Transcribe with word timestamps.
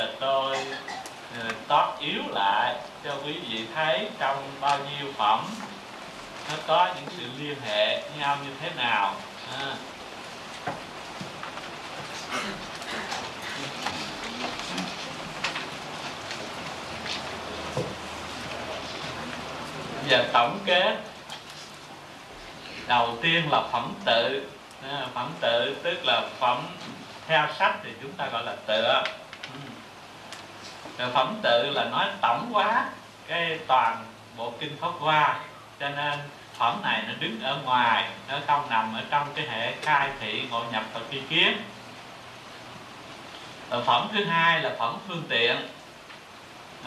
Giờ 0.00 0.08
tôi 0.20 0.56
ờ, 1.38 1.48
tót 1.68 1.98
yếu 1.98 2.22
lại 2.30 2.74
cho 3.04 3.16
quý 3.24 3.32
vị 3.32 3.66
thấy 3.74 4.08
trong 4.18 4.36
bao 4.60 4.78
nhiêu 4.78 5.12
phẩm 5.16 5.44
nó 6.50 6.56
có 6.66 6.88
những 6.94 7.04
sự 7.18 7.24
liên 7.38 7.56
hệ 7.60 8.02
nhau 8.18 8.36
như 8.44 8.50
thế 8.60 8.70
nào. 8.76 9.14
À. 9.58 9.74
và 20.10 20.24
tổng 20.32 20.58
kết 20.66 20.96
đầu 22.88 23.16
tiên 23.22 23.50
là 23.50 23.62
phẩm 23.72 23.94
tự. 24.04 24.46
À, 24.90 25.06
phẩm 25.14 25.32
tự 25.40 25.76
tức 25.82 26.04
là 26.04 26.28
phẩm 26.38 26.66
theo 27.26 27.46
sách 27.58 27.74
thì 27.84 27.90
chúng 28.02 28.12
ta 28.12 28.28
gọi 28.32 28.44
là 28.44 28.56
tựa 28.66 29.02
rồi 31.00 31.10
phẩm 31.10 31.38
tự 31.42 31.70
là 31.70 31.84
nói 31.84 32.06
tổng 32.20 32.48
quá, 32.52 32.88
cái 33.26 33.58
toàn 33.66 34.04
bộ 34.36 34.52
kinh 34.60 34.76
pháp 34.80 34.90
hoa. 34.98 35.38
Cho 35.80 35.88
nên 35.88 36.18
phẩm 36.54 36.80
này 36.82 37.02
nó 37.08 37.14
đứng 37.20 37.40
ở 37.42 37.58
ngoài, 37.64 38.08
nó 38.28 38.38
không 38.46 38.70
nằm 38.70 38.94
ở 38.94 39.02
trong 39.10 39.28
cái 39.34 39.46
hệ 39.48 39.74
khai 39.82 40.10
thị 40.20 40.42
ngộ 40.50 40.64
nhập 40.72 40.84
và 40.94 41.00
tri 41.10 41.20
kiến. 41.20 41.56
Rồi 43.70 43.82
phẩm 43.84 44.08
thứ 44.12 44.24
hai 44.24 44.60
là 44.60 44.74
phẩm 44.78 44.96
phương 45.08 45.22
tiện. 45.28 45.56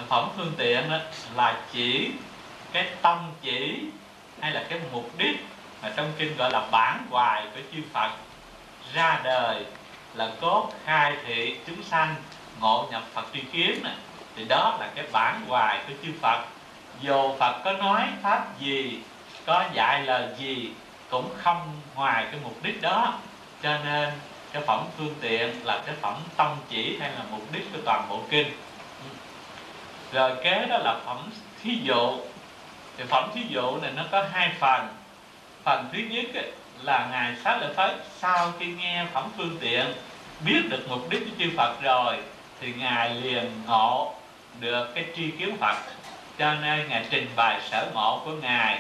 Phẩm 0.07 0.30
phương 0.38 0.54
tiện 0.57 0.90
đó 0.90 0.98
là 1.35 1.57
chỉ 1.71 2.12
cái 2.71 2.88
tâm 3.02 3.32
chỉ 3.41 3.80
hay 4.41 4.52
là 4.52 4.63
cái 4.70 4.80
mục 4.91 5.09
đích 5.18 5.45
mà 5.82 5.91
trong 5.95 6.12
kinh 6.18 6.38
gọi 6.38 6.52
là 6.52 6.68
bản 6.71 7.05
hoài 7.09 7.45
của 7.54 7.62
chư 7.73 7.82
Phật 7.93 8.12
ra 8.93 9.20
đời 9.23 9.66
là 10.13 10.32
cốt 10.41 10.70
khai 10.85 11.13
thị 11.26 11.57
chúng 11.68 11.84
sanh 11.84 12.16
ngộ 12.63 12.88
nhập 12.91 13.03
Phật 13.13 13.26
tri 13.34 13.40
kiến 13.52 13.84
này 13.84 13.94
thì 14.35 14.45
đó 14.45 14.77
là 14.80 14.90
cái 14.95 15.05
bản 15.12 15.41
hoài 15.48 15.80
của 15.88 15.94
chư 16.04 16.09
Phật. 16.21 16.45
Dù 17.02 17.35
Phật 17.40 17.62
có 17.65 17.71
nói 17.71 18.01
pháp 18.21 18.60
gì 18.60 18.99
có 19.46 19.65
dạy 19.74 20.04
lời 20.04 20.27
gì 20.37 20.70
cũng 21.10 21.29
không 21.37 21.82
ngoài 21.96 22.26
cái 22.32 22.40
mục 22.43 22.57
đích 22.63 22.82
đó. 22.82 23.13
Cho 23.63 23.77
nên 23.85 24.10
cái 24.54 24.63
phẩm 24.68 24.85
phương 24.98 25.15
tiện 25.21 25.65
là 25.65 25.82
cái 25.85 25.96
phẩm 26.02 26.15
tâm 26.37 26.57
chỉ 26.70 26.98
hay 26.99 27.10
là 27.12 27.21
mục 27.32 27.41
đích 27.52 27.74
của 27.74 27.79
toàn 27.85 28.05
bộ 28.10 28.21
kinh. 28.29 28.48
Rồi 30.13 30.32
kế 30.43 30.65
đó 30.70 30.77
là 30.77 30.99
phẩm 31.05 31.30
thí 31.63 31.80
dụ. 31.84 32.18
Thì 32.98 33.04
phẩm 33.09 33.30
thí 33.34 33.41
dụ 33.49 33.77
này 33.82 33.91
nó 33.96 34.04
có 34.12 34.26
hai 34.32 34.52
phần. 34.59 34.87
Phần 35.63 35.90
thứ 35.93 35.99
nhất 35.99 36.26
ấy, 36.35 36.52
là 36.82 37.07
ngài 37.12 37.35
xá 37.43 37.57
lợi 37.57 37.74
phất 37.74 38.05
sau 38.20 38.54
khi 38.59 38.65
nghe 38.65 39.05
phẩm 39.13 39.30
phương 39.37 39.57
tiện 39.62 39.85
biết 40.46 40.62
được 40.70 40.85
mục 40.90 41.09
đích 41.09 41.26
của 41.26 41.35
chư 41.40 41.49
Phật 41.57 41.82
rồi 41.82 42.18
thì 42.63 42.73
ngài 42.73 43.09
liền 43.09 43.51
ngộ 43.67 44.13
được 44.59 44.95
cái 44.95 45.05
tri 45.15 45.31
kiến 45.31 45.57
Phật. 45.59 45.77
Cho 46.39 46.53
nên 46.53 46.89
ngài 46.89 47.05
trình 47.09 47.29
bày 47.35 47.61
sở 47.69 47.87
ngộ 47.93 48.21
của 48.25 48.31
ngài. 48.31 48.79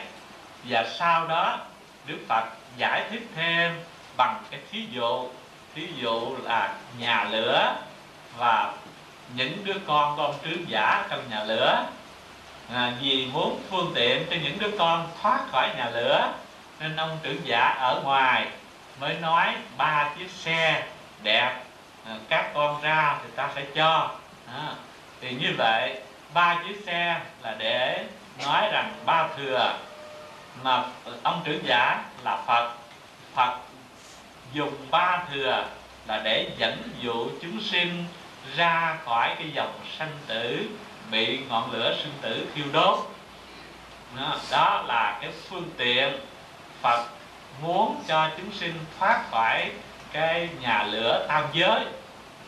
Và 0.63 0.85
sau 0.97 1.27
đó 1.27 1.59
Đức 2.05 2.17
Phật 2.27 2.43
giải 2.77 3.03
thích 3.11 3.27
thêm 3.35 3.79
bằng 4.17 4.43
cái 4.51 4.59
thí 4.71 4.85
dụ. 4.91 5.29
Thí 5.75 5.87
dụ 6.01 6.35
là 6.43 6.73
nhà 6.99 7.23
lửa 7.31 7.75
và 8.37 8.73
những 9.35 9.65
đứa 9.65 9.79
con 9.87 10.17
của 10.17 10.23
ông 10.23 10.35
trướng 10.43 10.69
giả 10.69 11.05
trong 11.09 11.29
nhà 11.29 11.43
lửa. 11.43 11.85
À, 12.73 12.93
vì 13.01 13.25
muốn 13.33 13.61
phương 13.69 13.91
tiện 13.95 14.25
cho 14.29 14.35
những 14.43 14.59
đứa 14.59 14.77
con 14.79 15.07
thoát 15.21 15.39
khỏi 15.51 15.69
nhà 15.77 15.89
lửa 15.89 16.33
nên 16.79 16.95
ông 16.95 17.17
trưởng 17.23 17.41
giả 17.43 17.67
ở 17.79 18.01
ngoài 18.03 18.47
mới 18.99 19.15
nói 19.21 19.55
ba 19.77 20.09
chiếc 20.17 20.29
xe 20.29 20.83
đẹp 21.23 21.62
à, 22.05 22.17
các 22.29 22.51
con 22.53 22.81
ra 22.81 23.19
thì 23.23 23.29
ta 23.35 23.49
sẽ 23.55 23.65
cho. 23.75 24.11
À, 24.47 24.75
thì 25.21 25.29
như 25.29 25.53
vậy 25.57 26.01
ba 26.33 26.57
chiếc 26.67 26.83
xe 26.85 27.21
là 27.41 27.55
để 27.57 28.05
nói 28.43 28.69
rằng 28.71 28.93
ba 29.05 29.27
thừa 29.37 29.77
mà 30.63 30.83
ông 31.23 31.41
trưởng 31.45 31.65
giả 31.65 32.03
là 32.23 32.37
phật. 32.47 32.73
Phật 33.33 33.57
dùng 34.53 34.73
ba 34.91 35.23
thừa 35.31 35.65
là 36.07 36.21
để 36.23 36.49
dẫn 36.57 36.89
dụ 37.01 37.29
chúng 37.41 37.61
sinh 37.61 38.05
ra 38.55 38.97
khỏi 39.05 39.35
cái 39.39 39.51
dòng 39.53 39.79
sanh 39.97 40.17
tử 40.27 40.69
bị 41.11 41.39
ngọn 41.49 41.71
lửa 41.71 41.95
sinh 42.03 42.13
tử 42.21 42.47
thiêu 42.55 42.65
đốt. 42.73 42.99
Đó, 44.17 44.37
đó 44.51 44.83
là 44.87 45.17
cái 45.21 45.31
phương 45.49 45.69
tiện 45.77 46.13
Phật 46.81 47.07
muốn 47.61 48.03
cho 48.07 48.29
chúng 48.37 48.51
sinh 48.51 48.73
thoát 48.99 49.23
khỏi 49.31 49.71
cái 50.13 50.49
nhà 50.61 50.83
lửa 50.83 51.25
tam 51.27 51.43
giới, 51.53 51.85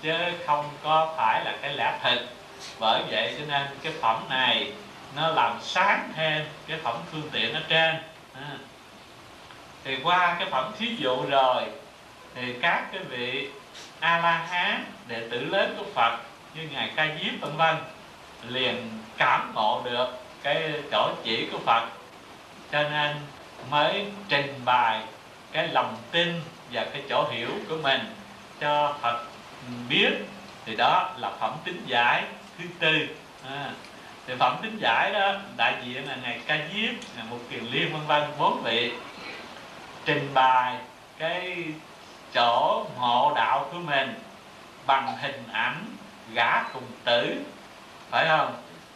chứ 0.01 0.13
không 0.45 0.69
có 0.83 1.13
phải 1.17 1.45
là 1.45 1.53
cái 1.61 1.73
lẽ 1.73 1.99
thực 2.03 2.19
bởi 2.79 3.01
vậy 3.09 3.35
cho 3.39 3.45
nên 3.47 3.67
cái 3.83 3.93
phẩm 4.01 4.25
này 4.29 4.71
nó 5.15 5.27
làm 5.27 5.59
sáng 5.61 6.09
thêm 6.15 6.45
cái 6.67 6.77
phẩm 6.83 6.97
phương 7.11 7.29
tiện 7.31 7.53
ở 7.53 7.61
trên. 7.69 7.95
À. 8.33 8.51
thì 9.83 9.97
qua 10.03 10.35
cái 10.39 10.49
phẩm 10.51 10.71
thí 10.77 10.95
dụ 10.95 11.25
rồi, 11.29 11.63
thì 12.35 12.53
các 12.61 12.83
cái 12.91 13.03
vị 13.03 13.49
a 13.99 14.17
la 14.17 14.31
hán 14.31 14.85
đệ 15.07 15.27
tử 15.29 15.39
lớn 15.39 15.75
của 15.77 15.85
phật 15.93 16.17
như 16.55 16.69
ngài 16.73 16.91
ca 16.95 17.07
diếp 17.07 17.41
vân 17.41 17.57
vân 17.57 17.75
liền 18.47 18.99
cảm 19.17 19.51
ngộ 19.55 19.81
được 19.83 20.07
cái 20.43 20.73
chỗ 20.91 21.11
chỉ 21.23 21.47
của 21.51 21.59
phật. 21.65 21.87
Cho 22.71 22.83
nên 22.83 23.15
mới 23.69 24.05
trình 24.29 24.61
bày 24.65 25.01
cái 25.51 25.67
lòng 25.67 25.97
tin 26.11 26.41
và 26.71 26.85
cái 26.93 27.03
chỗ 27.09 27.27
hiểu 27.31 27.49
của 27.69 27.77
mình 27.83 28.01
cho 28.59 28.95
phật 29.01 29.23
biết 29.89 30.11
thì 30.65 30.75
đó 30.75 31.09
là 31.17 31.31
phẩm 31.39 31.53
tính 31.63 31.83
giải 31.85 32.23
thứ 32.57 32.63
tư. 32.79 33.07
À, 33.49 33.71
thì 34.27 34.33
phẩm 34.39 34.57
tính 34.61 34.77
giải 34.77 35.13
đó 35.13 35.33
đại 35.57 35.73
diện 35.83 36.07
là 36.07 36.15
ngài 36.23 36.39
ca 36.47 36.57
diếp 36.57 36.93
ngài 37.15 37.25
một 37.29 37.39
kiền 37.49 37.63
liên 37.63 37.93
vân 37.93 38.01
vân 38.07 38.23
bốn 38.39 38.61
vị. 38.63 38.93
Trình 40.05 40.33
bày 40.33 40.75
cái 41.17 41.63
chỗ 42.33 42.85
ngộ 42.99 43.33
đạo 43.35 43.67
của 43.71 43.79
mình 43.79 44.13
bằng 44.85 45.17
hình 45.21 45.43
ảnh 45.51 45.85
gã 46.33 46.63
cùng 46.73 46.87
tử 47.03 47.35
phải 48.09 48.27
không? 48.27 48.55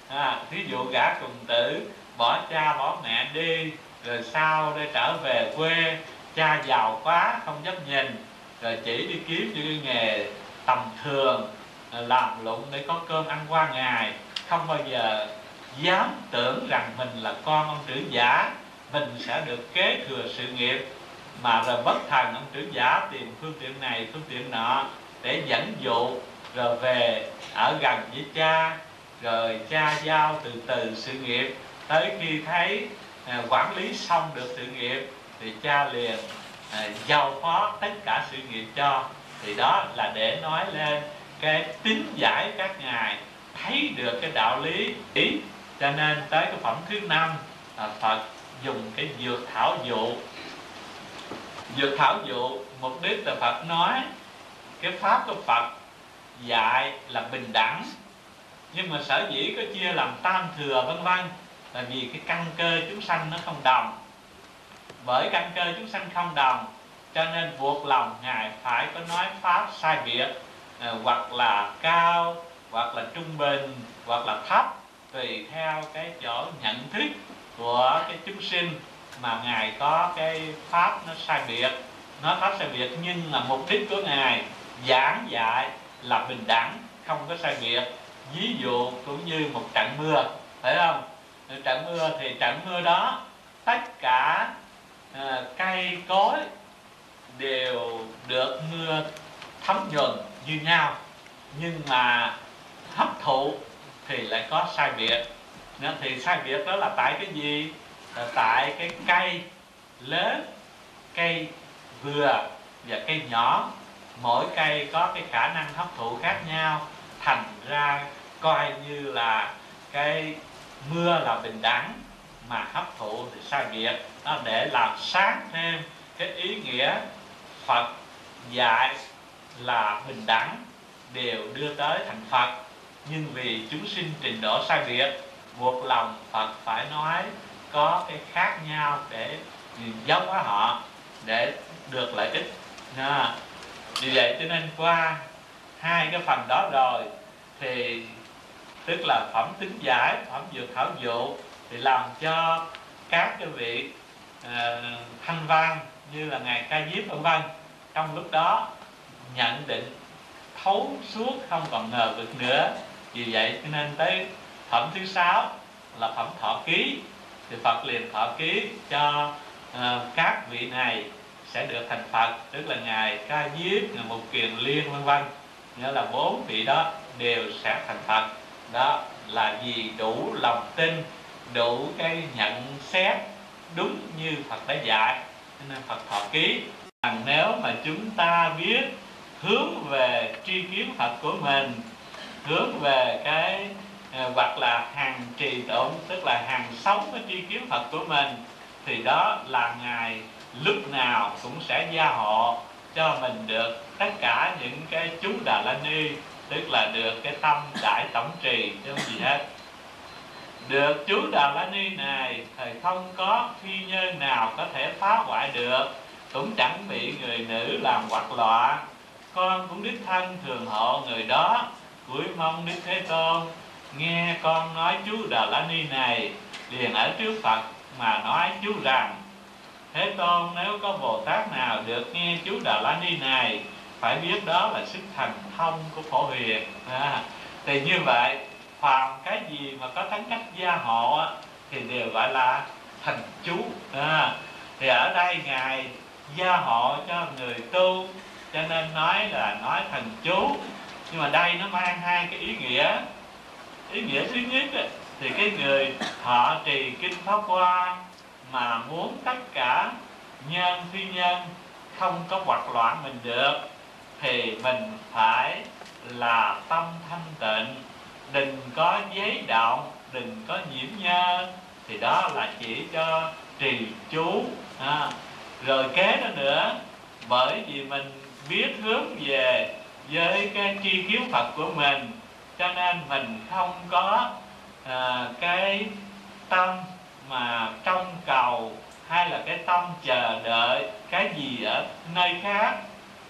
À, 0.10 0.40
ví 0.50 0.66
dụ 0.70 0.84
gã 0.84 1.14
cùng 1.22 1.36
tử 1.48 1.92
bỏ 2.18 2.42
cha 2.50 2.78
bỏ 2.78 2.98
mẹ 3.04 3.30
đi 3.34 3.72
rồi 4.06 4.24
sau 4.34 4.74
để 4.78 4.90
trở 4.94 5.18
về 5.24 5.54
quê 5.58 5.98
cha 6.40 6.62
giàu 6.66 7.02
quá, 7.04 7.40
không 7.46 7.62
dám 7.64 7.76
nhìn. 7.88 8.24
Rồi 8.62 8.78
chỉ 8.86 9.08
đi 9.08 9.20
kiếm 9.28 9.52
những 9.56 9.66
cái 9.66 9.96
nghề 9.96 10.26
tầm 10.66 10.80
thường 11.04 11.50
làm 11.92 12.46
lụng 12.46 12.64
để 12.72 12.84
có 12.88 13.02
cơm 13.08 13.28
ăn 13.28 13.40
qua 13.50 13.70
ngày. 13.74 14.14
Không 14.50 14.68
bao 14.68 14.78
giờ 14.90 15.28
dám 15.82 16.12
tưởng 16.32 16.68
rằng 16.70 16.92
mình 16.98 17.10
là 17.16 17.34
con 17.46 17.68
ông 17.68 17.80
trưởng 17.88 18.14
giả. 18.14 18.52
Mình 18.94 19.16
sẽ 19.20 19.44
được 19.46 19.74
kế 19.74 20.00
thừa 20.08 20.24
sự 20.38 20.44
nghiệp. 20.48 20.88
Mà 21.44 21.64
rồi 21.68 21.84
bất 21.84 21.98
thần 22.10 22.34
ông 22.34 22.46
trưởng 22.54 22.74
giả 22.74 23.08
tìm 23.12 23.36
phương 23.42 23.54
tiện 23.60 23.80
này, 23.80 24.08
phương 24.14 24.22
tiện 24.30 24.52
nọ 24.52 24.86
để 25.22 25.44
dẫn 25.48 25.74
dụ, 25.82 26.10
rồi 26.56 26.78
về 26.78 27.32
ở 27.54 27.78
gần 27.82 28.00
với 28.14 28.26
cha. 28.34 28.78
Rồi 29.22 29.60
cha 29.70 30.00
giao 30.04 30.40
từ 30.44 30.52
từ 30.68 30.96
sự 30.96 31.14
nghiệp. 31.14 31.56
Tới 31.88 32.12
khi 32.20 32.42
thấy 32.46 32.88
à, 33.26 33.44
quản 33.50 33.78
lý 33.78 33.94
xong 33.94 34.32
được 34.36 34.54
sự 34.58 34.66
nghiệp 34.66 35.10
thì 35.42 35.54
cha 35.62 35.90
liền 35.94 36.18
à, 36.72 36.90
giao 37.08 37.36
phó 37.42 37.78
tất 37.82 37.92
cả 38.06 38.26
sự 38.32 38.38
nghiệp 38.38 38.66
cho. 38.76 39.04
Thì 39.42 39.56
đó 39.56 39.86
là 39.96 40.12
để 40.16 40.40
nói 40.42 40.66
lên 40.74 41.04
cái 41.40 41.66
tính 41.84 42.14
giải 42.16 42.52
các 42.58 42.80
ngài 42.80 43.18
thấy 43.64 43.94
được 43.98 44.20
cái 44.22 44.32
đạo 44.34 44.62
lý 44.62 44.94
ý. 45.14 45.32
Cho 45.80 45.92
nên 45.92 46.22
tới 46.30 46.46
cái 46.46 46.58
phẩm 46.62 46.76
thứ 46.90 47.00
năm 47.00 47.30
à, 47.76 47.88
Phật 48.00 48.20
dùng 48.64 48.92
cái 48.96 49.10
dược 49.26 49.40
thảo 49.54 49.78
dụ. 49.84 50.12
Dược 51.78 51.98
thảo 51.98 52.20
dụ 52.26 52.60
mục 52.82 53.02
đích 53.02 53.28
là 53.28 53.36
Phật 53.36 53.64
nói 53.68 54.02
cái 54.82 54.92
pháp 54.92 55.24
của 55.28 55.36
Phật 55.46 55.72
dạy 56.46 56.94
là 57.08 57.22
bình 57.22 57.50
đẳng. 57.54 57.84
Nhưng 58.74 58.90
mà 58.90 59.02
sở 59.04 59.30
dĩ 59.34 59.54
có 59.58 59.64
chia 59.74 59.94
làm 59.94 60.16
tam 60.22 60.48
thừa 60.58 60.84
vân 60.88 61.04
vân 61.04 61.26
là 61.74 61.84
vì 61.90 62.10
cái 62.14 62.22
căn 62.28 62.46
cơ 62.58 62.82
chúng 62.90 63.02
sanh 63.02 63.30
nó 63.32 63.38
không 63.46 63.56
đồng 63.64 63.99
bởi 65.06 65.30
căn 65.32 65.52
cơ 65.56 65.74
chúng 65.78 65.90
sanh 65.90 66.10
không 66.14 66.36
đồng, 66.36 66.66
cho 67.14 67.26
nên 67.26 67.52
buộc 67.60 67.86
lòng 67.86 68.16
ngài 68.24 68.52
phải 68.64 68.88
có 68.94 69.00
nói 69.10 69.26
pháp 69.42 69.70
sai 69.78 69.98
biệt 70.06 70.28
ờ, 70.80 70.96
hoặc 71.04 71.34
là 71.34 71.72
cao, 71.82 72.36
hoặc 72.72 72.96
là 72.96 73.06
trung 73.14 73.38
bình, 73.38 73.76
hoặc 74.06 74.26
là 74.26 74.42
thấp, 74.50 74.66
tùy 75.12 75.48
theo 75.52 75.82
cái 75.94 76.12
chỗ 76.24 76.46
nhận 76.62 76.76
thức 76.94 77.08
của 77.58 78.02
cái 78.08 78.18
chúng 78.26 78.42
sinh 78.42 78.80
mà 79.22 79.42
ngài 79.44 79.74
có 79.80 80.12
cái 80.16 80.54
pháp 80.70 81.00
nó 81.08 81.14
sai 81.28 81.42
biệt. 81.48 81.70
Nó 82.24 82.38
pháp 82.40 82.56
sai 82.60 82.68
biệt 82.74 82.90
nhưng 83.04 83.32
là 83.32 83.40
mục 83.48 83.66
đích 83.70 83.90
của 83.90 84.02
ngài 84.06 84.44
giảng 84.88 85.28
dạy 85.30 85.70
là 86.02 86.26
bình 86.30 86.44
đẳng, 86.48 86.78
không 87.06 87.26
có 87.30 87.38
sai 87.38 87.56
biệt. 87.62 87.84
Ví 88.36 88.56
dụ 88.60 88.92
cũng 89.06 89.26
như 89.26 89.50
một 89.54 89.64
trận 89.74 89.90
mưa, 89.98 90.24
phải 90.62 90.76
không? 90.76 91.04
Trận 91.64 91.86
mưa 91.86 92.12
thì 92.20 92.36
trận 92.40 92.60
mưa 92.66 92.82
đó, 92.82 93.22
tất 93.66 93.80
cả 94.02 94.50
à, 95.14 95.44
cây 95.58 95.98
cối 96.08 96.38
đều 97.38 98.00
được 98.28 98.62
mưa 98.72 99.04
thấm 99.66 99.90
nhuần 99.92 100.12
như 100.48 100.60
nhau 100.64 100.96
nhưng 101.60 101.82
mà 101.88 102.34
hấp 102.96 103.22
thụ 103.22 103.54
thì 104.08 104.18
lại 104.18 104.48
có 104.50 104.68
sai 104.76 104.92
biệt. 104.98 105.24
Nên 105.80 105.96
thì 106.02 106.20
sai 106.20 106.40
biệt 106.46 106.66
đó 106.66 106.76
là 106.76 106.90
tại 106.98 107.14
cái 107.18 107.34
gì? 107.34 107.74
Là 108.16 108.28
tại 108.36 108.74
cái 108.78 108.92
cây 109.08 109.42
lớn 110.00 110.46
cây 111.14 111.48
vừa 112.04 112.50
và 112.88 113.00
cây 113.08 113.22
nhỏ. 113.30 113.72
Mỗi 114.22 114.46
cây 114.56 114.90
có 114.94 115.12
cái 115.14 115.24
khả 115.32 115.54
năng 115.54 115.74
hấp 115.74 115.88
thụ 115.98 116.18
khác 116.22 116.40
nhau 116.48 116.88
thành 117.20 117.44
ra 117.68 118.06
coi 118.40 118.74
như 118.88 119.00
là 119.02 119.54
cái 119.92 120.36
mưa 120.92 121.20
là 121.20 121.40
bình 121.44 121.62
đẳng 121.62 121.94
mà 122.50 122.66
hấp 122.74 122.98
thụ 122.98 123.26
thì 123.34 123.42
sai 123.50 123.66
biệt 123.72 123.92
nó 124.26 124.40
để 124.44 124.66
làm 124.66 124.98
sáng 125.00 125.50
thêm 125.54 125.82
cái 126.18 126.28
ý 126.28 126.56
nghĩa 126.56 126.96
Phật 127.66 127.88
dạy 128.52 128.96
là 129.60 130.02
bình 130.08 130.24
đẳng 130.26 130.64
đều 131.14 131.48
đưa 131.54 131.74
tới 131.74 132.00
thành 132.08 132.22
Phật. 132.30 132.52
Nhưng 133.10 133.26
vì 133.34 133.68
chúng 133.72 133.88
sinh 133.88 134.12
trình 134.22 134.42
độ 134.42 134.66
sai 134.68 134.84
biệt 134.88 135.22
buộc 135.60 135.86
lòng 135.86 136.18
Phật 136.32 136.50
phải 136.64 136.86
nói 136.92 137.24
có 137.72 138.06
cái 138.08 138.18
khác 138.34 138.58
nhau 138.70 139.00
để 139.10 139.38
giống 140.06 140.26
với 140.26 140.44
họ 140.44 140.82
để 141.26 141.54
được 141.92 142.14
lợi 142.16 142.30
ích. 142.34 142.54
À, 142.98 143.36
vì 144.02 144.10
vậy 144.16 144.36
cho 144.40 144.46
nên 144.46 144.70
qua 144.78 145.18
hai 145.80 146.08
cái 146.12 146.22
phần 146.26 146.46
đó 146.48 146.70
rồi 146.74 147.04
thì 147.60 148.04
tức 148.86 149.00
là 149.06 149.30
phẩm 149.34 149.54
tính 149.60 149.80
giải 149.82 150.18
phẩm 150.32 150.42
dược 150.54 150.70
thảo 150.76 150.92
dụ 151.02 151.36
thì 151.70 151.78
làm 151.78 152.10
cho 152.22 152.66
các 153.10 153.36
cái 153.40 153.48
vị 153.48 153.90
uh, 154.46 154.50
thanh 155.26 155.48
văn 155.48 155.80
như 156.14 156.30
là 156.30 156.40
ngài 156.40 156.66
ca 156.70 156.82
diếp 156.94 157.08
vân 157.08 157.22
vân 157.22 157.42
trong 157.94 158.16
lúc 158.16 158.32
đó 158.32 158.68
nhận 159.36 159.68
định 159.68 159.96
thấu 160.64 160.92
suốt 161.14 161.34
không 161.50 161.64
còn 161.72 161.92
ngờ 161.92 162.14
vực 162.18 162.42
nữa. 162.42 162.74
Vì 163.14 163.24
vậy 163.32 163.60
cho 163.64 163.70
nên 163.72 163.96
tới 163.98 164.26
phẩm 164.70 164.90
thứ 164.94 165.06
sáu 165.06 165.50
là 166.00 166.12
phẩm 166.16 166.28
thọ 166.42 166.62
ký. 166.66 167.00
Thì 167.50 167.56
Phật 167.64 167.86
liền 167.86 168.14
thọ 168.14 168.34
ký 168.38 168.68
cho 168.90 169.34
uh, 169.78 169.82
các 170.16 170.42
vị 170.50 170.70
này 170.70 171.04
sẽ 171.52 171.66
được 171.66 171.86
thành 171.90 172.04
Phật 172.12 172.38
tức 172.52 172.68
là 172.68 172.76
ngài 172.76 173.20
ca 173.28 173.50
diếp 173.58 173.96
ngài 173.96 174.04
mục 174.08 174.22
kiền 174.32 174.56
liên 174.58 174.92
vân 174.92 175.04
vân. 175.04 175.24
Nghĩa 175.78 175.92
là 175.92 176.06
bốn 176.12 176.44
vị 176.48 176.64
đó 176.64 176.92
đều 177.18 177.44
sẽ 177.64 177.82
thành 177.88 178.00
Phật. 178.08 178.28
Đó 178.72 179.04
là 179.28 179.60
vì 179.66 179.92
đủ 179.98 180.34
lòng 180.42 180.68
tin 180.76 181.04
đủ 181.54 181.88
cái 181.98 182.24
nhận 182.38 182.64
xét 182.82 183.18
đúng 183.76 183.98
như 184.18 184.36
Phật 184.50 184.68
đã 184.68 184.76
dạy 184.84 185.20
nên 185.70 185.78
Phật 185.88 186.00
thọ 186.10 186.22
ký. 186.32 186.62
Rằng 187.04 187.22
nếu 187.26 187.46
mà 187.64 187.74
chúng 187.86 188.10
ta 188.12 188.52
biết 188.60 188.82
hướng 189.42 189.74
về 189.90 190.36
tri 190.46 190.62
kiến 190.62 190.94
Phật 190.98 191.16
của 191.22 191.34
mình, 191.42 191.72
hướng 192.46 192.80
về 192.80 193.22
cái 193.24 193.68
ờ, 194.14 194.32
hoặc 194.36 194.58
là 194.58 194.88
hàng 194.96 195.22
trì 195.38 195.62
tụng, 195.62 196.00
tức 196.08 196.24
là 196.26 196.44
hàng 196.48 196.66
sống 196.82 197.12
với 197.12 197.22
tri 197.30 197.42
kiến 197.42 197.66
Phật 197.70 197.84
của 197.92 198.06
mình, 198.08 198.28
thì 198.86 199.04
đó 199.04 199.38
là 199.48 199.76
ngài 199.84 200.20
lúc 200.64 200.92
nào 200.92 201.32
cũng 201.44 201.62
sẽ 201.68 201.88
gia 201.92 202.10
hộ 202.10 202.58
cho 202.96 203.18
mình 203.22 203.48
được 203.48 203.86
tất 203.98 204.12
cả 204.22 204.56
những 204.62 204.82
cái 204.90 205.10
chúng 205.22 205.44
đà 205.46 205.62
la 205.62 205.78
ni, 205.84 206.10
tức 206.50 206.70
là 206.70 206.92
được 206.94 207.14
cái 207.24 207.34
tâm 207.42 207.58
đại 207.82 208.06
tổng 208.14 208.32
trì 208.42 208.72
chứ 208.86 208.92
không 208.96 209.06
gì 209.06 209.20
hết 209.22 209.46
được 210.70 211.08
chú 211.08 211.22
đà 211.32 211.54
la 211.54 211.68
ni 211.72 211.90
này 211.90 212.42
thì 212.58 212.72
không 212.84 213.14
có 213.18 213.50
phi 213.64 213.86
nhân 213.88 214.20
nào 214.20 214.54
có 214.58 214.66
thể 214.74 214.94
phá 215.00 215.16
hoại 215.16 215.50
được. 215.54 215.86
Cũng 216.34 216.52
chẳng 216.58 216.84
bị 216.90 217.14
người 217.22 217.38
nữ 217.50 217.78
làm 217.82 218.10
hoạt 218.10 218.34
loạn 218.34 218.78
con 219.34 219.68
cũng 219.70 219.84
đích 219.84 220.02
thân 220.06 220.38
thường 220.46 220.66
hộ 220.66 221.02
người 221.10 221.24
đó. 221.24 221.68
Cuối 222.08 222.24
mong 222.38 222.66
đức 222.66 222.74
thế 222.86 223.02
tôn 223.02 223.48
nghe 223.98 224.36
con 224.42 224.74
nói 224.74 224.98
chú 225.06 225.18
đà 225.30 225.46
la 225.46 225.66
ni 225.70 225.84
này 225.84 226.32
liền 226.72 226.94
ở 226.94 227.12
trước 227.20 227.40
phật 227.44 227.62
mà 228.00 228.22
nói 228.24 228.52
chú 228.64 228.72
rằng 228.84 229.16
thế 229.94 230.14
tôn 230.18 230.50
nếu 230.56 230.80
có 230.82 230.98
bồ 230.98 231.22
tát 231.26 231.52
nào 231.52 231.84
được 231.88 232.14
nghe 232.14 232.38
chú 232.46 232.60
đà 232.64 232.82
la 232.82 233.00
ni 233.04 233.18
này 233.18 233.60
phải 234.00 234.16
biết 234.16 234.46
đó 234.46 234.72
là 234.74 234.86
sức 234.86 235.00
thành 235.18 235.34
thông 235.58 235.84
của 235.96 236.02
phổ 236.02 236.26
huyền 236.26 236.64
à, 236.92 237.22
thì 237.66 237.82
như 237.82 238.00
vậy 238.06 238.38
phàm 238.80 239.10
cái 239.26 239.42
gì 239.50 239.78
mà 239.80 239.88
có 239.96 240.04
tính 240.04 240.24
cách 240.30 240.42
gia 240.58 240.76
hộ 240.76 241.18
á, 241.18 241.28
thì 241.72 241.80
đều 241.80 242.10
gọi 242.10 242.34
là 242.34 242.66
thành 243.06 243.20
chú. 243.44 243.56
À, 243.94 244.32
thì 244.80 244.88
ở 244.88 245.14
đây 245.14 245.38
ngài 245.46 245.86
gia 246.36 246.58
hộ 246.58 246.96
cho 247.08 247.26
người 247.38 247.56
tu 247.72 248.08
cho 248.54 248.62
nên 248.70 248.94
nói 248.94 249.30
là 249.30 249.58
nói 249.62 249.82
thành 249.92 250.10
chú. 250.24 250.56
Nhưng 251.12 251.22
mà 251.22 251.30
đây 251.30 251.54
nó 251.54 251.68
mang 251.68 252.00
hai 252.00 252.28
cái 252.32 252.40
ý 252.40 252.56
nghĩa. 252.56 252.98
Ý 253.92 254.02
nghĩa 254.02 254.28
thứ 254.28 254.40
nhất 254.52 254.66
á, 254.76 254.84
thì 255.20 255.30
cái 255.30 255.52
người 255.52 255.94
họ 256.24 256.56
trì 256.66 256.92
kinh 256.92 257.16
pháp 257.26 257.42
hoa 257.48 257.98
mà 258.52 258.78
muốn 258.78 259.18
tất 259.26 259.38
cả 259.54 259.92
nhân 260.50 260.82
phi 260.94 261.06
nhân 261.06 261.42
không 262.00 262.24
có 262.28 262.42
hoạt 262.46 262.70
loạn 262.74 262.98
mình 263.04 263.20
được 263.24 263.60
thì 264.22 264.58
mình 264.64 264.98
phải 265.14 265.62
là 266.08 266.56
tâm 266.70 266.84
thanh 267.10 267.24
tịnh 267.40 267.76
đừng 268.34 268.58
có 268.76 269.00
giấy 269.14 269.44
đạo, 269.48 269.92
đừng 270.12 270.36
có 270.48 270.58
nhiễm 270.74 271.04
nha, 271.04 271.48
thì 271.88 271.98
đó 271.98 272.30
là 272.36 272.50
chỉ 272.60 272.84
cho 272.94 273.32
trì 273.60 273.88
chú 274.12 274.44
ha. 274.80 275.10
rồi 275.66 275.86
kế 275.96 276.18
đó 276.22 276.28
nữa 276.36 276.76
bởi 277.30 277.64
vì 277.68 277.84
mình 277.84 278.12
biết 278.50 278.76
hướng 278.84 279.16
về 279.26 279.76
với 280.12 280.52
cái 280.54 280.78
tri 280.84 281.04
kiến 281.04 281.30
phật 281.32 281.52
của 281.58 281.72
mình 281.76 282.12
cho 282.58 282.74
nên 282.74 282.98
mình 283.10 283.46
không 283.50 283.74
có 283.90 284.32
à, 284.84 285.28
cái 285.40 285.86
tâm 286.50 286.78
mà 287.30 287.70
trong 287.84 288.06
cầu 288.26 288.72
hay 289.08 289.30
là 289.30 289.44
cái 289.46 289.58
tâm 289.58 289.86
chờ 290.04 290.40
đợi 290.44 290.90
cái 291.10 291.30
gì 291.38 291.64
ở 291.64 291.86
nơi 292.16 292.36
khác 292.42 292.76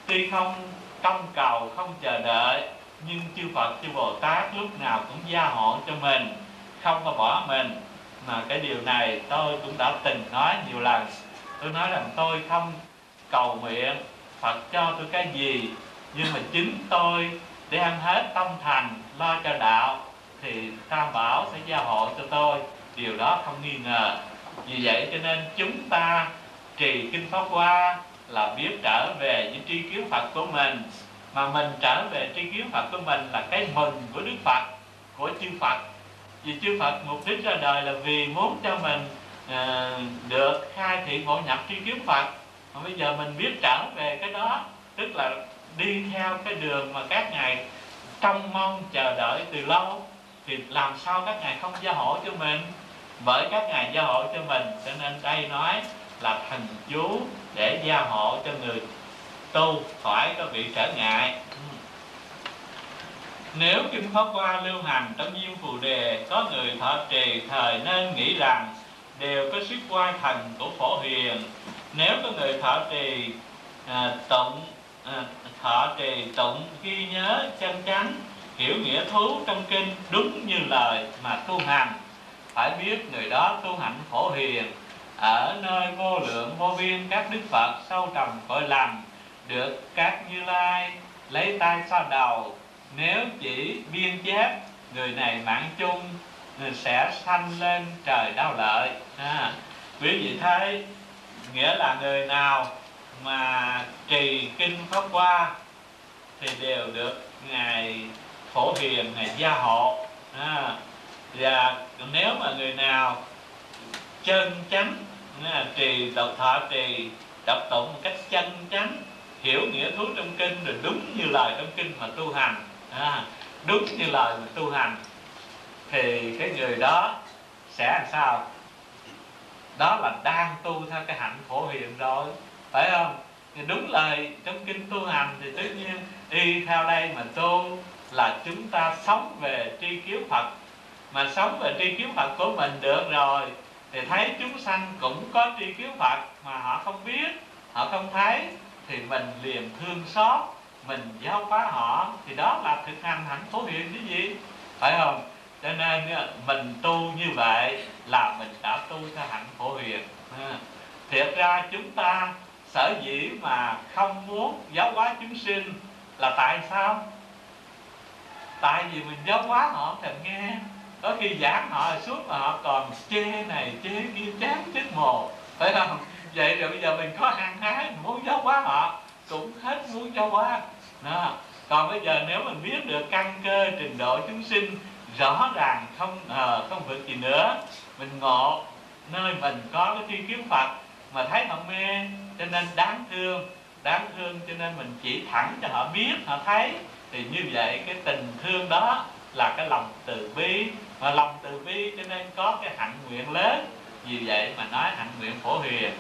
tuy 0.08 0.30
không 0.30 0.54
trong 1.02 1.28
cầu 1.36 1.72
không 1.76 1.94
chờ 2.02 2.20
đợi 2.20 2.62
nhưng 3.08 3.20
chư 3.38 3.44
Phật, 3.56 3.76
chư 3.84 3.90
Bồ 3.94 4.14
Tát 4.14 4.56
lúc 4.56 4.80
nào 4.80 5.04
cũng 5.08 5.32
gia 5.32 5.46
hộ 5.46 5.80
cho 5.88 5.94
mình, 6.02 6.34
không 6.84 7.02
có 7.06 7.12
bỏ 7.12 7.46
mình. 7.48 7.82
Mà 8.28 8.44
cái 8.48 8.60
điều 8.60 8.82
này 8.82 9.22
tôi 9.30 9.58
cũng 9.66 9.74
đã 9.78 9.94
từng 10.04 10.24
nói 10.32 10.56
nhiều 10.70 10.80
lần. 10.80 11.06
Tôi 11.62 11.72
nói 11.72 11.90
rằng 11.90 12.10
tôi 12.16 12.42
không 12.50 12.74
cầu 13.32 13.56
nguyện 13.56 13.96
Phật 14.40 14.72
cho 14.72 14.94
tôi 14.98 15.08
cái 15.12 15.30
gì, 15.34 15.70
nhưng 16.14 16.34
mà 16.34 16.40
chính 16.52 16.86
tôi 16.90 17.40
đem 17.70 17.92
hết 18.00 18.32
tâm 18.36 18.48
thành 18.64 18.90
lo 19.20 19.36
cho 19.44 19.58
đạo 19.58 19.98
thì 20.42 20.70
tam 20.90 21.14
bảo 21.14 21.48
sẽ 21.52 21.58
gia 21.66 21.78
hộ 21.78 22.10
cho 22.18 22.24
tôi. 22.30 22.60
Điều 22.96 23.18
đó 23.18 23.42
không 23.46 23.56
nghi 23.64 23.78
ngờ. 23.84 24.18
Vì 24.68 24.80
vậy 24.84 25.08
cho 25.12 25.18
nên 25.24 25.40
chúng 25.58 25.90
ta 25.90 26.28
trì 26.78 27.10
kinh 27.12 27.28
pháp 27.32 27.44
hoa 27.50 27.98
là 28.28 28.56
biết 28.58 28.80
trở 28.84 29.14
về 29.20 29.52
những 29.54 29.64
tri 29.68 29.82
kiến 29.82 30.10
phật 30.10 30.30
của 30.34 30.46
mình 30.46 30.84
mà 31.34 31.50
mình 31.50 31.72
trở 31.82 32.04
về 32.12 32.30
tri 32.36 32.42
kiến 32.52 32.70
phật 32.72 32.86
của 32.92 33.02
mình 33.06 33.30
là 33.32 33.44
cái 33.52 33.68
mừng 33.76 34.02
của 34.14 34.22
đức 34.22 34.36
phật 34.44 34.64
của 35.18 35.30
chư 35.42 35.48
phật. 35.60 35.80
Vì 36.44 36.54
chư 36.62 36.78
phật 36.80 37.00
mục 37.06 37.22
đích 37.26 37.44
ra 37.44 37.56
đời 37.62 37.82
là 37.82 37.94
vì 38.04 38.28
muốn 38.28 38.60
cho 38.64 38.78
mình 38.78 39.08
uh, 39.48 40.30
được 40.30 40.72
khai 40.76 41.04
thị 41.06 41.24
ngộ 41.24 41.42
nhập 41.46 41.60
tri 41.70 41.76
kiến 41.76 42.00
phật. 42.06 42.26
Mà 42.74 42.82
bây 42.84 42.94
giờ 42.94 43.16
mình 43.18 43.38
biết 43.38 43.52
trở 43.62 43.86
về 43.96 44.18
cái 44.22 44.32
đó 44.32 44.66
tức 44.96 45.16
là 45.16 45.32
đi 45.78 46.04
theo 46.14 46.38
cái 46.46 46.56
đường 46.56 46.94
mà 46.94 47.02
các 47.10 47.32
ngài 47.32 47.66
trông 48.22 48.54
mong 48.54 48.84
chờ 48.92 49.16
đợi 49.18 49.42
từ 49.54 49.66
lâu 49.66 50.08
thì 50.48 50.58
làm 50.70 50.94
sao 50.98 51.24
các 51.26 51.38
ngài 51.42 51.58
không 51.62 51.74
gia 51.82 51.94
hộ 51.94 52.18
cho 52.26 52.32
mình? 52.40 52.62
Bởi 53.26 53.48
các 53.52 53.64
ngài 53.70 53.92
gia 53.94 54.02
hộ 54.02 54.24
cho 54.24 54.42
mình 54.48 54.64
cho 54.86 54.92
nên 55.02 55.14
đây 55.22 55.48
nói 55.48 55.82
là 56.22 56.40
thành 56.50 56.68
chú 56.90 57.22
để 57.56 57.82
gia 57.86 58.02
hộ 58.02 58.38
cho 58.46 58.52
người 58.66 58.82
tu 59.52 59.82
khỏi 60.04 60.36
có 60.38 60.46
bị 60.54 60.66
trở 60.76 60.94
ngại. 60.94 61.36
Nếu 63.56 63.84
kinh 63.92 64.10
pháp 64.14 64.26
qua 64.34 64.62
lưu 64.62 64.82
hành 64.84 65.14
trong 65.18 65.34
viên 65.34 65.58
phù 65.58 65.78
đề 65.78 66.26
có 66.30 66.50
người 66.52 66.74
thọ 66.80 66.98
trì 67.10 67.42
thời 67.50 67.80
nên 67.86 68.16
nghĩ 68.16 68.34
rằng 68.34 68.76
đều 69.20 69.52
có 69.52 69.58
sức 69.70 69.78
quan 69.90 70.20
thành 70.22 70.54
của 70.60 70.70
phổ 70.78 71.00
hiền. 71.00 71.44
Nếu 71.94 72.14
có 72.24 72.32
người 72.32 72.62
thọ 72.62 72.80
trì 72.92 73.34
à, 73.88 74.16
tụng 74.30 74.62
à, 75.06 75.24
thọ 75.62 75.88
trì 75.98 76.26
tụng 76.36 76.64
ghi 76.84 77.08
nhớ 77.12 77.50
chân 77.60 77.84
chánh 77.86 78.14
hiểu 78.58 78.76
nghĩa 78.76 79.04
thú 79.12 79.42
trong 79.48 79.64
kinh 79.70 79.96
đúng 80.10 80.48
như 80.48 80.58
lời 80.68 81.06
mà 81.24 81.40
tu 81.48 81.62
hành 81.66 81.94
phải 82.54 82.72
biết 82.84 83.12
người 83.12 83.30
đó 83.30 83.60
tu 83.64 83.76
hạnh 83.76 84.00
phổ 84.12 84.32
hiền 84.32 84.72
ở 85.18 85.56
nơi 85.62 85.88
vô 85.98 86.20
lượng 86.20 86.56
vô 86.60 86.76
biên 86.78 87.08
các 87.10 87.32
đức 87.32 87.42
phật 87.50 87.74
sâu 87.90 88.10
trầm 88.16 88.30
cõi 88.48 88.62
lành 88.68 89.02
được 89.50 89.96
các 89.96 90.20
như 90.32 90.44
lai 90.44 90.92
lấy 91.30 91.58
tay 91.60 91.84
xoa 91.90 92.06
đầu. 92.10 92.56
Nếu 92.98 93.26
chỉ 93.42 93.82
biên 93.92 94.18
chép 94.24 94.60
người 94.96 95.12
này 95.12 95.40
mạng 95.46 95.70
chung 95.78 96.02
người 96.60 96.72
sẽ 96.74 97.12
sanh 97.26 97.52
lên 97.60 97.86
trời 98.06 98.32
đau 98.36 98.54
lợi. 98.58 98.90
À, 99.18 99.52
quý 100.02 100.18
vị 100.18 100.38
thấy 100.42 100.86
nghĩa 101.54 101.76
là 101.76 101.98
người 102.02 102.28
nào 102.28 102.68
mà 103.24 103.82
trì 104.08 104.50
kinh 104.58 104.78
pháp 104.90 105.04
qua 105.12 105.52
thì 106.42 106.48
đều 106.60 106.88
được 106.88 107.30
ngài 107.50 108.02
phổ 108.54 108.74
hiền 108.80 109.14
ngài 109.16 109.30
gia 109.38 109.52
hộ. 109.52 110.06
À, 110.40 110.76
và 111.34 111.76
nếu 112.14 112.36
mà 112.40 112.54
người 112.58 112.74
nào 112.74 113.24
chân 114.24 114.52
chánh 114.72 114.94
à, 115.44 115.66
trì 115.76 116.12
độc 116.16 116.30
thọ 116.38 116.60
trì 116.70 117.10
đọc 117.46 117.58
tụng 117.70 117.94
một 117.94 118.00
cách 118.04 118.16
chân 118.30 118.52
chánh 118.72 119.09
hiểu 119.44 119.62
nghĩa 119.62 119.92
thú 119.92 120.06
trong 120.18 120.32
kinh 120.38 120.66
rồi 120.66 120.76
đúng 120.84 121.18
như 121.18 121.26
lời 121.26 121.54
trong 121.58 121.68
kinh 121.76 121.94
mà 122.00 122.08
tu 122.18 122.34
hành. 122.34 122.56
À, 122.92 123.24
đúng 123.66 123.86
như 123.86 124.06
lời 124.06 124.38
mà 124.42 124.48
tu 124.56 124.72
hành. 124.72 124.96
Thì 125.92 126.36
cái 126.40 126.50
người 126.58 126.76
đó 126.76 127.16
sẽ 127.72 127.88
làm 128.00 128.06
sao? 128.12 128.48
Đó 129.78 130.00
là 130.02 130.16
đang 130.24 130.56
tu 130.64 130.84
theo 130.92 131.02
cái 131.08 131.18
hạnh 131.20 131.38
phổ 131.48 131.68
hiện 131.68 131.98
rồi 131.98 132.26
phải 132.72 132.90
không? 132.92 133.18
Thì 133.56 133.62
đúng 133.68 133.90
lời 133.90 134.32
trong 134.46 134.66
kinh 134.66 134.90
tu 134.90 135.06
hành 135.06 135.36
thì 135.42 135.52
tất 135.52 135.64
nhiên 135.78 136.06
y 136.30 136.66
theo 136.66 136.84
đây 136.84 137.10
mà 137.16 137.24
tu 137.36 137.78
là 138.12 138.40
chúng 138.46 138.68
ta 138.68 138.96
sống 139.04 139.38
về 139.42 139.78
tri 139.82 140.00
kiến 140.00 140.24
Phật. 140.30 140.50
Mà 141.12 141.32
sống 141.36 141.60
về 141.60 141.76
tri 141.80 141.96
kiến 141.96 142.14
Phật 142.16 142.36
của 142.38 142.52
mình 142.58 142.72
được 142.82 143.04
rồi 143.12 143.42
thì 143.92 144.02
thấy 144.10 144.32
chúng 144.40 144.60
sanh 144.60 144.94
cũng 145.00 145.24
có 145.34 145.52
tri 145.60 145.74
kiến 145.74 145.92
Phật 146.00 146.20
mà 146.46 146.58
họ 146.58 146.82
không 146.86 147.06
biết 147.06 147.28
họ 147.74 147.88
không 147.92 148.10
thấy 148.14 148.48
thì 148.90 148.98
mình 148.98 149.32
liền 149.44 149.70
thương 149.80 150.04
xót, 150.08 150.42
mình 150.88 151.18
giáo 151.22 151.46
hóa 151.46 151.68
họ, 151.72 152.14
thì 152.28 152.36
đó 152.36 152.62
là 152.64 152.84
thực 152.86 153.04
hành 153.04 153.26
hạnh 153.30 153.46
phổ 153.52 153.64
hiền 153.64 153.94
chứ 153.94 154.00
gì. 154.16 154.36
Phải 154.80 154.94
không? 154.98 155.22
Cho 155.64 155.70
nên 155.70 156.02
mình 156.48 156.74
tu 156.82 157.12
như 157.18 157.26
vậy 157.36 157.84
là 158.06 158.36
mình 158.40 158.56
đã 158.62 158.80
tu 158.90 158.98
theo 159.16 159.26
hạnh 159.30 159.46
phổ 159.58 159.76
hiền 159.76 160.04
thiệt 161.12 161.36
ra 161.38 161.64
chúng 161.72 161.92
ta, 161.92 162.34
sở 162.68 162.94
dĩ 163.04 163.30
mà 163.42 163.78
không 163.96 164.28
muốn 164.28 164.62
giáo 164.74 164.92
hóa 164.96 165.16
chúng 165.20 165.38
sinh 165.38 165.74
là 166.18 166.34
tại 166.38 166.60
sao? 166.70 167.04
Tại 168.62 168.84
vì 168.94 169.04
mình 169.04 169.18
giáo 169.28 169.42
hóa 169.42 169.70
họ 169.74 169.86
không 169.86 170.02
thèm 170.02 170.16
nghe. 170.24 170.56
Có 171.02 171.16
khi 171.20 171.38
giảng 171.42 171.70
họ, 171.70 171.92
suốt 172.06 172.28
mà 172.28 172.38
họ 172.38 172.60
còn 172.64 172.92
chê 173.10 173.44
này, 173.44 173.74
chê 173.84 173.90
kia, 174.16 174.32
chán 174.40 174.64
chết 174.74 174.84
mồ. 174.96 175.30
Phải 175.58 175.74
không? 175.74 175.98
Vậy 176.36 176.56
rồi 176.56 176.70
bây 176.70 176.82
giờ 176.82 176.98
mình 176.98 177.12
có 177.20 177.30
hăng 177.30 177.58
hái 177.58 177.92
muốn 178.04 178.22
giáo 178.26 178.42
hóa 178.42 178.62
họ 178.62 179.00
cũng 179.30 179.52
hết 179.64 179.84
muốn 179.94 180.16
giáo 180.16 180.30
hóa. 180.30 180.62
Đó. 181.04 181.34
còn 181.70 181.90
bây 181.90 182.00
giờ 182.00 182.26
nếu 182.28 182.44
mình 182.44 182.64
biết 182.64 182.86
được 182.86 183.06
căn 183.12 183.34
cơ 183.44 183.72
trình 183.80 183.98
độ 183.98 184.20
chúng 184.28 184.44
sinh 184.44 184.78
rõ 185.18 185.52
ràng 185.56 185.86
không 185.98 186.20
à, 186.30 186.60
không 186.70 186.82
vượt 186.88 187.08
gì 187.08 187.16
nữa 187.16 187.56
mình 188.00 188.10
ngộ 188.20 188.64
nơi 189.14 189.34
mình 189.42 189.62
có 189.74 189.96
cái 189.96 190.04
tri 190.10 190.28
kiến 190.28 190.48
phật 190.50 190.70
mà 191.14 191.26
thấy 191.30 191.46
họ 191.46 191.58
mê 191.70 192.08
cho 192.40 192.46
nên 192.46 192.66
đáng 192.76 193.04
thương 193.12 193.50
đáng 193.84 194.08
thương 194.18 194.40
cho 194.48 194.54
nên 194.60 194.78
mình 194.78 194.98
chỉ 195.04 195.24
thẳng 195.32 195.58
cho 195.62 195.68
họ 195.68 195.90
biết 195.94 196.14
họ 196.26 196.40
thấy 196.46 196.72
thì 197.12 197.24
như 197.32 197.42
vậy 197.54 197.80
cái 197.86 197.96
tình 198.06 198.34
thương 198.44 198.70
đó 198.70 199.06
là 199.34 199.54
cái 199.58 199.70
lòng 199.70 199.92
từ 200.06 200.30
bi. 200.36 200.68
Và 201.00 201.12
lòng 201.12 201.36
từ 201.44 201.60
bi 201.66 201.94
cho 201.98 202.04
nên 202.10 202.28
có 202.36 202.58
cái 202.64 202.74
hạnh 202.78 202.94
nguyện 203.10 203.32
lớn 203.32 203.66
vì 204.06 204.18
vậy 204.26 204.54
mà 204.58 204.66
nói 204.72 204.92
hạnh 204.98 205.12
nguyện 205.20 205.34
phổ 205.44 205.60
hiền 205.60 205.92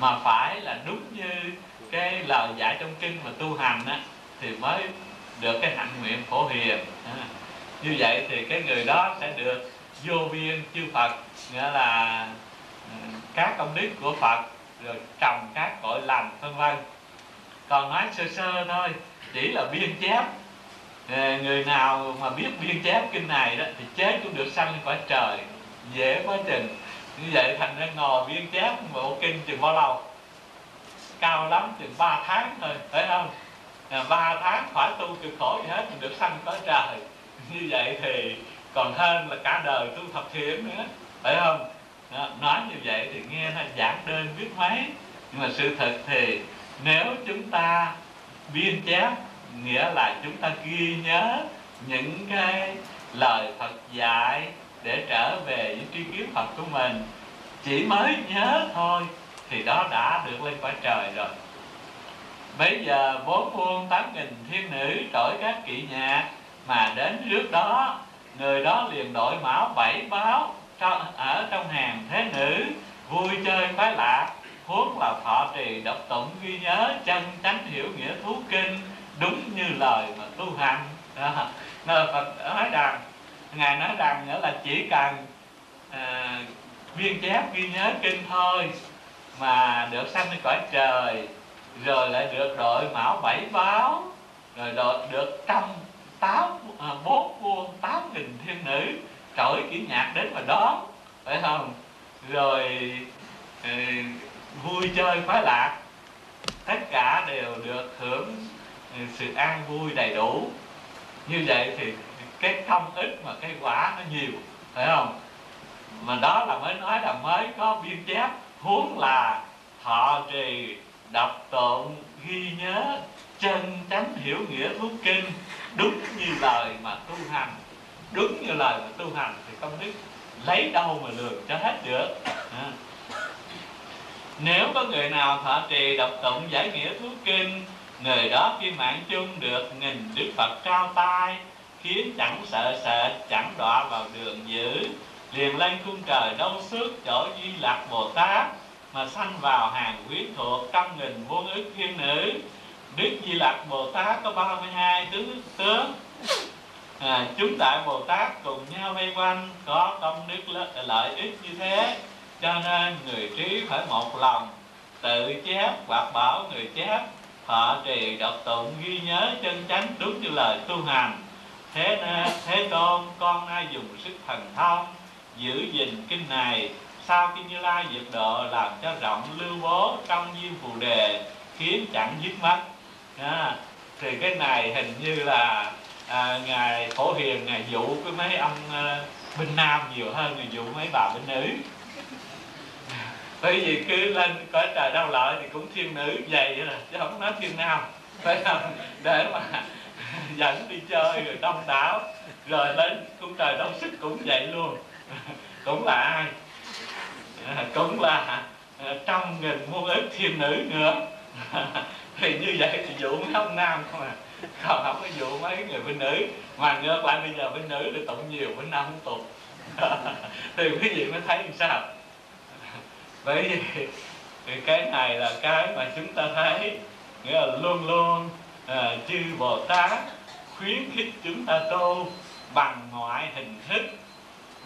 mà 0.00 0.18
phải 0.24 0.60
là 0.60 0.78
đúng 0.86 1.02
như 1.12 1.52
cái 1.90 2.22
lời 2.26 2.48
dạy 2.56 2.76
trong 2.80 2.94
kinh 3.00 3.18
mà 3.24 3.30
tu 3.38 3.56
hành 3.56 3.86
á 3.86 4.00
thì 4.40 4.56
mới 4.56 4.82
được 5.40 5.58
cái 5.62 5.76
hạnh 5.76 5.90
nguyện 6.00 6.22
phổ 6.30 6.48
hiền 6.48 6.78
như 7.82 7.96
vậy 7.98 8.26
thì 8.28 8.44
cái 8.44 8.62
người 8.62 8.84
đó 8.84 9.16
sẽ 9.20 9.32
được 9.36 9.70
vô 10.04 10.28
biên 10.32 10.62
chư 10.74 10.80
Phật 10.92 11.16
nghĩa 11.52 11.70
là 11.70 12.26
ừ, 12.90 13.18
các 13.34 13.54
công 13.58 13.74
đức 13.74 13.88
của 14.00 14.14
Phật 14.20 14.44
rồi 14.84 14.96
trồng 15.20 15.48
các 15.54 15.82
cội 15.82 16.02
lành 16.02 16.30
vân 16.40 16.54
vân. 16.56 16.76
Còn 17.68 17.88
nói 17.90 18.02
sơ 18.12 18.24
sơ 18.28 18.64
thôi 18.68 18.88
chỉ 19.34 19.48
là 19.48 19.64
biên 19.72 19.94
chép. 20.00 20.24
Người 21.42 21.64
nào 21.64 22.16
mà 22.20 22.30
biết 22.30 22.48
biên 22.60 22.82
chép 22.82 23.02
kinh 23.12 23.28
này 23.28 23.56
đó 23.56 23.64
thì 23.78 23.84
chết 23.96 24.20
cũng 24.22 24.36
được 24.36 24.48
sanh 24.52 24.78
cõi 24.84 24.96
trời 25.08 25.38
dễ 25.94 26.22
quá 26.26 26.36
chừng. 26.46 26.68
Như 27.18 27.28
vậy 27.32 27.56
thành 27.58 27.76
ra 27.78 27.86
ngồi 27.96 28.28
biên 28.28 28.46
chép 28.52 28.74
bộ 28.92 29.16
kinh 29.20 29.40
chừng 29.46 29.60
bao 29.60 29.74
lâu? 29.74 30.02
Cao 31.20 31.48
lắm 31.48 31.72
chừng 31.78 31.94
3 31.98 32.22
tháng 32.26 32.56
thôi 32.60 32.70
phải 32.90 33.04
không? 33.08 33.30
À, 33.90 34.04
3 34.08 34.36
tháng 34.42 34.68
khỏi 34.74 34.92
tu 34.98 35.16
cực 35.22 35.32
khổ 35.38 35.60
gì 35.62 35.68
hết 35.68 35.86
mình 35.90 36.00
được 36.00 36.16
sanh 36.20 36.38
có 36.44 36.56
trời 36.66 36.96
như 37.52 37.68
vậy 37.70 37.98
thì 38.02 38.36
còn 38.74 38.94
hơn 38.94 39.30
là 39.30 39.36
cả 39.44 39.62
đời 39.64 39.88
tu 39.96 40.02
thập 40.14 40.32
thiện 40.32 40.68
nữa 40.68 40.84
phải 41.22 41.36
không? 41.40 41.68
Đó, 42.14 42.28
nói 42.40 42.60
như 42.68 42.76
vậy 42.84 43.08
thì 43.12 43.20
nghe 43.30 43.50
nó 43.50 43.60
giảng 43.78 43.98
đơn 44.06 44.28
biết 44.38 44.48
mấy 44.56 44.78
nhưng 45.32 45.42
mà 45.42 45.48
sự 45.52 45.76
thật 45.78 45.92
thì 46.06 46.40
nếu 46.84 47.04
chúng 47.26 47.50
ta 47.50 47.92
biên 48.54 48.82
chép 48.86 49.10
nghĩa 49.64 49.90
là 49.90 50.16
chúng 50.24 50.36
ta 50.36 50.50
ghi 50.64 50.96
nhớ 51.04 51.38
những 51.86 52.26
cái 52.30 52.76
lời 53.14 53.52
Phật 53.58 53.72
dạy 53.92 54.42
để 54.82 55.06
trở 55.08 55.40
về 55.46 55.74
với 55.76 55.86
tri 55.94 56.04
kiến 56.04 56.30
Phật 56.34 56.46
của 56.56 56.66
mình 56.70 57.02
chỉ 57.64 57.84
mới 57.84 58.16
nhớ 58.34 58.68
thôi, 58.74 59.02
thì 59.50 59.62
đó 59.62 59.86
đã 59.90 60.24
được 60.26 60.42
lên 60.44 60.54
quả 60.60 60.72
trời 60.82 61.12
rồi 61.16 61.28
bây 62.58 62.84
giờ 62.84 63.18
bốn 63.26 63.56
muôn 63.56 63.88
tám 63.88 64.12
nghìn 64.14 64.34
thiên 64.50 64.70
nữ 64.70 65.02
đổi 65.12 65.34
các 65.40 65.66
kỵ 65.66 65.84
nhạc 65.90 66.28
mà 66.66 66.92
đến 66.96 67.26
trước 67.30 67.50
đó, 67.50 68.00
người 68.38 68.64
đó 68.64 68.88
liền 68.92 69.12
đổi 69.12 69.36
mão 69.42 69.72
bảy 69.76 70.02
báo 70.10 70.54
ở 71.16 71.46
trong 71.50 71.68
hàng 71.68 72.04
thế 72.10 72.24
nữ, 72.34 72.64
vui 73.10 73.30
chơi 73.44 73.68
khoái 73.76 73.94
lạc, 73.96 74.30
huống 74.66 74.98
là 74.98 75.14
thọ 75.24 75.48
trì 75.56 75.80
đọc 75.80 75.96
tụng 76.08 76.28
ghi 76.42 76.58
nhớ, 76.58 76.94
chân 77.04 77.22
chánh 77.42 77.58
hiểu 77.66 77.88
nghĩa 77.96 78.12
thú 78.24 78.36
kinh, 78.50 78.78
đúng 79.20 79.40
như 79.56 79.64
lời 79.78 80.06
mà 80.18 80.24
tu 80.36 80.46
hành 80.58 80.80
đó. 81.16 81.46
Nên 81.86 82.06
Phật 82.12 82.54
nói 82.54 82.70
rằng 82.70 83.00
ngài 83.54 83.76
nói 83.76 83.90
rằng 83.98 84.26
nữa 84.26 84.38
là 84.42 84.54
chỉ 84.64 84.86
cần 84.90 85.26
à, 85.90 86.38
viên 86.96 87.20
chép 87.20 87.54
ghi 87.54 87.68
nhớ 87.68 87.92
kinh 88.02 88.22
thôi 88.28 88.70
mà 89.40 89.88
được 89.90 90.08
sanh 90.08 90.30
lên 90.30 90.38
cõi 90.44 90.60
trời 90.72 91.28
rồi 91.84 92.10
lại 92.10 92.28
được 92.32 92.54
đội 92.58 92.84
mão 92.94 93.20
bảy 93.22 93.40
báo 93.52 94.04
rồi 94.56 94.72
đội 94.72 95.06
được 95.10 95.44
trăm 95.46 95.62
tám 96.20 96.58
à, 96.78 96.88
bốn 97.04 97.42
vuông 97.42 97.72
tám 97.80 98.14
nghìn 98.14 98.38
thiên 98.46 98.64
nữ 98.64 98.82
trỗi 99.36 99.62
kỹ 99.70 99.86
nhạc 99.88 100.12
đến 100.14 100.34
mà 100.34 100.40
đón 100.46 100.86
phải 101.24 101.38
không? 101.42 101.74
Rồi 102.30 102.92
ừ, 103.64 103.70
vui 104.62 104.90
chơi 104.96 105.20
khoái 105.26 105.42
lạc 105.42 105.78
tất 106.64 106.78
cả 106.90 107.24
đều 107.26 107.54
được 107.64 107.96
hưởng 108.00 108.46
sự 109.14 109.34
an 109.34 109.62
vui 109.68 109.90
đầy 109.94 110.14
đủ. 110.14 110.50
Như 111.26 111.44
vậy 111.46 111.72
thì 111.78 111.92
cái 112.42 112.62
công 112.68 112.90
ít 112.94 113.18
mà 113.24 113.32
cái 113.40 113.50
quả 113.60 113.94
nó 113.98 114.04
nhiều, 114.10 114.32
phải 114.74 114.86
không? 114.86 115.20
Mà 116.04 116.18
đó 116.22 116.44
là 116.48 116.58
mới 116.58 116.74
nói 116.74 117.00
là 117.02 117.12
mới 117.12 117.46
có 117.58 117.82
biên 117.84 118.04
chép, 118.06 118.28
huống 118.60 118.98
là 118.98 119.44
thọ 119.82 120.22
trì, 120.32 120.76
đọc 121.10 121.46
tụng, 121.50 121.96
ghi 122.26 122.50
nhớ, 122.58 122.98
chân 123.38 123.78
chánh 123.90 124.14
hiểu 124.24 124.38
nghĩa 124.50 124.68
thuốc 124.78 124.92
kinh. 125.04 125.24
Đúng 125.76 125.94
như 126.18 126.26
lời 126.40 126.74
mà 126.82 126.94
tu 127.08 127.14
hành, 127.30 127.50
đúng 128.12 128.46
như 128.46 128.52
lời 128.52 128.78
mà 128.80 128.88
tu 128.96 129.14
hành 129.14 129.34
thì 129.48 129.56
công 129.60 129.72
đức 129.80 129.92
lấy 130.46 130.70
đâu 130.72 131.00
mà 131.04 131.10
lường 131.16 131.42
cho 131.48 131.56
hết 131.56 131.78
được. 131.84 132.08
À. 132.62 132.66
nếu 134.44 134.68
có 134.74 134.84
người 134.84 135.10
nào 135.10 135.42
thọ 135.44 135.62
trì, 135.68 135.96
đọc 135.96 136.10
tụng, 136.22 136.42
giải 136.50 136.70
nghĩa 136.70 136.90
thuốc 137.00 137.12
kinh, 137.24 137.64
người 138.04 138.28
đó 138.28 138.56
khi 138.60 138.70
mạng 138.70 139.00
chung 139.08 139.28
được 139.40 139.72
nghìn 139.80 140.10
đức 140.14 140.32
phật 140.36 140.58
trao 140.64 140.92
tay 140.94 141.36
khiến 141.82 142.14
chẳng 142.18 142.42
sợ 142.46 142.80
sợ 142.84 143.10
chẳng 143.30 143.54
đọa 143.58 143.84
vào 143.84 144.04
đường 144.14 144.38
dữ. 144.46 144.88
Liền 145.32 145.58
lên 145.58 145.78
cung 145.86 146.02
trời 146.06 146.34
đâu 146.38 146.62
xước 146.70 147.04
chỗ 147.06 147.28
duy 147.42 147.50
lạc 147.60 147.84
bồ 147.90 148.08
tát 148.08 148.46
mà 148.92 149.08
sanh 149.08 149.32
vào 149.40 149.70
hàng 149.70 150.04
quyến 150.08 150.34
thuộc 150.36 150.64
trăm 150.72 150.98
nghìn 150.98 151.24
muôn 151.28 151.46
ức 151.46 151.64
thiên 151.76 151.96
nữ. 151.96 152.32
Đức 152.96 153.10
di 153.26 153.32
lặc 153.32 153.56
bồ 153.70 153.90
tát 153.90 154.22
có 154.22 154.32
32 154.32 155.08
tướng 155.12 155.42
tướng. 155.56 155.92
À, 156.98 157.26
chúng 157.38 157.58
đại 157.58 157.78
bồ 157.86 158.00
tát 158.00 158.44
cùng 158.44 158.64
nhau 158.70 158.94
vây 158.94 159.12
quanh 159.16 159.48
có 159.66 159.98
công 160.00 160.20
đức 160.28 160.60
lợi 160.86 161.14
ích 161.16 161.38
như 161.42 161.48
thế 161.58 161.96
cho 162.42 162.54
nên 162.64 162.96
người 163.06 163.30
trí 163.36 163.62
phải 163.68 163.86
một 163.88 164.18
lòng 164.18 164.48
tự 165.00 165.34
chép 165.46 165.72
hoặc 165.86 166.12
bảo 166.12 166.46
người 166.52 166.70
chép 166.74 167.00
họ 167.46 167.76
trì 167.84 168.16
đọc 168.16 168.34
tụng 168.44 168.72
ghi 168.84 169.00
nhớ 169.00 169.30
chân 169.42 169.64
chánh 169.68 169.86
đúng 169.98 170.20
như 170.22 170.28
lời 170.28 170.58
tu 170.68 170.82
hành 170.84 171.18
thế 171.74 171.98
na, 172.02 172.28
thế 172.46 172.68
tôn 172.70 173.02
con 173.18 173.46
nay 173.46 173.66
dùng 173.72 173.84
sức 174.04 174.12
thần 174.26 174.52
thông 174.56 174.86
giữ 175.36 175.66
gìn 175.72 176.06
kinh 176.08 176.24
này? 176.28 176.70
Sau 177.06 177.32
kinh 177.36 177.48
như 177.48 177.58
lai 177.58 177.84
diệt 177.92 178.02
độ 178.12 178.44
làm 178.50 178.72
cho 178.82 178.94
rộng 179.00 179.22
lưu 179.38 179.56
bố 179.62 179.96
trong 180.08 180.26
duyên 180.42 180.54
phù 180.62 180.68
đề 180.78 181.24
khiến 181.58 181.86
chẳng 181.92 182.14
dứt 182.22 182.32
mất 182.40 182.58
à, 183.18 183.56
thì 184.00 184.16
cái 184.20 184.34
này 184.34 184.74
hình 184.74 184.94
như 185.00 185.14
là 185.14 185.72
à, 186.08 186.38
ngài 186.46 186.90
phổ 186.90 187.12
hiền 187.12 187.46
ngài 187.46 187.64
dụ 187.70 187.96
cái 188.04 188.12
mấy 188.12 188.36
ông 188.36 188.56
à, 188.72 189.04
bên 189.38 189.48
nam 189.56 189.80
nhiều 189.96 190.12
hơn 190.14 190.36
ngài 190.36 190.48
dụ 190.50 190.62
mấy 190.76 190.88
bà 190.92 191.10
bên 191.14 191.22
nữ. 191.26 191.48
Bởi 193.42 193.60
vì 193.60 193.84
cứ 193.88 193.96
lên 193.96 194.46
cõi 194.52 194.66
trời 194.74 194.90
đau 194.94 195.10
lợi 195.10 195.36
thì 195.42 195.48
cũng 195.52 195.66
thiên 195.74 195.94
nữ 195.94 196.16
vậy 196.28 196.56
là 196.56 196.74
chứ 196.92 196.98
không 196.98 197.20
nói 197.20 197.32
thiên 197.40 197.56
nam. 197.56 197.80
Phải 198.22 198.38
không? 198.44 198.76
Để 199.02 199.26
mà 199.32 199.62
dẫn 200.36 200.68
đi 200.68 200.76
chơi 200.88 201.24
rồi 201.24 201.36
đông 201.40 201.64
đảo. 201.66 202.00
Rồi 202.48 202.68
đến 202.76 203.04
cung 203.20 203.34
trời 203.38 203.56
đông 203.58 203.74
sức 203.80 203.90
cũng 204.00 204.18
vậy 204.24 204.46
luôn. 204.46 204.76
Cũng 205.64 205.84
là 205.84 205.94
ai? 205.94 206.26
À, 207.46 207.64
cũng 207.74 208.00
là 208.00 208.42
à, 208.78 208.94
trong 209.06 209.40
nghìn 209.40 209.66
muôn 209.70 209.84
ức 209.84 210.08
thiên 210.16 210.38
nữ 210.38 210.64
nữa. 210.70 211.06
Thì 212.20 212.38
như 212.38 212.56
vậy 212.58 212.84
thì 212.88 212.94
vụ 213.04 213.16
mấy 213.16 213.32
ông 213.34 213.56
nam 213.56 213.84
không 213.92 214.00
à. 214.00 214.12
Còn 214.68 214.84
không 214.84 215.02
có 215.02 215.08
vụ 215.18 215.38
mấy 215.38 215.56
người 215.56 215.80
bên 215.80 215.98
nữ. 215.98 216.26
Mà 216.56 216.80
ngược 216.82 217.04
lại 217.04 217.20
bây 217.20 217.34
giờ 217.38 217.50
bên 217.50 217.68
nữ 217.68 217.90
thì 217.94 218.06
tụng 218.06 218.30
nhiều 218.30 218.48
bên 218.56 218.70
nam 218.70 218.84
không 218.84 219.00
tụng 219.04 219.26
thì 220.56 220.68
quý 220.68 220.88
vị 220.94 221.06
mới 221.12 221.20
thấy 221.26 221.38
làm 221.38 221.52
sao? 221.58 221.82
Bởi 223.24 223.42
vì 223.42 223.86
thì 224.46 224.60
cái 224.66 224.90
này 224.90 225.18
là 225.18 225.32
cái 225.42 225.68
mà 225.76 225.86
chúng 225.96 226.12
ta 226.14 226.28
thấy. 226.34 226.78
Nghĩa 227.24 227.32
là 227.32 227.46
luôn 227.46 227.86
luôn 227.86 228.30
à, 228.66 228.96
chư 229.08 229.18
bồ 229.38 229.66
tát 229.66 229.98
khuyến 230.58 230.90
khích 230.94 231.12
chúng 231.24 231.46
ta 231.46 231.60
tu 231.70 232.06
bằng 232.54 232.88
mọi 232.92 233.28
hình 233.34 233.60
thức 233.68 233.82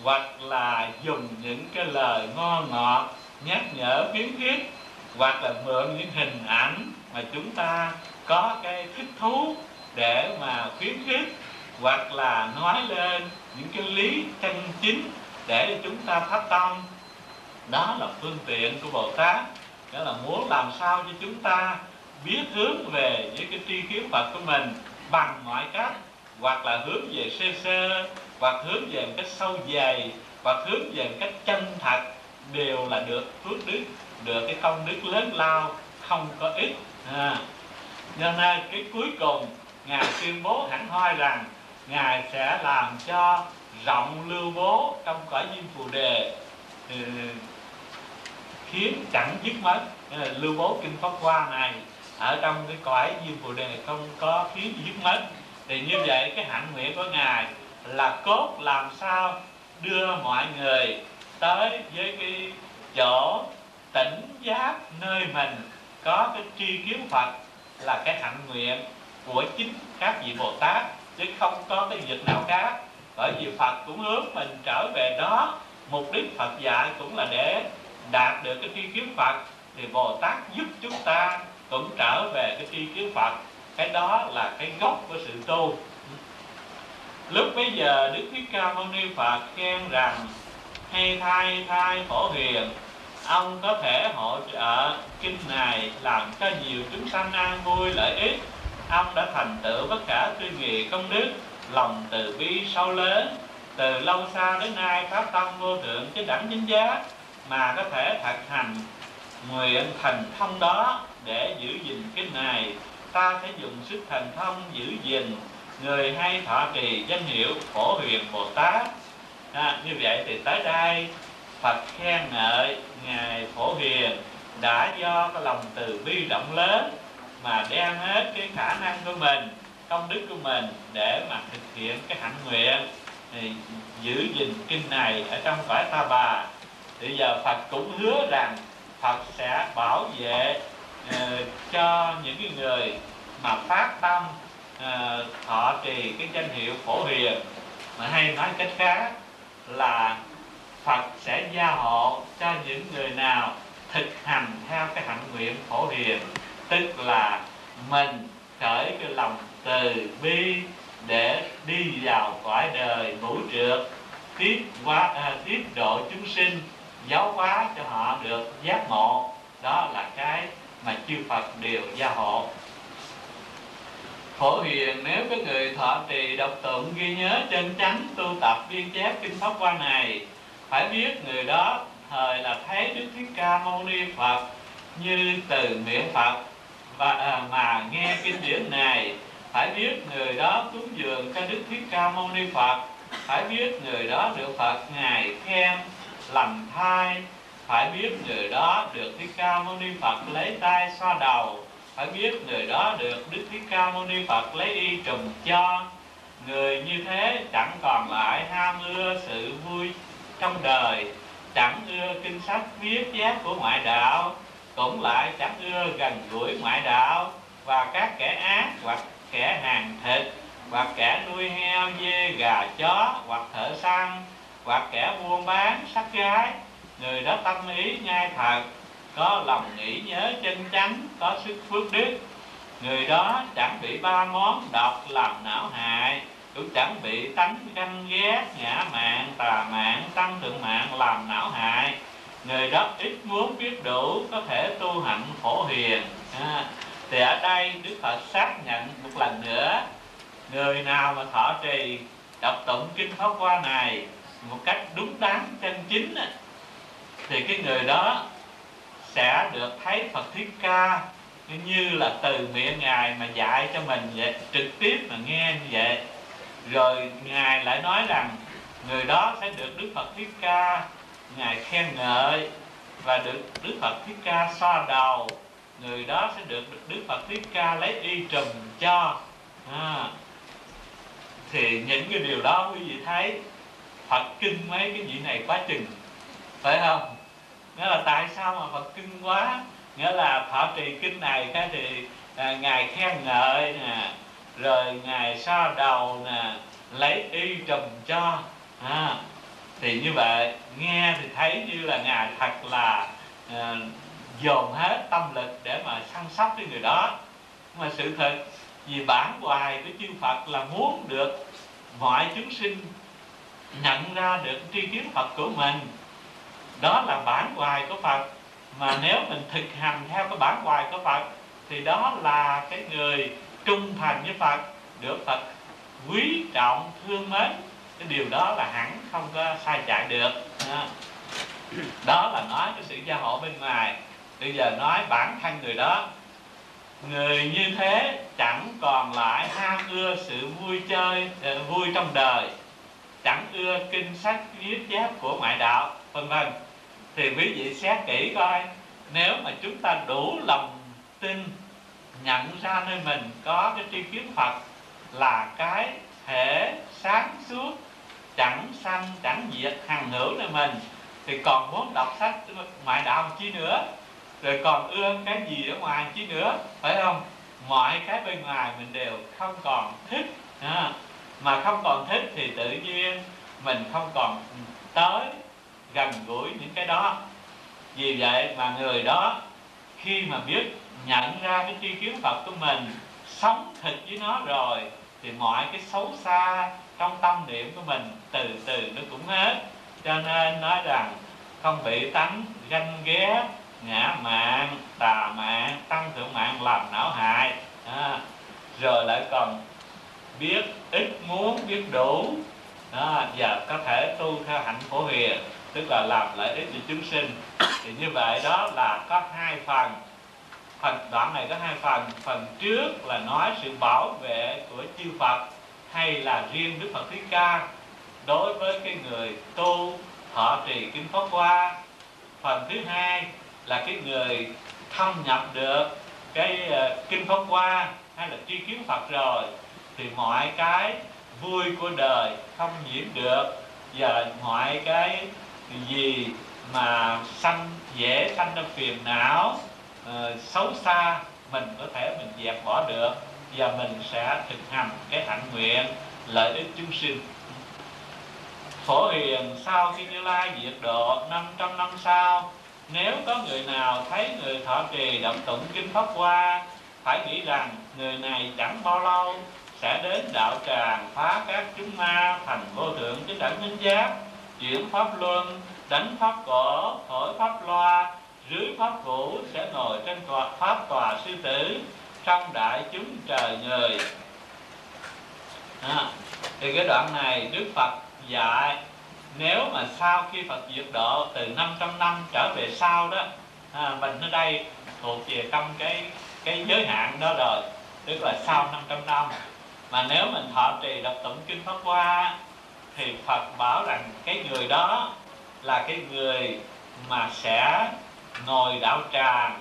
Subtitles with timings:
[0.02, 3.10] hoặc là dùng những cái lời ngon ngọt
[3.44, 4.70] nhắc nhở khuyến khích
[5.18, 7.92] hoặc là mượn những hình ảnh mà chúng ta
[8.26, 9.56] có cái thích thú
[9.94, 11.34] để mà khuyến khích
[11.80, 13.22] hoặc là nói lên
[13.58, 15.10] những cái lý chân chính
[15.46, 16.82] để chúng ta phát tâm.
[17.70, 19.40] Đó là phương tiện của Bồ Tát.
[19.92, 21.76] Đó là muốn làm sao cho chúng ta
[22.26, 24.74] biết hướng về những cái tri kiến Phật của mình
[25.10, 25.92] bằng mọi cách,
[26.40, 28.08] hoặc là hướng về sơ sơ,
[28.40, 30.10] hoặc hướng về một cách sâu dày,
[30.42, 32.02] hoặc hướng về một cách chân thật,
[32.52, 33.80] đều là được phước đức,
[34.24, 36.72] được cái công đức lớn lao, không có ít
[37.14, 37.38] à.
[38.20, 39.46] cho nên cái cuối cùng,
[39.86, 41.44] ngài tuyên bố hẳn hoi rằng
[41.88, 43.44] ngài sẽ làm cho
[43.86, 46.36] rộng lưu bố trong cõi diêm phù đề
[46.90, 46.96] ừ,
[48.70, 49.80] khiến chẳng dứt mất
[50.10, 51.72] ừ, lưu bố kinh pháp hoa này
[52.18, 55.20] ở trong cái cõi diêm phù đề không có khiến dứt mất
[55.68, 57.46] thì như vậy cái hạnh nguyện của ngài
[57.84, 59.40] là cốt làm sao
[59.82, 60.96] đưa mọi người
[61.38, 62.52] tới với cái
[62.96, 63.44] chỗ
[63.92, 65.70] tỉnh giác nơi mình
[66.04, 67.32] có cái tri kiến Phật
[67.80, 68.84] là cái hạnh nguyện
[69.26, 70.86] của chính các vị Bồ Tát,
[71.18, 72.80] chứ không có cái việc nào khác.
[73.16, 75.58] Bởi vì Phật cũng hướng mình trở về đó.
[75.90, 77.64] Mục đích Phật dạy cũng là để
[78.10, 79.34] đạt được cái tri kiến Phật.
[79.76, 83.32] Thì Bồ Tát giúp chúng ta cũng trở về cái tri kiến Phật,
[83.76, 85.78] cái đó là cái gốc của sự tu.
[87.30, 90.26] Lúc bây giờ Đức Thích Ca Mâu Ni Phật khen rằng,
[90.92, 92.70] hay thay thay phổ hiền,
[93.26, 98.20] ông có thể hỗ trợ kinh này làm cho nhiều chúng sanh an vui lợi
[98.20, 98.40] ích.
[98.90, 101.32] Ông đã thành tựu bất cả tư nghị công đức,
[101.72, 103.36] lòng từ bi sâu lớn.
[103.76, 107.04] Từ lâu xa đến nay pháp tâm vô thượng chứ đẳng chính giá
[107.48, 108.74] mà có thể thực hành
[109.50, 112.72] nguyện thành thông đó để giữ gìn kinh này
[113.12, 115.36] ta sẽ dùng sức thành thông giữ gìn.
[115.84, 118.86] Người hay thọ trì danh hiệu phổ huyền bồ tát.
[119.52, 121.08] À, như vậy thì tới đây
[121.62, 124.10] phật khen ngợi ngài phổ huyền
[124.60, 126.96] đã do cái lòng từ bi rộng lớn
[127.42, 129.48] mà đem hết cái khả năng của mình
[129.88, 132.88] công đức của mình để mà thực hiện cái hạnh nguyện.
[133.32, 133.52] Thì
[134.02, 136.44] giữ gìn kinh này ở trong cõi ta bà.
[137.00, 138.56] Bây giờ phật cũng hứa rằng
[139.00, 140.60] phật sẽ bảo vệ
[141.08, 141.14] uh,
[141.72, 142.94] cho những cái người
[143.42, 144.22] mà phát tâm
[144.76, 147.40] uh, thọ trì cái danh hiệu phổ hiền.
[147.98, 149.12] Mà hay nói cách khác
[149.68, 150.16] là
[150.84, 153.54] Phật sẽ gia hộ cho những người nào
[153.92, 156.18] thực hành theo cái hạnh nguyện phổ hiền
[156.68, 157.40] tức là
[157.90, 158.28] mình
[158.60, 160.56] khởi cái lòng từ bi
[161.06, 163.80] để đi vào cõi đời vũ trượt
[164.38, 166.60] tiếp qua à, tiếp độ chúng sinh
[167.08, 169.30] giáo hóa cho họ được giác ngộ.
[169.62, 170.42] Đó là cái
[170.84, 172.48] mà chư Phật đều gia hộ.
[174.38, 178.58] Phổ hiền nếu có người thọ trì đọc tụng ghi nhớ chân chánh tu tập
[178.70, 180.26] viên chép kinh pháp qua này
[180.68, 184.46] phải biết người đó thời là thấy Đức Thích Ca Mâu Ni Phật
[185.04, 186.34] như từ miệng Phật.
[186.98, 189.14] Và à, mà nghe kinh điển này
[189.52, 193.80] phải biết người đó cúng dường cho Đức Thích Ca Mâu Ni Phật phải biết
[193.84, 195.78] người đó được Phật ngài khen
[196.32, 197.22] lành thai,
[197.66, 201.58] phải biết người đó được Thích Ca Mâu Ni Phật lấy tay xoa đầu.
[201.94, 205.84] Phải biết người đó được Đức Thích Ca Mâu Ni Phật lấy y trùm cho.
[206.46, 209.90] Người như thế chẳng còn lại ham ưa sự vui
[210.40, 211.06] trong đời,
[211.54, 214.34] chẳng ưa kinh sách viết giác của ngoại đạo,
[214.76, 217.32] cũng lại chẳng ưa gần gũi ngoại đạo.
[217.64, 218.98] Và các kẻ ác hoặc
[219.32, 220.32] kẻ hàng thịt,
[220.70, 224.22] hoặc kẻ nuôi heo, dê, gà, chó, hoặc thợ săn
[224.66, 226.52] hoặc kẻ buôn bán sắc gái
[227.00, 228.62] người đó tâm ý ngay thật
[229.16, 232.18] có lòng nghĩ nhớ chân chánh có sức phước đức.
[232.82, 236.20] Người đó chẳng bị ba món độc làm não hại
[236.54, 241.50] cũng chẳng bị tánh ganh ghét ngã mạng tà mạng tăng thượng mạng làm não
[241.50, 241.94] hại.
[242.44, 246.02] Người đó ít muốn biết đủ có thể tu hạnh phổ hiền.
[246.40, 246.64] À,
[247.10, 249.82] thì ở đây đức phật xác nhận một lần nữa
[250.52, 251.98] người nào mà thọ trì
[252.40, 254.06] đọc tụng kinh pháp hoa này
[254.50, 256.14] một cách đúng đắn chân chính
[257.28, 258.26] thì cái người đó
[259.14, 261.00] sẽ được thấy phật thích ca
[261.64, 265.68] như là từ miệng ngài mà dạy cho mình vậy trực tiếp mà nghe như
[265.70, 265.98] vậy.
[266.70, 268.30] Rồi ngài lại nói rằng
[268.90, 270.84] người đó sẽ được đức phật thích ca
[271.36, 272.48] ngài khen ngợi
[273.04, 275.28] và được đức phật thích ca xoa đầu.
[275.80, 278.48] Người đó sẽ được đức phật thích ca lấy y trùm
[278.80, 279.20] cho.
[279.72, 280.08] À,
[281.52, 283.40] thì những cái điều đó quý vị thấy
[284.08, 285.86] phật kinh mấy cái vị này quá chừng.
[286.62, 287.14] Phải không?
[287.76, 289.60] Nghĩa là tại sao mà phật kinh quá?
[289.96, 294.10] Nghĩa là thọ trì kinh này cái thì à, ngài khen ngợi nè
[294.58, 296.52] rồi ngài so đầu nè
[296.92, 298.38] lấy y trùm cho.
[298.84, 299.16] À,
[299.80, 303.08] thì như vậy nghe thì thấy như là ngài thật là
[303.54, 303.74] à,
[304.40, 307.18] dồn hết tâm lực để mà săn sóc cái người đó.
[307.78, 308.44] Mà sự thật
[308.86, 311.46] vì bản hoài của chư Phật là muốn được
[312.00, 312.76] mọi chúng sinh
[313.82, 315.80] nhận ra được tri kiến Phật của mình.
[316.80, 318.26] Đó là bản hoài của Phật.
[318.80, 321.24] Mà nếu mình thực hành theo cái bản hoài của Phật,
[321.68, 323.30] thì đó là cái người
[323.64, 324.60] trung thành với Phật,
[325.00, 325.40] được Phật
[326.08, 327.52] quý trọng, thương mến.
[327.98, 330.30] Cái điều đó là hẳn không có sai chạy được.
[330.70, 330.86] À.
[332.06, 333.96] Đó là nói cái sự gia hộ bên ngoài.
[334.40, 336.08] Bây giờ nói bản thân người đó.
[337.10, 342.48] Người như thế chẳng còn lại ham ưa sự vui chơi ờ, vui trong đời
[343.26, 346.52] chẳng ưa kinh sách viết chép của ngoại đạo vân vân.
[347.16, 348.62] Thì quý vị xét kỹ coi
[349.12, 350.78] nếu mà chúng ta đủ lòng
[351.20, 351.44] tin
[352.24, 354.60] nhận ra nơi mình có cái tri kiến Phật
[355.12, 355.88] là cái
[356.26, 357.72] thể sáng suốt
[358.36, 360.70] chẳng sanh chẳng diệt hằng hữu nơi mình
[361.26, 362.34] thì còn muốn đọc sách
[362.84, 363.84] ngoại đạo chi nữa
[364.42, 367.22] rồi còn ưa cái gì ở ngoài chi nữa phải không?
[367.68, 370.26] Mọi cái bên ngoài mình đều không còn thích
[370.60, 370.92] à,
[371.46, 373.22] mà không còn thích thì tự nhiên
[373.64, 374.42] mình không còn
[374.94, 375.24] tới
[375.94, 377.16] gần gũi những cái đó.
[377.96, 379.40] Vì vậy mà người đó
[379.98, 382.94] khi mà biết nhận ra cái tri kiến phật của mình
[383.26, 384.80] sống thịt với nó rồi
[385.22, 389.54] thì mọi cái xấu xa trong tâm niệm của mình từ từ nó cũng hết.
[390.04, 391.12] Cho nên nói rằng
[391.62, 393.44] không bị tánh ganh ghét
[393.82, 397.52] ngã mạng tà mạng tăng thượng mạng làm não hại.
[397.86, 398.20] À,
[398.80, 399.60] rồi lại còn
[400.40, 402.34] biết ít muốn biết đủ.
[402.92, 405.38] Đó, và có thể tu theo hạnh phổ hiền
[405.72, 407.30] tức là làm lợi ích cho chúng sinh.
[407.58, 409.92] Thì như vậy đó là có hai phần.
[410.80, 412.02] Phần đoạn này có hai phần.
[412.22, 415.46] Phần trước là nói sự bảo vệ của chư Phật
[415.92, 417.68] hay là riêng Đức Phật Thích Ca.
[418.26, 419.98] Đối với cái người tu
[420.34, 421.76] thọ trì kinh pháp hoa.
[422.42, 423.24] Phần thứ hai
[423.66, 424.48] là cái người
[424.96, 425.88] thâm nhập được
[426.34, 429.42] cái ờ, uh, kinh pháp hoa hay là tri kiến Phật rồi
[429.96, 430.94] thì mọi cái
[431.42, 433.44] vui của đời không nhiễm được.
[433.98, 435.26] Và mọi cái
[435.88, 436.26] gì
[436.72, 439.58] mà sanh dễ sanh ra phiền não
[440.08, 441.20] uh, xấu xa
[441.52, 443.14] mình có thể mình dẹp bỏ được.
[443.56, 445.86] Và mình sẽ thực hành cái hạnh nguyện
[446.26, 447.20] lợi ích chúng sinh.
[448.84, 452.52] Phổ hiền sau khi như lai diệt độ 500 năm sau
[452.92, 456.66] nếu có người nào thấy người thọ trì động tụng kinh pháp hoa
[457.04, 459.34] phải nghĩ rằng người này chẳng bao lâu
[459.82, 464.10] sẽ đến đạo tràng phá các chúng ma thành vô thượng chánh đẳng minh giác
[464.60, 468.14] chuyển pháp luân đánh pháp cổ thổi pháp loa
[468.50, 471.80] dưới pháp vũ sẽ ngồi trên tòa, pháp tòa sư tử
[472.24, 473.98] trong đại chúng trời người.
[475.82, 476.06] À,
[476.60, 477.94] thì cái đoạn này đức phật
[478.28, 478.76] dạy
[479.38, 483.26] nếu mà sau khi phật diệt độ từ 500 năm trở về sau đó
[483.72, 484.64] à, mình ở đây
[485.02, 486.04] thuộc về trong cái
[486.44, 487.62] cái giới hạn đó rồi
[488.06, 489.26] tức là sau 500 năm
[489.90, 492.34] mà nếu mình thọ trì đọc tụng kinh pháp hoa
[492.96, 495.12] thì phật bảo rằng cái người đó
[495.62, 496.58] là cái người
[497.08, 497.88] mà sẽ
[498.46, 499.60] ngồi đạo tràng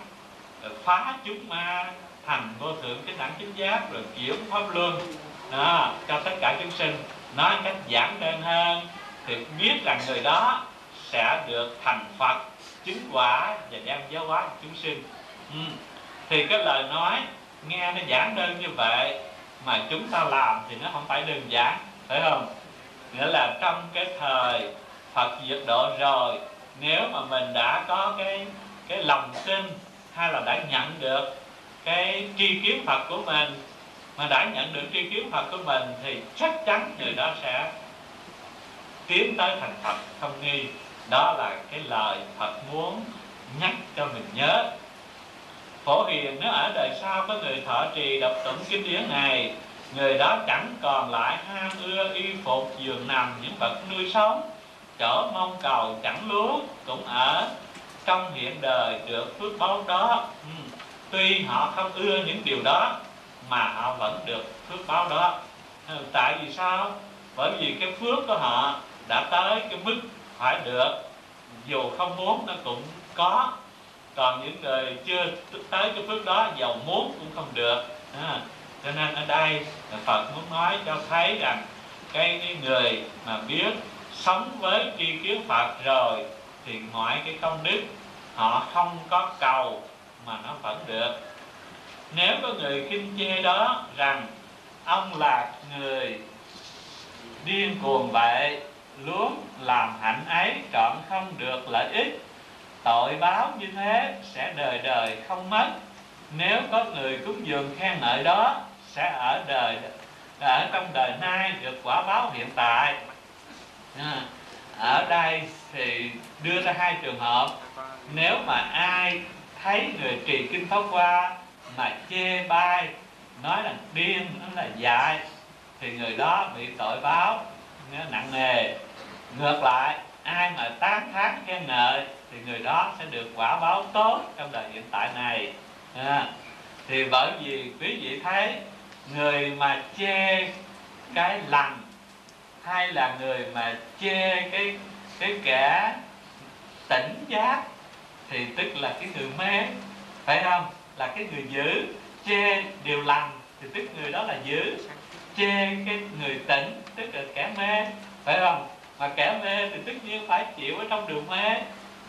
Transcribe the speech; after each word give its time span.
phá 0.84 1.14
chúng 1.26 1.50
ma 1.50 1.86
thành 2.26 2.54
vô 2.60 2.72
thượng 2.82 2.98
cái 3.06 3.16
đẳng 3.20 3.32
chính 3.40 3.54
giác 3.56 3.82
rồi 3.92 4.04
chuyển 4.18 4.36
pháp 4.52 4.76
luân 4.76 5.00
đó, 5.52 5.92
cho 6.08 6.20
tất 6.20 6.32
cả 6.42 6.58
chúng 6.62 6.72
sinh 6.72 7.04
nói 7.36 7.56
cách 7.64 7.76
giản 7.88 8.20
đơn 8.20 8.42
hơn 8.42 8.88
thì 9.28 9.46
biết 9.60 9.80
rằng 9.86 10.00
người 10.08 10.20
đó 10.24 10.64
sẽ 11.12 11.44
được 11.48 11.80
thành 11.84 12.06
phật 12.18 12.42
chứng 12.86 13.10
quả 13.12 13.58
và 13.72 13.78
đem 13.86 14.00
giáo 14.10 14.28
hóa 14.28 14.48
chúng 14.64 14.76
sinh 14.76 15.04
ừ. 15.54 15.60
thì 16.30 16.48
cái 16.48 16.60
lời 16.60 16.84
nói 16.84 17.22
nghe 17.68 17.92
nó 17.92 18.00
giản 18.08 18.36
đơn 18.36 18.62
như 18.62 18.68
vậy 18.78 19.20
mà 19.66 19.82
chúng 19.90 20.08
ta 20.08 20.24
làm 20.24 20.60
thì 20.70 20.76
nó 20.84 20.90
không 20.94 21.06
phải 21.08 21.22
đơn 21.22 21.42
giản, 21.50 21.78
phải 22.08 22.22
không? 22.22 22.48
Nghĩa 23.14 23.26
là 23.26 23.58
trong 23.62 23.84
cái 23.94 24.06
thời 24.20 24.74
Phật 25.14 25.38
diệt 25.50 25.60
độ 25.68 25.90
rồi, 26.00 26.40
nếu 26.80 27.02
mà 27.12 27.20
mình 27.30 27.54
đã 27.54 27.86
có 27.88 28.14
cái 28.18 28.46
cái 28.88 29.04
lòng 29.04 29.34
tin 29.46 29.80
hay 30.16 30.34
là 30.34 30.42
đã 30.46 30.60
nhận 30.72 30.92
được 31.00 31.36
cái 31.84 32.30
tri 32.38 32.60
kiến 32.60 32.84
Phật 32.86 33.06
của 33.10 33.22
mình, 33.26 33.64
mà 34.18 34.28
đã 34.28 34.48
nhận 34.54 34.74
được 34.74 34.84
tri 34.94 35.10
kiến 35.10 35.32
Phật 35.32 35.46
của 35.52 35.60
mình 35.66 35.82
thì 36.04 36.22
chắc 36.36 36.66
chắn 36.66 36.96
người 37.00 37.14
đó 37.14 37.34
sẽ 37.42 37.72
tiến 39.08 39.36
tới 39.38 39.58
thành 39.62 39.74
Phật 39.84 39.96
không 40.22 40.32
nghi. 40.42 40.66
Đó 41.10 41.36
là 41.38 41.56
cái 41.72 41.80
lời 41.80 42.18
Phật 42.38 42.54
muốn 42.72 43.04
nhắc 43.60 43.72
cho 43.96 44.06
mình 44.06 44.30
nhớ 44.34 44.72
phổ 45.86 46.06
hiền, 46.06 46.38
nếu 46.42 46.52
ở 46.52 46.72
đời 46.76 46.90
sau 47.02 47.26
có 47.28 47.38
người 47.38 47.64
thọ 47.66 47.86
trì 47.96 48.20
đọc 48.20 48.34
tụng 48.46 48.58
kinh 48.70 48.84
điển 48.84 49.10
này, 49.10 49.54
người 49.96 50.18
đó 50.18 50.38
chẳng 50.48 50.76
còn 50.82 51.12
lại 51.12 51.38
ham 51.48 51.72
ưa, 51.84 52.14
y 52.14 52.24
phục, 52.44 52.76
giường 52.80 53.08
nằm, 53.08 53.34
những 53.42 53.54
vật 53.60 53.78
nuôi 53.92 54.12
sống. 54.14 54.42
Chỗ 55.00 55.32
mong 55.34 55.56
cầu 55.62 56.00
chẳng 56.04 56.20
lúa 56.28 56.60
cũng 56.86 57.06
ở 57.06 57.50
trong 58.06 58.34
hiện 58.34 58.62
đời 58.62 59.00
được 59.08 59.40
phước 59.40 59.52
báo 59.60 59.84
đó. 59.88 60.28
Ừ. 60.44 60.78
tuy 61.12 61.42
họ 61.42 61.74
không 61.76 61.92
ưa 61.94 62.18
những 62.26 62.42
điều 62.44 62.58
đó, 62.64 63.00
mà 63.50 63.64
họ 63.64 63.96
vẫn 64.00 64.20
được 64.26 64.44
phước 64.70 64.88
báo 64.88 65.10
đó. 65.10 65.40
Ừ, 65.88 65.96
tại 66.14 66.36
vì 66.42 66.54
sao? 66.54 66.92
Bởi 67.36 67.52
vì 67.60 67.76
cái 67.80 67.94
phước 68.00 68.28
của 68.28 68.38
họ 68.38 68.76
đã 69.08 69.28
tới 69.32 69.60
cái 69.60 69.80
mức 69.84 69.96
phải 70.38 70.60
được, 70.66 70.92
dù 71.68 71.80
không 71.98 72.16
muốn 72.18 72.46
nó 72.48 72.54
cũng 72.64 72.82
có 73.14 73.54
còn 74.16 74.42
những 74.46 74.62
người 74.62 74.98
chưa 75.06 75.26
tới 75.70 75.92
cái 75.96 76.04
phước 76.08 76.26
đó 76.26 76.52
giàu 76.58 76.78
muốn 76.86 77.14
cũng 77.20 77.32
không 77.36 77.48
được. 77.54 77.84
À, 78.24 78.42
cho 78.84 78.92
nên 78.92 79.16
ở 79.16 79.26
đây 79.26 79.66
Phật 80.06 80.32
muốn 80.36 80.44
nói 80.50 80.78
cho 80.86 80.98
thấy 81.10 81.38
rằng 81.40 81.66
cái, 82.14 82.42
cái 82.44 82.58
người 82.64 83.04
mà 83.26 83.40
biết 83.48 83.74
sống 84.14 84.58
với 84.60 84.92
tri 84.98 85.18
kiến 85.24 85.44
Phật 85.48 85.84
rồi 85.84 86.26
thì 86.66 86.80
mọi 86.94 87.22
cái 87.26 87.38
công 87.42 87.64
đức 87.64 87.82
họ 88.36 88.68
không 88.74 88.98
có 89.10 89.32
cầu 89.40 89.82
mà 90.26 90.40
nó 90.44 90.54
vẫn 90.62 90.80
được. 90.88 91.12
Nếu 92.16 92.36
có 92.42 92.54
người 92.54 92.88
kinh 92.90 93.16
chê 93.18 93.42
đó 93.42 93.86
rằng 93.98 94.28
ông 94.86 95.20
là 95.20 95.52
người 95.78 96.20
điên 97.46 97.80
cuồng 97.84 98.12
vậy 98.12 98.60
luôn 99.06 99.42
làm 99.62 99.94
hạnh 100.02 100.26
ấy 100.30 100.54
trọn 100.74 100.98
không 101.10 101.34
được 101.38 101.70
lợi 101.70 101.94
ích 101.94 102.25
tội 102.86 103.16
báo 103.16 103.52
như 103.60 103.68
thế 103.76 104.16
sẽ 104.34 104.54
đời 104.56 104.80
đời 104.84 105.18
không 105.28 105.50
mất. 105.50 105.68
Nếu 106.38 106.62
có 106.72 106.84
người 106.84 107.20
cúng 107.26 107.48
dường 107.48 107.76
khen 107.80 108.00
ngợi 108.02 108.24
đó 108.24 108.62
sẽ 108.88 109.14
ở 109.20 109.44
đời 109.48 109.78
ở 110.40 110.68
trong 110.72 110.88
đời 110.94 111.12
nay 111.22 111.54
được 111.62 111.80
quả 111.84 112.02
báo 112.02 112.32
hiện 112.34 112.50
tại. 112.56 112.96
À, 113.98 114.22
ở 114.80 115.06
đây 115.10 115.42
thì 115.74 116.12
đưa 116.44 116.62
ra 116.62 116.74
hai 116.78 116.98
trường 117.02 117.20
hợp. 117.20 117.48
Nếu 118.14 118.38
mà 118.46 118.58
ai 118.74 119.22
thấy 119.64 119.90
người 120.02 120.20
trì 120.28 120.48
kinh 120.52 120.68
pháp 120.68 120.82
qua 120.92 121.38
mà 121.78 121.92
chê 122.10 122.44
bai 122.44 122.88
nói 123.44 123.64
là 123.64 123.74
điên 123.94 124.28
nó 124.42 124.62
là 124.62 124.68
dại 124.78 125.20
thì 125.82 125.92
người 125.92 126.18
đó 126.18 126.50
bị 126.58 126.68
tội 126.78 127.00
báo 127.02 127.40
nặng 128.12 128.28
nề. 128.34 128.74
Ngược 129.40 129.60
lại 129.64 129.98
ai 130.24 130.52
mà 130.58 130.70
tán 130.80 131.14
thán 131.14 131.44
khen 131.48 131.68
ngợi 131.68 132.06
thì 132.36 132.52
người 132.52 132.60
đó 132.60 132.94
sẽ 133.00 133.06
được 133.12 133.30
quả 133.36 133.60
báo 133.60 133.86
tốt 133.94 134.22
trong 134.38 134.52
đời 134.52 134.64
hiện 134.74 134.84
tại 134.92 135.10
này. 135.16 135.54
À, 135.96 136.28
thì 136.88 137.04
bởi 137.12 137.32
vì 137.44 137.72
quý 137.80 137.98
vị 138.02 138.20
thấy 138.24 138.54
người 139.16 139.52
mà 139.58 139.82
chê 139.98 140.48
cái 141.14 141.40
lành 141.48 141.78
hay 142.64 142.88
là 142.88 143.16
người 143.20 143.46
mà 143.54 143.76
chê 144.02 144.42
cái 144.52 144.78
cái 145.20 145.36
kẻ 145.44 145.94
tỉnh 146.90 147.26
giác 147.28 147.64
thì 148.30 148.46
tức 148.58 148.68
là 148.76 148.94
cái 149.00 149.10
người 149.18 149.30
mê 149.38 149.64
phải 150.26 150.44
không? 150.44 150.66
Là 150.98 151.08
cái 151.08 151.28
người 151.34 151.46
giữ 151.50 151.94
chê 152.26 152.64
điều 152.84 153.02
lành 153.02 153.30
thì 153.62 153.68
tức 153.74 153.90
người 154.02 154.12
đó 154.12 154.24
là 154.24 154.38
giữ 154.44 154.78
chê 155.38 155.76
cái 155.86 156.00
người 156.22 156.40
tỉnh 156.48 156.82
tức 156.96 157.16
là 157.16 157.22
kẻ 157.36 157.50
mê 157.58 157.86
phải 158.24 158.40
không? 158.40 158.68
Mà 159.00 159.10
kẻ 159.16 159.40
mê 159.44 159.70
thì 159.70 159.78
tất 159.86 159.94
nhiên 160.06 160.28
phải 160.28 160.46
chịu 160.58 160.78
ở 160.78 160.86
trong 160.90 161.08
đường 161.08 161.26
mê 161.30 161.62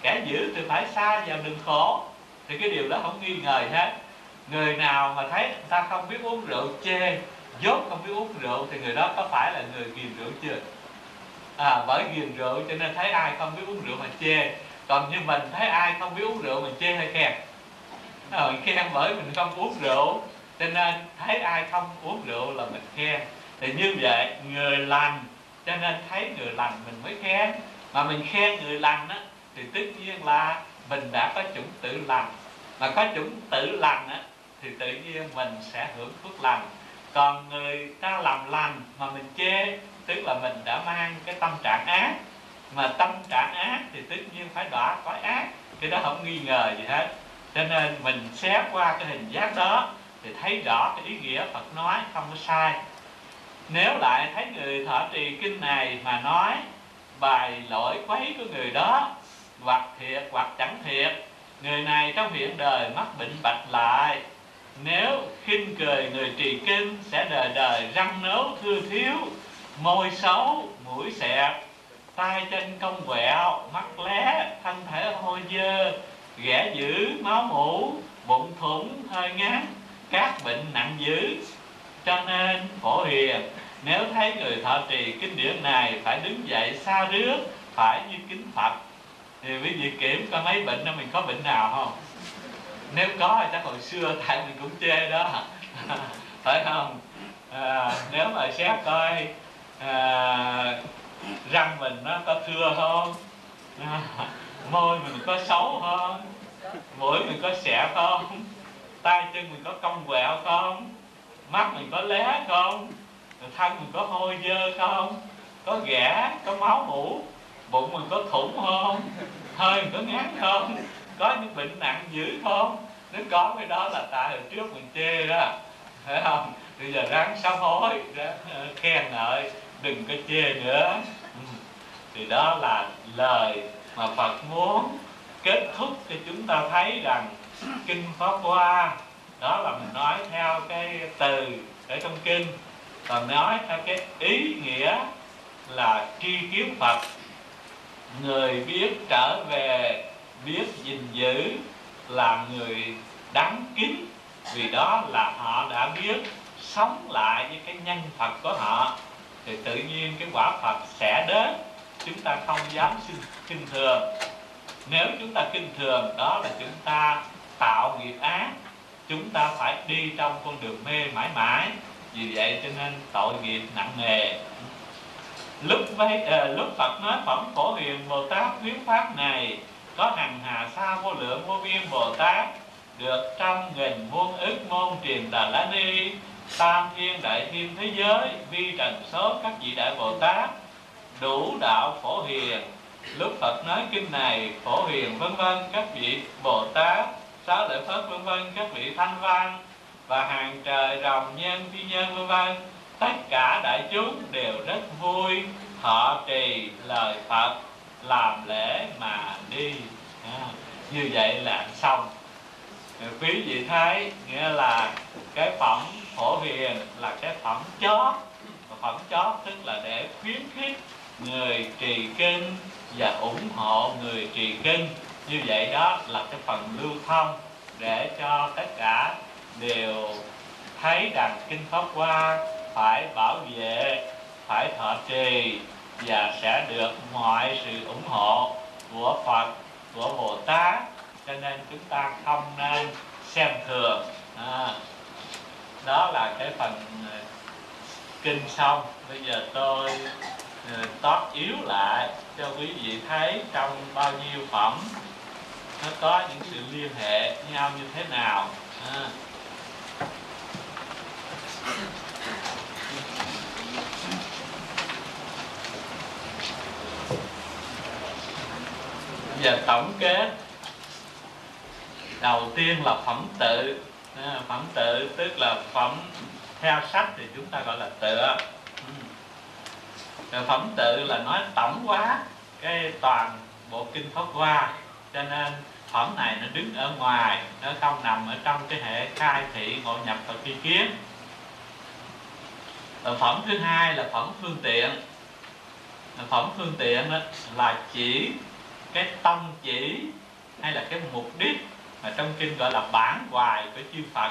kẻ 0.07 0.21
giữ 0.25 0.53
thì 0.57 0.63
phải 0.69 0.85
xa 0.95 1.25
vào 1.27 1.39
đường 1.45 1.59
khổ. 1.67 2.05
Thì 2.49 2.59
cái 2.59 2.69
điều 2.69 2.89
đó 2.89 2.99
không 3.03 3.21
nghi 3.21 3.37
ngờ 3.37 3.63
hết. 3.73 3.93
Người 4.51 4.77
nào 4.77 5.15
mà 5.17 5.29
thấy 5.29 5.43
người 5.43 5.69
ta 5.69 5.87
không 5.91 6.09
biết 6.09 6.17
uống 6.23 6.47
rượu 6.47 6.69
chê 6.85 7.19
dốt 7.61 7.81
không 7.89 7.99
biết 8.07 8.13
uống 8.13 8.35
rượu 8.41 8.67
thì 8.71 8.79
người 8.79 8.95
đó 8.95 9.11
có 9.17 9.29
phải 9.31 9.53
là 9.53 9.63
người 9.75 9.85
ghiền 9.95 10.17
rượu 10.19 10.31
chưa? 10.43 10.59
À 11.57 11.85
bởi 11.87 12.05
ghiền 12.15 12.37
rượu 12.37 12.61
cho 12.69 12.75
nên 12.75 12.95
thấy 12.95 13.11
ai 13.11 13.33
không 13.39 13.53
biết 13.57 13.63
uống 13.67 13.81
rượu 13.87 13.97
mà 14.01 14.07
chê. 14.21 14.55
Còn 14.89 15.11
như 15.11 15.17
mình 15.27 15.43
thấy 15.53 15.69
ai 15.69 15.95
không 16.01 16.15
biết 16.15 16.25
uống 16.25 16.43
rượu 16.43 16.61
mình 16.61 16.75
chê 16.81 16.95
hay 16.97 17.09
khen? 17.13 17.33
À, 18.31 18.47
mình 18.47 18.61
khen 18.65 18.87
bởi 18.95 19.15
mình 19.15 19.33
không 19.37 19.55
uống 19.55 19.75
rượu 19.83 20.23
cho 20.59 20.67
nên 20.67 20.95
thấy 21.19 21.39
ai 21.39 21.65
không 21.71 21.89
uống 22.05 22.23
rượu 22.27 22.53
là 22.53 22.65
mình 22.73 22.85
khen. 22.97 23.21
Thì 23.61 23.73
như 23.73 23.97
vậy 24.01 24.35
người 24.55 24.77
lành 24.77 25.25
cho 25.67 25.77
nên 25.77 25.95
thấy 26.11 26.31
người 26.39 26.53
lành 26.53 26.73
mình 26.87 27.01
mới 27.05 27.15
khen. 27.23 27.53
Mà 27.93 28.05
mình 28.05 28.27
khen 28.33 28.65
người 28.65 28.81
lành 28.81 29.09
á 29.09 29.19
thì 29.57 29.63
tất 29.75 30.01
nhiên 30.01 30.25
là 30.25 30.63
mình 30.91 31.09
đã 31.13 31.33
có 31.35 31.43
chủng 31.55 31.69
tự 31.81 32.01
lành. 32.07 32.29
Mà 32.81 32.91
có 32.91 33.07
chủng 33.15 33.41
tự 33.51 33.71
lành 33.71 34.09
á, 34.09 34.21
thì 34.63 34.71
tự 34.79 34.93
nhiên 34.93 35.29
mình 35.35 35.57
sẽ 35.73 35.89
hưởng 35.97 36.13
phước 36.23 36.43
lành. 36.43 36.63
Còn 37.13 37.49
người 37.49 37.95
ta 38.01 38.19
làm 38.19 38.51
lành 38.51 38.81
mà 38.99 39.11
mình 39.11 39.33
chê, 39.39 39.79
tức 40.07 40.23
là 40.25 40.35
mình 40.43 40.57
đã 40.65 40.83
mang 40.87 41.15
cái 41.25 41.35
tâm 41.41 41.51
trạng 41.63 41.87
ác. 41.87 42.15
Mà 42.75 42.89
tâm 42.99 43.11
trạng 43.31 43.55
ác 43.55 43.81
thì 43.93 44.03
tất 44.11 44.17
nhiên 44.35 44.49
phải 44.55 44.69
đọa 44.71 44.97
cõi 45.05 45.19
ác. 45.21 45.47
Cái 45.81 45.91
đó 45.91 46.01
không 46.03 46.25
nghi 46.25 46.41
ngờ 46.41 46.75
gì 46.79 46.85
hết. 46.89 47.09
Cho 47.55 47.65
nên 47.65 47.97
mình 48.05 48.29
xét 48.35 48.65
qua 48.73 48.97
cái 48.99 49.09
hình 49.09 49.29
giác 49.31 49.57
đó 49.57 49.89
thì 50.23 50.31
thấy 50.43 50.63
rõ 50.65 50.95
cái 50.97 51.07
ý 51.07 51.19
nghĩa 51.19 51.45
Phật 51.53 51.75
nói 51.77 51.99
không 52.15 52.25
có 52.31 52.37
sai. 52.37 52.75
Nếu 53.69 53.99
lại 53.99 54.29
thấy 54.35 54.47
người 54.47 54.87
thọ 54.87 55.09
trì 55.13 55.37
kinh 55.43 55.61
này 55.61 55.99
mà 56.05 56.21
nói 56.21 56.53
bài 57.21 57.63
lỗi 57.69 57.99
quấy 58.07 58.35
của 58.39 58.45
người 58.55 58.71
đó 58.71 59.17
hoặc 59.67 59.85
thiệt 60.01 60.29
hoặc 60.31 60.49
chẳng 60.59 60.79
thiệt, 60.85 61.13
người 61.63 61.83
này 61.83 62.13
trong 62.17 62.33
hiện 62.33 62.57
đời 62.57 62.91
mắc 62.97 63.07
bệnh 63.19 63.37
bạch 63.43 63.65
lại. 63.71 64.19
Nếu 64.85 65.23
khinh 65.45 65.77
cười 65.79 66.11
người 66.11 66.33
trì 66.39 66.59
kinh 66.67 66.99
sẽ 67.03 67.27
đời 67.31 67.51
đời 67.55 67.89
răng 67.95 68.23
nấu 68.23 68.57
thưa 68.63 68.81
thiếu, 68.91 69.15
môi 69.83 70.11
xấu 70.11 70.69
mũi 70.85 71.11
xẹp, 71.13 71.63
tay 72.17 72.43
chân 72.51 72.79
cong 72.81 73.01
quẹo, 73.07 73.61
mắt 73.73 74.01
lé, 74.05 74.57
thân 74.65 74.77
thể 74.91 75.15
hôi 75.23 75.41
dơ, 75.53 75.93
ghẻ 76.43 76.73
dữ, 76.77 77.09
máu 77.23 77.43
mủ, 77.43 77.95
bụng 78.27 78.53
thủng, 78.61 79.03
hơi 79.11 79.33
ngán, 79.33 79.67
các 80.11 80.35
bệnh 80.45 80.65
nặng 80.75 80.97
dữ. 80.99 81.37
Cho 82.05 82.25
nên 82.27 82.69
phổ 82.83 83.05
hiền, 83.05 83.51
nếu 83.85 84.05
thấy 84.15 84.35
người 84.35 84.57
thọ 84.65 84.81
trì 84.89 85.13
kinh 85.21 85.37
điển 85.37 85.63
này 85.63 86.01
phải 86.05 86.21
đứng 86.25 86.49
dậy 86.49 86.79
xa 86.85 87.05
rước, 87.05 87.37
phải 87.75 88.01
như 88.11 88.17
kính 88.29 88.43
phật 88.55 88.86
thì 89.47 89.59
quý 89.63 89.73
vị 89.73 89.93
kiểm 90.01 90.29
coi 90.31 90.43
mấy 90.43 90.65
bệnh 90.65 90.85
đó 90.85 90.93
mình 90.97 91.09
có 91.13 91.23
bệnh 91.23 91.43
nào 91.45 91.73
không? 91.77 91.93
Nếu 92.95 93.09
có 93.19 93.39
thì 93.43 93.49
chắc 93.53 93.65
hồi 93.65 93.81
xưa 93.81 94.15
tại 94.27 94.43
mình 94.47 94.57
cũng 94.61 94.71
chê 94.81 95.11
đó. 95.11 95.43
Phải 96.43 96.65
không? 96.65 96.99
À, 97.53 97.93
nếu 98.13 98.29
mà 98.29 98.51
xét 98.53 98.85
coi 98.85 99.29
à, 99.79 100.81
răng 101.51 101.77
mình 101.81 101.97
nó 102.05 102.21
có 102.27 102.41
thưa 102.47 102.75
không? 102.77 103.15
À, 103.81 104.01
môi 104.71 104.99
mình 104.99 105.19
có 105.27 105.39
xấu 105.45 105.81
không? 105.81 106.21
Mũi 106.99 107.19
mình 107.19 107.39
có 107.43 107.51
xẻ 107.63 107.89
không? 107.95 108.45
Tay 109.03 109.25
chân 109.35 109.51
mình 109.51 109.63
có 109.65 109.73
cong 109.83 110.05
quẹo 110.07 110.39
không? 110.45 110.91
Mắt 111.51 111.71
mình 111.75 111.89
có 111.93 112.01
lé 112.01 112.45
không? 112.49 112.93
Thân 113.57 113.73
mình 113.75 113.91
có 113.93 114.03
hôi 114.03 114.39
dơ 114.49 114.71
không? 114.79 115.21
Có 115.65 115.79
ghẻ 115.85 116.31
có 116.45 116.57
máu 116.57 116.87
mũ 116.89 117.23
bụng 117.71 117.93
mình 117.93 118.07
có 118.11 118.23
thủng 118.31 118.61
không? 118.61 119.01
Hơi 119.57 119.83
mình 119.83 119.91
có 119.93 119.99
ngán 119.99 120.37
không? 120.41 120.77
Có 121.19 121.37
những 121.41 121.57
bệnh 121.57 121.79
nặng 121.79 122.05
dữ 122.11 122.39
không? 122.45 122.87
Nếu 123.13 123.25
có 123.31 123.55
cái 123.59 123.67
đó 123.67 123.89
là 123.89 124.07
tại 124.11 124.31
hồi 124.31 124.41
trước 124.51 124.75
mình 124.75 124.89
chê 124.95 125.27
đó. 125.27 125.53
Phải 126.07 126.23
không? 126.25 126.53
Bây 126.79 126.93
giờ 126.93 127.03
ráng 127.11 127.39
sám 127.43 127.59
hối, 127.59 128.01
ráng 128.15 128.39
ờ, 128.55 128.67
khen 128.77 129.05
ngợi, 129.13 129.51
đừng 129.83 130.05
có 130.09 130.15
chê 130.29 130.55
nữa. 130.55 130.95
Ừ. 131.23 131.57
Thì 132.15 132.27
đó 132.27 132.59
là 132.63 132.89
lời 133.17 133.63
mà 133.97 134.07
Phật 134.17 134.35
muốn 134.51 134.99
kết 135.43 135.69
thúc 135.77 135.89
cho 136.11 136.17
chúng 136.27 136.47
ta 136.47 136.69
thấy 136.71 137.01
rằng 137.05 137.29
kinh 137.87 138.05
pháp 138.19 138.37
hoa, 138.43 138.97
đó 139.41 139.61
là 139.61 139.71
mình 139.71 139.89
nói 139.95 140.19
theo 140.31 140.61
cái 140.69 141.01
từ 141.19 141.47
ở 141.89 141.99
trong 142.03 142.17
kinh. 142.25 142.47
Còn 143.09 143.29
nói 143.29 143.59
theo 143.69 143.79
cái 143.87 144.01
ý 144.19 144.55
nghĩa 144.65 144.99
là 145.69 146.07
tri 146.21 146.39
kiến 146.53 146.75
Phật 146.81 146.99
người 148.23 148.65
biết 148.65 148.91
trở 149.09 149.45
về, 149.51 150.05
biết 150.45 150.65
gìn 150.85 151.09
giữ 151.13 151.53
là 152.09 152.45
người 152.55 152.95
đáng 153.33 153.65
kính. 153.77 154.07
Vì 154.55 154.71
đó 154.71 155.05
là 155.09 155.33
họ 155.39 155.69
đã 155.71 155.89
biết 156.03 156.17
sống 156.61 157.09
lại 157.11 157.47
với 157.49 157.61
cái 157.67 157.77
nhân 157.85 158.03
Phật 158.19 158.31
của 158.43 158.57
họ. 158.59 158.97
Thì 159.47 159.57
tự 159.65 159.75
nhiên 159.75 160.13
cái 160.19 160.29
quả 160.33 160.59
Phật 160.63 160.77
sẽ 160.99 161.25
đến. 161.29 161.55
Chúng 162.05 162.21
ta 162.25 162.37
không 162.47 162.61
dám 162.73 162.93
xin 163.07 163.17
kinh 163.49 163.67
thường. 163.73 164.03
Nếu 164.91 165.07
chúng 165.21 165.35
ta 165.35 165.47
kinh 165.53 165.71
thường, 165.79 166.15
đó 166.19 166.41
là 166.43 166.51
chúng 166.59 166.73
ta 166.85 167.23
tạo 167.59 167.99
nghiệp 167.99 168.15
ác. 168.21 168.51
Chúng 169.09 169.31
ta 169.31 169.51
phải 169.59 169.77
đi 169.89 170.13
trong 170.17 170.41
con 170.45 170.57
đường 170.61 170.85
mê 170.85 171.05
mãi 171.15 171.29
mãi. 171.35 171.69
Vì 172.15 172.33
vậy 172.35 172.61
cho 172.63 172.69
nên 172.79 172.93
tội 173.13 173.35
nghiệp 173.43 173.63
nặng 173.75 173.91
nề 173.99 174.39
lúc 175.63 175.81
vây 175.97 176.23
à, 176.23 176.45
lúc 176.45 176.67
Phật 176.77 177.01
nói 177.03 177.19
phẩm 177.27 177.45
phổ 177.55 177.75
hiền 177.75 178.09
Bồ 178.09 178.29
Tát 178.29 178.47
thuyết 178.63 178.87
pháp 178.87 179.17
này 179.17 179.59
có 179.97 180.13
hằng 180.17 180.41
hà 180.45 180.69
sa 180.77 180.97
vô 181.03 181.13
lượng 181.13 181.43
vô 181.47 181.59
biên 181.65 181.83
Bồ 181.91 182.15
Tát 182.15 182.49
được 182.99 183.35
trăm 183.39 183.59
nghìn 183.77 184.11
muôn 184.11 184.37
ức 184.37 184.57
môn 184.69 184.89
truyền 185.05 185.31
đà 185.31 185.51
la 185.51 185.69
ni 185.73 186.11
tam 186.59 186.89
thiên 186.97 187.23
đại 187.23 187.47
thiên 187.53 187.77
thế 187.81 187.93
giới 187.97 188.29
vi 188.51 188.75
trần 188.79 189.03
số 189.13 189.41
các 189.43 189.53
vị 189.61 189.75
đại 189.77 189.95
Bồ 189.99 190.19
Tát 190.19 190.51
đủ 191.21 191.57
đạo 191.61 191.97
phổ 192.03 192.23
hiền. 192.23 192.61
Lúc 193.19 193.33
Phật 193.41 193.67
nói 193.67 193.83
kinh 193.91 194.13
này 194.13 194.51
phổ 194.65 194.87
hiền 194.87 195.19
vân 195.19 195.35
vân 195.35 195.59
các 195.73 195.85
vị 195.95 196.21
Bồ 196.43 196.67
Tát 196.75 197.07
sáu 197.47 197.69
lợi 197.69 197.83
phất 197.87 198.11
vân 198.11 198.23
vân 198.23 198.53
các 198.57 198.67
vị 198.75 198.93
thanh 198.97 199.15
văn 199.21 199.59
và 200.09 200.25
hàng 200.25 200.61
trời 200.65 200.99
rồng 201.03 201.37
nhân 201.37 201.65
phi 201.73 201.83
nhân 201.91 202.15
vân 202.17 202.27
vân 202.27 202.57
tất 202.99 203.15
cả 203.31 203.61
đại 203.63 203.83
chúng 203.93 204.23
đều 204.31 204.53
rất 204.67 204.81
vui. 205.01 205.43
Họ 205.81 206.25
trì 206.27 206.71
lời 206.85 207.17
phật 207.29 207.55
làm 208.03 208.49
lễ 208.49 208.87
mà 209.01 209.35
đi. 209.51 209.75
À, 210.25 210.47
như 210.91 211.11
vậy 211.13 211.41
là 211.41 211.67
xong. 211.75 212.09
Quý 213.21 213.43
vị 213.47 213.65
thấy 213.69 214.13
nghĩa 214.31 214.49
là 214.49 214.93
cái 215.35 215.51
phẩm 215.59 215.83
phổ 216.17 216.41
hiền 216.41 216.77
là 216.99 217.17
cái 217.21 217.35
phẩm 217.43 217.63
chót. 217.81 218.15
Phẩm 218.81 218.97
chót 219.11 219.35
tức 219.47 219.55
là 219.65 219.81
để 219.85 220.09
khuyến 220.23 220.43
khích 220.55 220.79
người 221.19 221.71
trì 221.79 222.09
kinh 222.19 222.57
và 222.99 223.19
ủng 223.21 223.49
hộ 223.57 223.93
người 224.03 224.29
trì 224.35 224.55
kinh. 224.63 224.89
Như 225.29 225.41
vậy 225.47 225.69
đó 225.73 226.01
là 226.09 226.25
cái 226.31 226.41
phần 226.47 226.69
lưu 226.83 226.93
thông 227.07 227.39
để 227.79 228.11
cho 228.21 228.51
tất 228.57 228.67
cả 228.79 229.15
đều 229.61 230.09
thấy 230.83 231.11
rằng 231.15 231.39
kinh 231.49 231.65
pháp 231.71 231.85
hoa 231.95 232.39
phải 232.77 233.07
bảo 233.15 233.39
vệ 233.57 234.05
phải 234.47 234.71
thọ 234.79 234.97
trì 235.09 235.61
và 236.07 236.33
sẽ 236.43 236.67
được 236.69 236.91
mọi 237.13 237.61
sự 237.65 237.87
ủng 237.87 238.03
hộ 238.09 238.57
của 238.93 239.23
Phật 239.27 239.53
của 239.95 240.09
Bồ 240.19 240.39
Tát. 240.47 240.83
Cho 241.27 241.33
nên 241.33 241.61
chúng 241.71 241.85
ta 241.89 242.11
không 242.25 242.43
nên 242.59 242.89
xem 243.25 243.49
thường. 243.69 244.07
À, 244.37 244.69
đó 245.85 246.11
là 246.13 246.35
cái 246.39 246.51
phần 246.59 246.73
à, 247.13 247.19
kinh 248.23 248.49
xong. 248.49 248.83
Bây 249.09 249.23
giờ 249.25 249.47
tôi 249.55 249.91
à, 250.73 250.85
tót 251.03 251.33
yếu 251.33 251.57
lại 251.65 252.09
cho 252.39 252.51
quý 252.59 252.67
vị 252.67 253.01
thấy 253.09 253.43
trong 253.53 253.71
bao 253.95 254.13
nhiêu 254.13 254.47
phẩm 254.51 254.79
nó 255.85 255.89
có 256.01 256.23
những 256.29 256.51
sự 256.51 256.61
liên 256.73 256.91
hệ 257.01 257.37
nhau 257.53 257.71
như 257.79 257.85
thế 257.95 258.05
nào. 258.11 258.49
À. 258.93 259.09
giờ 269.47 269.59
tổng 269.67 269.93
kết 269.99 270.31
đầu 272.21 272.53
tiên 272.57 272.85
là 272.85 272.97
phẩm 273.05 273.27
tự. 273.39 273.81
À, 274.17 274.41
phẩm 274.49 274.67
tự 274.75 275.11
tức 275.17 275.39
là 275.39 275.57
phẩm 275.73 275.97
theo 276.61 276.81
sách 276.93 277.09
thì 277.17 277.25
chúng 277.37 277.47
ta 277.47 277.63
gọi 277.67 277.79
là 277.79 277.91
tựa. 278.01 278.37
Ừ. 278.77 278.93
Rồi 280.33 280.45
phẩm 280.47 280.71
tự 280.77 281.05
là 281.05 281.19
nói 281.19 281.41
tổng 281.55 281.83
quá 281.87 282.19
cái 282.61 282.93
toàn 283.01 283.39
bộ 283.71 283.87
kinh 283.93 284.11
pháp 284.15 284.25
hoa. 284.33 284.73
Cho 285.13 285.23
nên 285.23 285.53
phẩm 285.93 286.15
này 286.17 286.37
nó 286.41 286.47
đứng 286.53 286.75
ở 286.75 286.93
ngoài, 286.99 287.43
nó 287.63 287.73
không 287.81 288.05
nằm 288.05 288.29
ở 288.29 288.37
trong 288.45 288.61
cái 288.69 288.81
hệ 288.83 289.09
khai 289.15 289.43
thị 289.55 289.77
ngộ 289.85 289.99
nhập 290.07 290.17
và 290.27 290.35
tri 290.45 290.55
kiến. 290.63 290.97
Rồi 293.05 293.17
phẩm 293.19 293.43
thứ 293.47 293.59
hai 293.59 293.95
là 293.95 294.09
phẩm 294.13 294.33
phương 294.43 294.57
tiện. 294.63 294.91
Phẩm 296.29 296.51
phương 296.57 296.73
tiện 296.79 297.11
đó 297.11 297.19
là 297.57 297.79
chỉ 297.93 298.31
cái 298.97 299.07
tâm 299.23 299.53
chỉ 299.63 300.01
hay 300.63 300.73
là 300.73 300.85
cái 300.91 301.01
mục 301.13 301.31
đích 301.39 301.67
mà 302.03 302.13
trong 302.17 302.33
kinh 302.39 302.59
gọi 302.59 302.73
là 302.73 302.89
bản 302.93 303.27
hoài 303.31 303.67
của 303.75 303.81
chư 303.93 304.03
Phật 304.15 304.31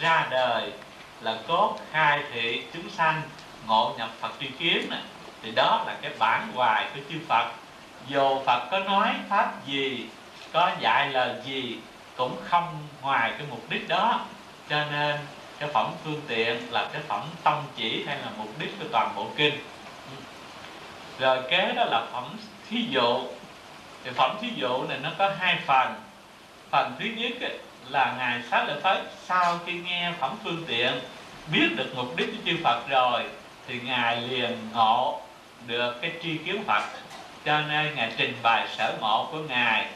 ra 0.00 0.26
đời 0.30 0.72
là 1.20 1.38
cốt, 1.48 1.78
khai 1.92 2.22
thị 2.32 2.62
chúng 2.72 2.90
sanh, 2.90 3.22
ngộ 3.66 3.94
nhập 3.98 4.08
Phật 4.20 4.32
tri 4.40 4.46
kiến 4.46 4.86
này. 4.90 5.00
thì 5.42 5.50
đó 5.50 5.84
là 5.86 5.96
cái 6.02 6.12
bản 6.18 6.48
hoài 6.54 6.86
của 6.94 7.00
chư 7.10 7.18
Phật. 7.28 7.52
Dù 8.08 8.44
Phật 8.46 8.68
có 8.70 8.78
nói 8.78 9.10
pháp 9.28 9.66
gì, 9.66 10.06
có 10.52 10.70
dạy 10.80 11.08
lời 11.08 11.34
gì, 11.44 11.78
cũng 12.16 12.36
không 12.44 12.88
ngoài 13.02 13.32
cái 13.38 13.46
mục 13.50 13.70
đích 13.70 13.88
đó. 13.88 14.20
Cho 14.68 14.84
nên 14.92 15.16
cái 15.58 15.68
phẩm 15.74 15.92
phương 16.04 16.20
tiện 16.28 16.72
là 16.72 16.88
cái 16.92 17.02
phẩm 17.08 17.22
tâm 17.42 17.62
chỉ 17.76 18.04
hay 18.06 18.16
là 18.16 18.28
mục 18.38 18.48
đích 18.58 18.78
của 18.78 18.86
toàn 18.92 19.12
bộ 19.16 19.26
kinh. 19.36 19.54
Rồi 21.18 21.42
kế 21.50 21.72
đó 21.76 21.84
là 21.84 22.06
phẩm 22.12 22.24
thí 22.70 22.86
dụ 22.90 23.20
thì 24.04 24.10
phẩm 24.10 24.36
thí 24.40 24.48
dụ 24.56 24.84
này 24.88 24.98
nó 25.02 25.10
có 25.18 25.30
hai 25.38 25.58
phần. 25.66 25.94
Phần 26.70 26.92
thứ 26.98 27.04
nhất 27.04 27.32
ấy, 27.40 27.58
là 27.88 28.14
ngài 28.18 28.42
xá 28.50 28.64
lợi 28.64 28.80
phất 28.80 28.98
sau 29.26 29.58
khi 29.66 29.72
nghe 29.72 30.12
phẩm 30.20 30.36
phương 30.44 30.64
tiện 30.68 31.00
biết 31.52 31.68
được 31.76 31.92
mục 31.96 32.16
đích 32.16 32.28
của 32.32 32.42
chư 32.46 32.56
phật 32.64 32.88
rồi 32.88 33.24
thì 33.68 33.80
ngài 33.80 34.20
liền 34.20 34.58
ngộ 34.72 35.20
được 35.66 36.02
cái 36.02 36.12
tri 36.22 36.38
kiến 36.38 36.64
phật. 36.66 36.82
Cho 37.44 37.60
nên 37.60 37.94
ngài 37.94 38.12
trình 38.16 38.36
bày 38.42 38.68
sở 38.76 38.96
ngộ 39.00 39.28
của 39.32 39.38
ngài. 39.38 39.86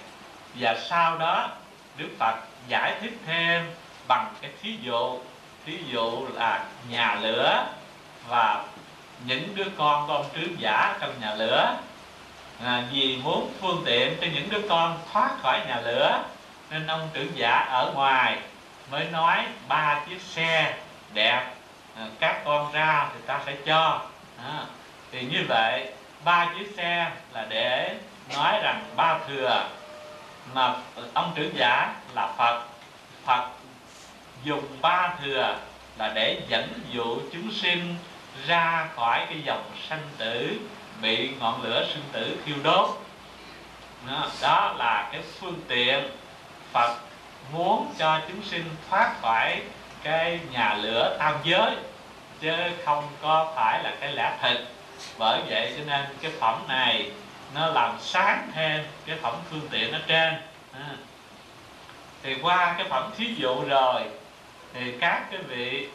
Và 0.54 0.76
sau 0.88 1.18
đó 1.18 1.48
đức 1.96 2.08
phật 2.18 2.34
giải 2.68 2.94
thích 3.00 3.18
thêm 3.26 3.70
bằng 4.08 4.34
cái 4.42 4.50
thí 4.62 4.76
dụ. 4.82 5.18
Thí 5.66 5.78
dụ 5.92 6.26
là 6.34 6.64
nhà 6.90 7.14
lửa 7.22 7.66
và 8.28 8.64
những 9.26 9.54
đứa 9.54 9.66
con 9.76 10.06
của 10.06 10.12
ông 10.12 10.26
trướng 10.34 10.60
giả 10.60 10.96
trong 11.00 11.10
nhà 11.20 11.34
lửa 11.34 11.76
à, 12.64 12.84
vì 12.92 13.16
muốn 13.16 13.52
phương 13.60 13.82
tiện 13.86 14.16
cho 14.20 14.26
những 14.34 14.50
đứa 14.50 14.68
con 14.68 14.98
thoát 15.12 15.30
khỏi 15.42 15.60
nhà 15.68 15.80
lửa 15.80 16.22
nên 16.70 16.86
ông 16.86 17.08
trưởng 17.12 17.38
giả 17.38 17.66
ở 17.70 17.92
ngoài 17.94 18.38
mới 18.90 19.04
nói 19.04 19.44
ba 19.68 20.00
chiếc 20.08 20.20
xe 20.20 20.74
đẹp 21.14 21.42
à, 21.96 22.06
các 22.20 22.42
con 22.44 22.72
ra 22.72 23.08
thì 23.14 23.20
ta 23.26 23.40
sẽ 23.46 23.56
cho. 23.66 24.00
À, 24.38 24.64
thì 25.12 25.22
như 25.22 25.44
vậy 25.48 25.92
ba 26.24 26.48
chiếc 26.58 26.74
xe 26.76 27.10
là 27.32 27.46
để 27.48 27.96
nói 28.34 28.60
rằng 28.62 28.84
ba 28.96 29.18
thừa 29.28 29.68
mà 30.54 30.74
ông 31.14 31.32
trưởng 31.34 31.56
giả 31.56 31.94
là 32.14 32.32
phật. 32.36 32.62
Phật 33.24 33.48
dùng 34.44 34.64
ba 34.80 35.14
thừa 35.22 35.58
là 35.98 36.12
để 36.14 36.40
dẫn 36.48 36.68
dụ 36.92 37.20
chúng 37.32 37.52
sinh 37.52 37.94
ra 38.46 38.88
khỏi 38.96 39.26
cái 39.28 39.42
dòng 39.44 39.70
sanh 39.88 40.08
tử 40.18 40.58
bị 41.02 41.30
ngọn 41.40 41.62
lửa 41.62 41.86
sinh 41.92 42.02
tử 42.12 42.36
thiêu 42.44 42.56
đốt. 42.62 42.90
Đó, 44.08 44.28
đó 44.42 44.74
là 44.78 45.08
cái 45.12 45.22
phương 45.40 45.60
tiện 45.68 46.08
Phật 46.72 46.96
muốn 47.52 47.94
cho 47.98 48.20
chúng 48.28 48.42
sinh 48.42 48.64
thoát 48.90 49.14
khỏi 49.22 49.62
cái 50.02 50.40
nhà 50.52 50.74
lửa 50.74 51.16
tam 51.18 51.34
giới 51.44 51.76
chứ 52.40 52.52
không 52.84 53.08
có 53.22 53.52
phải 53.56 53.82
là 53.82 53.92
cái 54.00 54.12
lẽ 54.12 54.38
thực 54.42 54.58
bởi 55.18 55.40
vậy 55.48 55.72
cho 55.78 55.84
nên 55.86 56.04
cái 56.22 56.32
phẩm 56.40 56.62
này 56.68 57.10
nó 57.54 57.66
làm 57.66 57.96
sáng 58.00 58.50
thêm 58.54 58.84
cái 59.06 59.16
phẩm 59.22 59.34
phương 59.50 59.68
tiện 59.70 59.92
ở 59.92 60.00
trên. 60.06 60.34
À. 60.72 60.90
thì 62.22 62.36
qua 62.42 62.74
cái 62.78 62.86
phẩm 62.88 63.10
thí 63.16 63.34
dụ 63.34 63.64
rồi 63.68 64.02
thì 64.74 64.92
các 65.00 65.22
cái 65.30 65.40
vị 65.42 65.88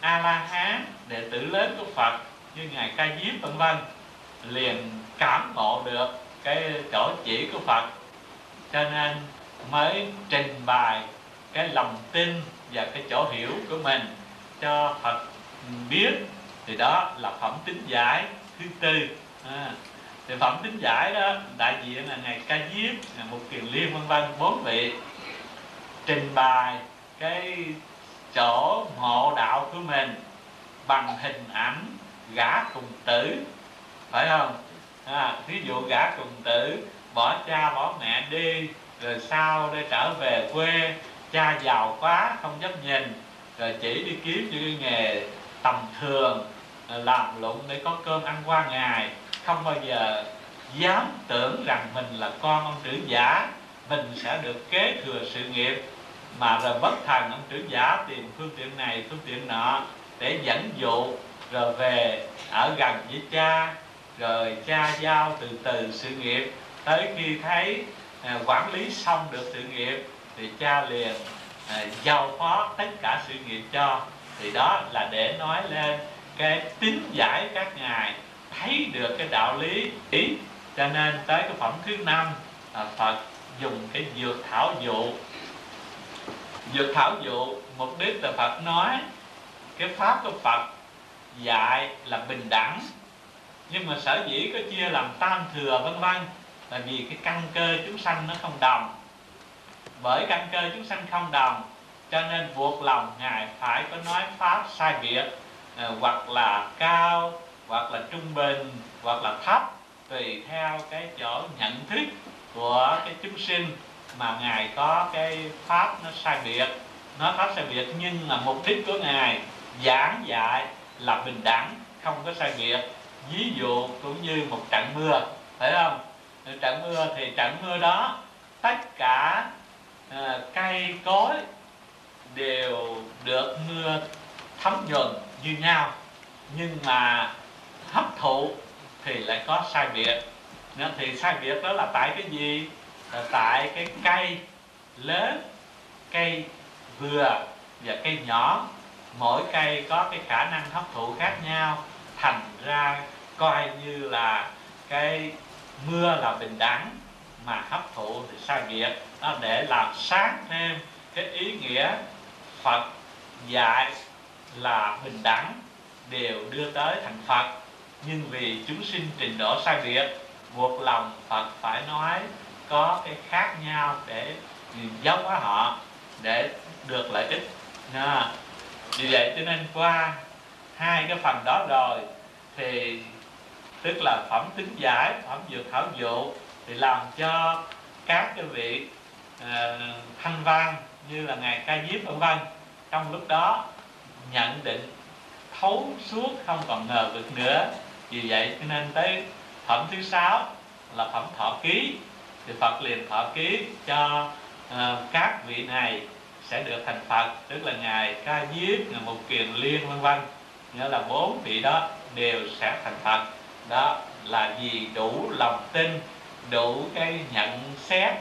a 0.00 0.18
la 0.18 0.32
hán 0.32 0.84
đệ 1.08 1.28
tử 1.30 1.40
lớn 1.40 1.74
của 1.78 1.86
phật 1.94 2.18
như 2.56 2.62
ngài 2.74 2.92
ca 2.96 3.08
diếp 3.22 3.40
vân 3.42 3.58
vân 3.58 3.76
liền 4.44 4.90
cảm 5.18 5.52
ngộ 5.54 5.82
được 5.84 6.08
cái 6.42 6.72
chỗ 6.92 7.10
chỉ 7.24 7.48
của 7.52 7.58
phật. 7.58 7.88
Cho 8.72 8.90
nên 8.90 9.16
mới 9.70 10.06
trình 10.28 10.60
bày 10.66 11.02
cái 11.52 11.68
lòng 11.68 11.96
tin 12.12 12.42
và 12.72 12.86
cái 12.94 13.02
chỗ 13.10 13.28
hiểu 13.32 13.50
của 13.70 13.78
mình 13.82 14.02
cho 14.60 14.96
Phật 15.02 15.24
biết. 15.90 16.10
Thì 16.66 16.76
đó 16.76 17.12
là 17.18 17.30
phẩm 17.40 17.54
tính 17.64 17.82
giải 17.86 18.24
thứ 18.58 18.64
tư. 18.80 19.08
À, 19.50 19.70
thì 20.28 20.34
phẩm 20.40 20.56
tính 20.62 20.78
giải 20.80 21.14
đó 21.14 21.34
đại 21.56 21.74
diện 21.84 22.08
là 22.08 22.16
ngày 22.24 22.40
ca 22.48 22.58
diếp 22.58 22.94
ngày 23.16 23.26
một 23.30 23.38
kiền 23.50 23.64
liên 23.64 23.94
vân 23.94 24.02
vân 24.08 24.22
bốn 24.38 24.62
vị 24.64 24.92
trình 26.06 26.30
bày 26.34 26.76
cái 27.18 27.64
chỗ 28.34 28.86
ngộ 29.00 29.32
đạo 29.36 29.68
của 29.72 29.78
mình 29.78 30.14
bằng 30.86 31.18
hình 31.22 31.44
ảnh 31.52 31.86
gã 32.34 32.64
cùng 32.74 32.84
tử 33.04 33.36
phải 34.10 34.28
không? 34.28 34.56
À, 35.04 35.36
ví 35.46 35.62
dụ 35.66 35.80
gã 35.88 36.10
cùng 36.16 36.32
tử 36.44 36.88
bỏ 37.14 37.36
cha 37.46 37.72
bỏ 37.74 37.94
mẹ 38.00 38.26
đi 38.30 38.68
rồi 39.02 39.20
sau 39.28 39.70
đây 39.74 39.84
trở 39.90 40.12
về 40.20 40.50
quê 40.52 40.94
cha 41.32 41.58
giàu 41.62 41.96
quá 42.00 42.36
không 42.42 42.58
dám 42.60 42.72
nhìn 42.82 43.22
rồi 43.58 43.74
chỉ 43.80 44.04
đi 44.04 44.16
kiếm 44.24 44.48
những 44.52 44.62
cái 44.62 44.76
nghề 44.80 45.22
tầm 45.62 45.74
thường 46.00 46.46
à, 46.88 46.96
làm 46.96 47.42
lụng 47.42 47.60
để 47.68 47.80
có 47.84 47.98
cơm 48.04 48.24
ăn 48.24 48.36
qua 48.46 48.66
ngày. 48.70 49.10
Không 49.44 49.64
bao 49.64 49.74
giờ 49.86 50.24
dám 50.78 51.06
tưởng 51.28 51.64
rằng 51.66 51.86
mình 51.94 52.06
là 52.18 52.30
con 52.42 52.64
ông 52.64 52.76
trưởng 52.84 53.10
giả 53.10 53.48
mình 53.88 54.12
sẽ 54.16 54.38
được 54.42 54.70
kế 54.70 54.96
thừa 55.04 55.20
sự 55.34 55.40
nghiệp 55.44 55.84
mà 56.38 56.58
rồi 56.62 56.78
bất 56.78 56.94
thần 57.06 57.30
ông 57.30 57.42
trưởng 57.50 57.70
giả 57.70 58.04
tìm 58.08 58.30
phương 58.38 58.50
tiện 58.56 58.76
này 58.76 59.04
phương 59.10 59.18
tiện 59.26 59.46
nọ 59.46 59.82
để 60.18 60.40
dẫn 60.42 60.70
dụ 60.76 61.06
rồi 61.52 61.72
về 61.72 62.26
ở 62.50 62.74
gần 62.78 62.96
với 63.10 63.22
cha 63.30 63.74
rồi 64.18 64.56
cha 64.66 64.96
giao 65.00 65.36
từ 65.40 65.48
từ 65.62 65.92
sự 65.92 66.10
nghiệp. 66.10 66.52
Tới 66.84 67.08
khi 67.16 67.38
thấy 67.42 67.84
à, 68.22 68.38
quản 68.46 68.74
lý 68.74 68.90
xong 68.90 69.26
được 69.30 69.50
sự 69.54 69.62
nghiệp 69.62 70.06
thì 70.36 70.50
cha 70.58 70.84
liền 70.84 71.14
à, 71.68 71.84
giao 72.04 72.30
phó 72.38 72.74
tất 72.78 72.88
cả 73.02 73.22
sự 73.28 73.34
nghiệp 73.46 73.62
cho. 73.72 74.00
Thì 74.40 74.50
đó 74.50 74.82
là 74.92 75.08
để 75.10 75.36
nói 75.38 75.62
lên 75.70 76.00
cái 76.36 76.62
tính 76.80 77.10
giải 77.12 77.48
các 77.54 77.76
ngài 77.76 78.14
thấy 78.60 78.86
được 78.92 79.14
cái 79.18 79.28
đạo 79.30 79.58
lý 79.58 79.90
ý. 80.10 80.28
Cho 80.76 80.88
nên 80.88 81.18
tới 81.26 81.42
cái 81.42 81.52
phẩm 81.58 81.72
thứ 81.86 81.96
năm 81.96 82.26
à, 82.72 82.84
Phật 82.96 83.16
dùng 83.60 83.88
cái 83.92 84.04
dược 84.22 84.36
thảo 84.50 84.74
dụ. 84.80 85.04
Dược 86.74 86.94
thảo 86.94 87.16
dụ 87.22 87.54
mục 87.76 87.98
đích 87.98 88.22
là 88.22 88.32
Phật 88.36 88.60
nói 88.64 88.98
cái 89.78 89.88
pháp 89.88 90.20
của 90.24 90.32
Phật 90.42 90.68
dạy 91.42 91.88
là 92.04 92.18
bình 92.28 92.46
đẳng 92.48 92.80
nhưng 93.70 93.86
mà 93.86 93.98
sở 94.00 94.24
dĩ 94.28 94.50
có 94.52 94.58
chia 94.70 94.88
làm 94.88 95.10
tam 95.18 95.44
thừa 95.54 95.80
vân 95.84 96.00
vân 96.00 96.22
là 96.70 96.78
vì 96.86 97.06
cái 97.08 97.18
căn 97.22 97.42
cơ 97.54 97.78
chúng 97.86 97.98
sanh 97.98 98.26
nó 98.28 98.34
không 98.42 98.52
đồng 98.60 98.94
bởi 100.02 100.26
căn 100.28 100.48
cơ 100.52 100.70
chúng 100.74 100.84
sanh 100.84 101.06
không 101.10 101.30
đồng 101.30 101.62
cho 102.10 102.20
nên 102.20 102.48
buộc 102.56 102.82
lòng 102.82 103.12
ngài 103.20 103.48
phải 103.60 103.84
có 103.90 103.96
nói 104.04 104.22
pháp 104.38 104.66
sai 104.76 104.94
biệt 105.02 105.24
ờ, 105.76 105.94
hoặc 106.00 106.28
là 106.30 106.70
cao, 106.78 107.32
hoặc 107.68 107.92
là 107.92 108.02
trung 108.10 108.34
bình, 108.34 108.72
hoặc 109.02 109.22
là 109.22 109.38
thấp, 109.44 109.62
tùy 110.08 110.42
theo 110.48 110.80
cái 110.90 111.08
chỗ 111.18 111.42
nhận 111.58 111.86
thức 111.90 112.04
của 112.54 112.98
cái 113.04 113.14
chúng 113.22 113.38
sinh 113.38 113.76
mà 114.18 114.38
ngài 114.40 114.68
có 114.76 115.08
cái 115.12 115.50
pháp 115.66 116.04
nó 116.04 116.10
sai 116.24 116.38
biệt. 116.44 116.66
Nó 117.18 117.34
pháp 117.36 117.52
sai 117.54 117.64
biệt 117.70 117.86
nhưng 117.98 118.28
mà 118.28 118.40
mục 118.44 118.62
đích 118.66 118.86
của 118.86 118.98
ngài 118.98 119.40
giảng 119.84 120.24
dạy 120.26 120.66
là 120.98 121.22
bình 121.26 121.40
đẳng, 121.44 121.74
không 122.02 122.14
có 122.24 122.34
sai 122.34 122.52
biệt 122.58 122.80
ví 123.32 123.52
dụ 123.56 123.88
cũng 124.02 124.22
như 124.22 124.46
một 124.50 124.60
trận 124.70 124.94
mưa 124.94 125.26
phải 125.58 125.72
không? 125.72 126.00
Trận 126.60 126.82
mưa 126.82 127.06
thì 127.16 127.32
trận 127.36 127.56
mưa 127.62 127.78
đó 127.78 128.18
tất 128.60 128.76
cả 128.98 129.50
uh, 130.10 130.40
cây 130.54 130.94
cối 131.04 131.34
đều 132.34 132.96
được 133.24 133.58
mưa 133.68 134.00
thấm 134.62 134.86
nhuần 134.88 135.06
như 135.42 135.56
nhau. 135.60 135.92
Nhưng 136.56 136.78
mà 136.84 137.30
hấp 137.92 138.18
thụ 138.18 138.50
thì 139.04 139.14
lại 139.14 139.42
có 139.46 139.64
sai 139.72 139.88
biệt. 139.94 140.20
Nên 140.76 140.92
thì 140.98 141.16
sai 141.16 141.34
biệt 141.40 141.62
đó 141.62 141.72
là 141.72 141.86
tại 141.92 142.10
cái 142.14 142.30
gì? 142.30 142.68
Là 143.12 143.22
tại 143.32 143.70
cái 143.74 143.86
cây 144.04 144.38
lớn 144.96 145.42
cây 146.10 146.44
vừa 146.98 147.44
và 147.84 147.96
cây 148.04 148.18
nhỏ. 148.26 148.66
Mỗi 149.18 149.42
cây 149.52 149.86
có 149.88 150.08
cái 150.10 150.20
khả 150.28 150.44
năng 150.50 150.70
hấp 150.70 150.84
thụ 150.94 151.14
khác 151.18 151.36
nhau 151.44 151.84
thành 152.16 152.40
ra 152.64 153.00
coi 153.38 153.70
như 153.84 153.96
là 154.08 154.50
cái 154.88 155.32
mưa 155.86 156.16
là 156.22 156.36
bình 156.40 156.58
đẳng 156.58 156.90
mà 157.46 157.64
hấp 157.70 157.94
thụ 157.94 158.22
thì 158.30 158.38
sai 158.46 158.62
biệt 158.68 158.88
đó 159.20 159.36
để 159.40 159.66
làm 159.68 159.94
sáng 159.96 160.44
thêm 160.48 160.78
cái 161.14 161.24
ý 161.24 161.52
nghĩa 161.52 161.92
Phật 162.62 162.84
dạy 163.48 163.92
là 164.56 164.98
bình 165.04 165.20
đẳng 165.22 165.52
đều 166.10 166.44
đưa 166.50 166.70
tới 166.70 166.96
thành 167.04 167.18
Phật. 167.26 167.52
Nhưng 168.06 168.22
vì 168.30 168.64
chúng 168.68 168.84
sinh 168.84 169.10
trình 169.18 169.38
độ 169.38 169.60
sai 169.64 169.80
biệt 169.84 170.08
buộc 170.56 170.82
lòng 170.82 171.12
Phật 171.28 171.46
phải 171.60 171.82
nói 171.88 172.20
có 172.68 173.02
cái 173.04 173.14
khác 173.30 173.54
nhau 173.66 173.96
để 174.06 174.34
giống 175.02 175.24
hóa 175.24 175.38
họ 175.38 175.78
để 176.22 176.50
được 176.86 177.10
lợi 177.12 177.26
ích. 177.30 177.50
À, 177.94 178.32
vì 178.98 179.08
vậy 179.10 179.32
cho 179.36 179.44
nên 179.44 179.66
qua 179.74 180.14
hai 180.76 181.04
cái 181.08 181.16
phần 181.22 181.42
đó 181.44 181.66
rồi 181.68 182.00
thì 182.56 183.02
tức 183.88 184.02
là 184.02 184.26
phẩm 184.30 184.48
tính 184.56 184.74
giải 184.78 185.14
phẩm 185.28 185.38
dược 185.50 185.66
thảo 185.72 185.86
dụ 185.96 186.32
thì 186.66 186.74
làm 186.74 187.00
cho 187.16 187.62
các 188.06 188.32
cái 188.36 188.44
vị 188.44 188.86
uh, 189.42 189.46
thanh 190.22 190.44
văn 190.44 190.76
như 191.10 191.26
là 191.26 191.34
ngài 191.34 191.62
ca 191.66 191.82
diếp 191.90 192.04
vân 192.04 192.18
vân 192.18 192.38
trong 192.90 193.12
lúc 193.12 193.28
đó 193.28 193.64
nhận 194.32 194.60
định 194.64 194.92
thấu 195.60 195.88
suốt 196.06 196.28
không 196.46 196.60
còn 196.68 196.86
ngờ 196.88 197.10
vực 197.14 197.36
nữa. 197.36 197.70
Vì 198.10 198.20
vậy 198.28 198.56
cho 198.60 198.66
nên 198.68 198.88
tới 198.94 199.22
phẩm 199.66 199.86
thứ 199.90 200.02
sáu 200.02 200.46
là 200.96 201.08
phẩm 201.12 201.24
thọ 201.38 201.58
ký. 201.62 201.96
Thì 202.46 202.52
Phật 202.60 202.82
liền 202.82 203.08
thọ 203.08 203.30
ký 203.34 203.66
cho 203.86 204.30
uh, 204.74 204.78
các 205.12 205.38
vị 205.46 205.64
này 205.64 206.00
sẽ 206.48 206.62
được 206.62 206.82
thành 206.86 207.00
Phật 207.08 207.30
tức 207.48 207.66
là 207.66 207.72
ngài 207.72 208.14
ca 208.24 208.46
diếp 208.54 208.78
ngài 208.90 209.00
một 209.04 209.16
kiền 209.28 209.52
liên 209.54 209.88
vân 209.88 210.00
vân. 210.00 210.20
Nghĩa 210.74 210.88
là 210.88 211.02
bốn 211.08 211.40
vị 211.44 211.60
đó 211.60 211.88
đều 212.14 212.40
sẽ 212.60 212.80
thành 212.84 212.96
Phật 213.04 213.37
đó 213.68 213.98
là 214.24 214.56
vì 214.60 214.86
đủ 214.94 215.30
lòng 215.30 215.62
tin 215.72 216.00
đủ 216.50 216.84
cái 216.94 217.20
nhận 217.32 217.60
xét 217.78 218.14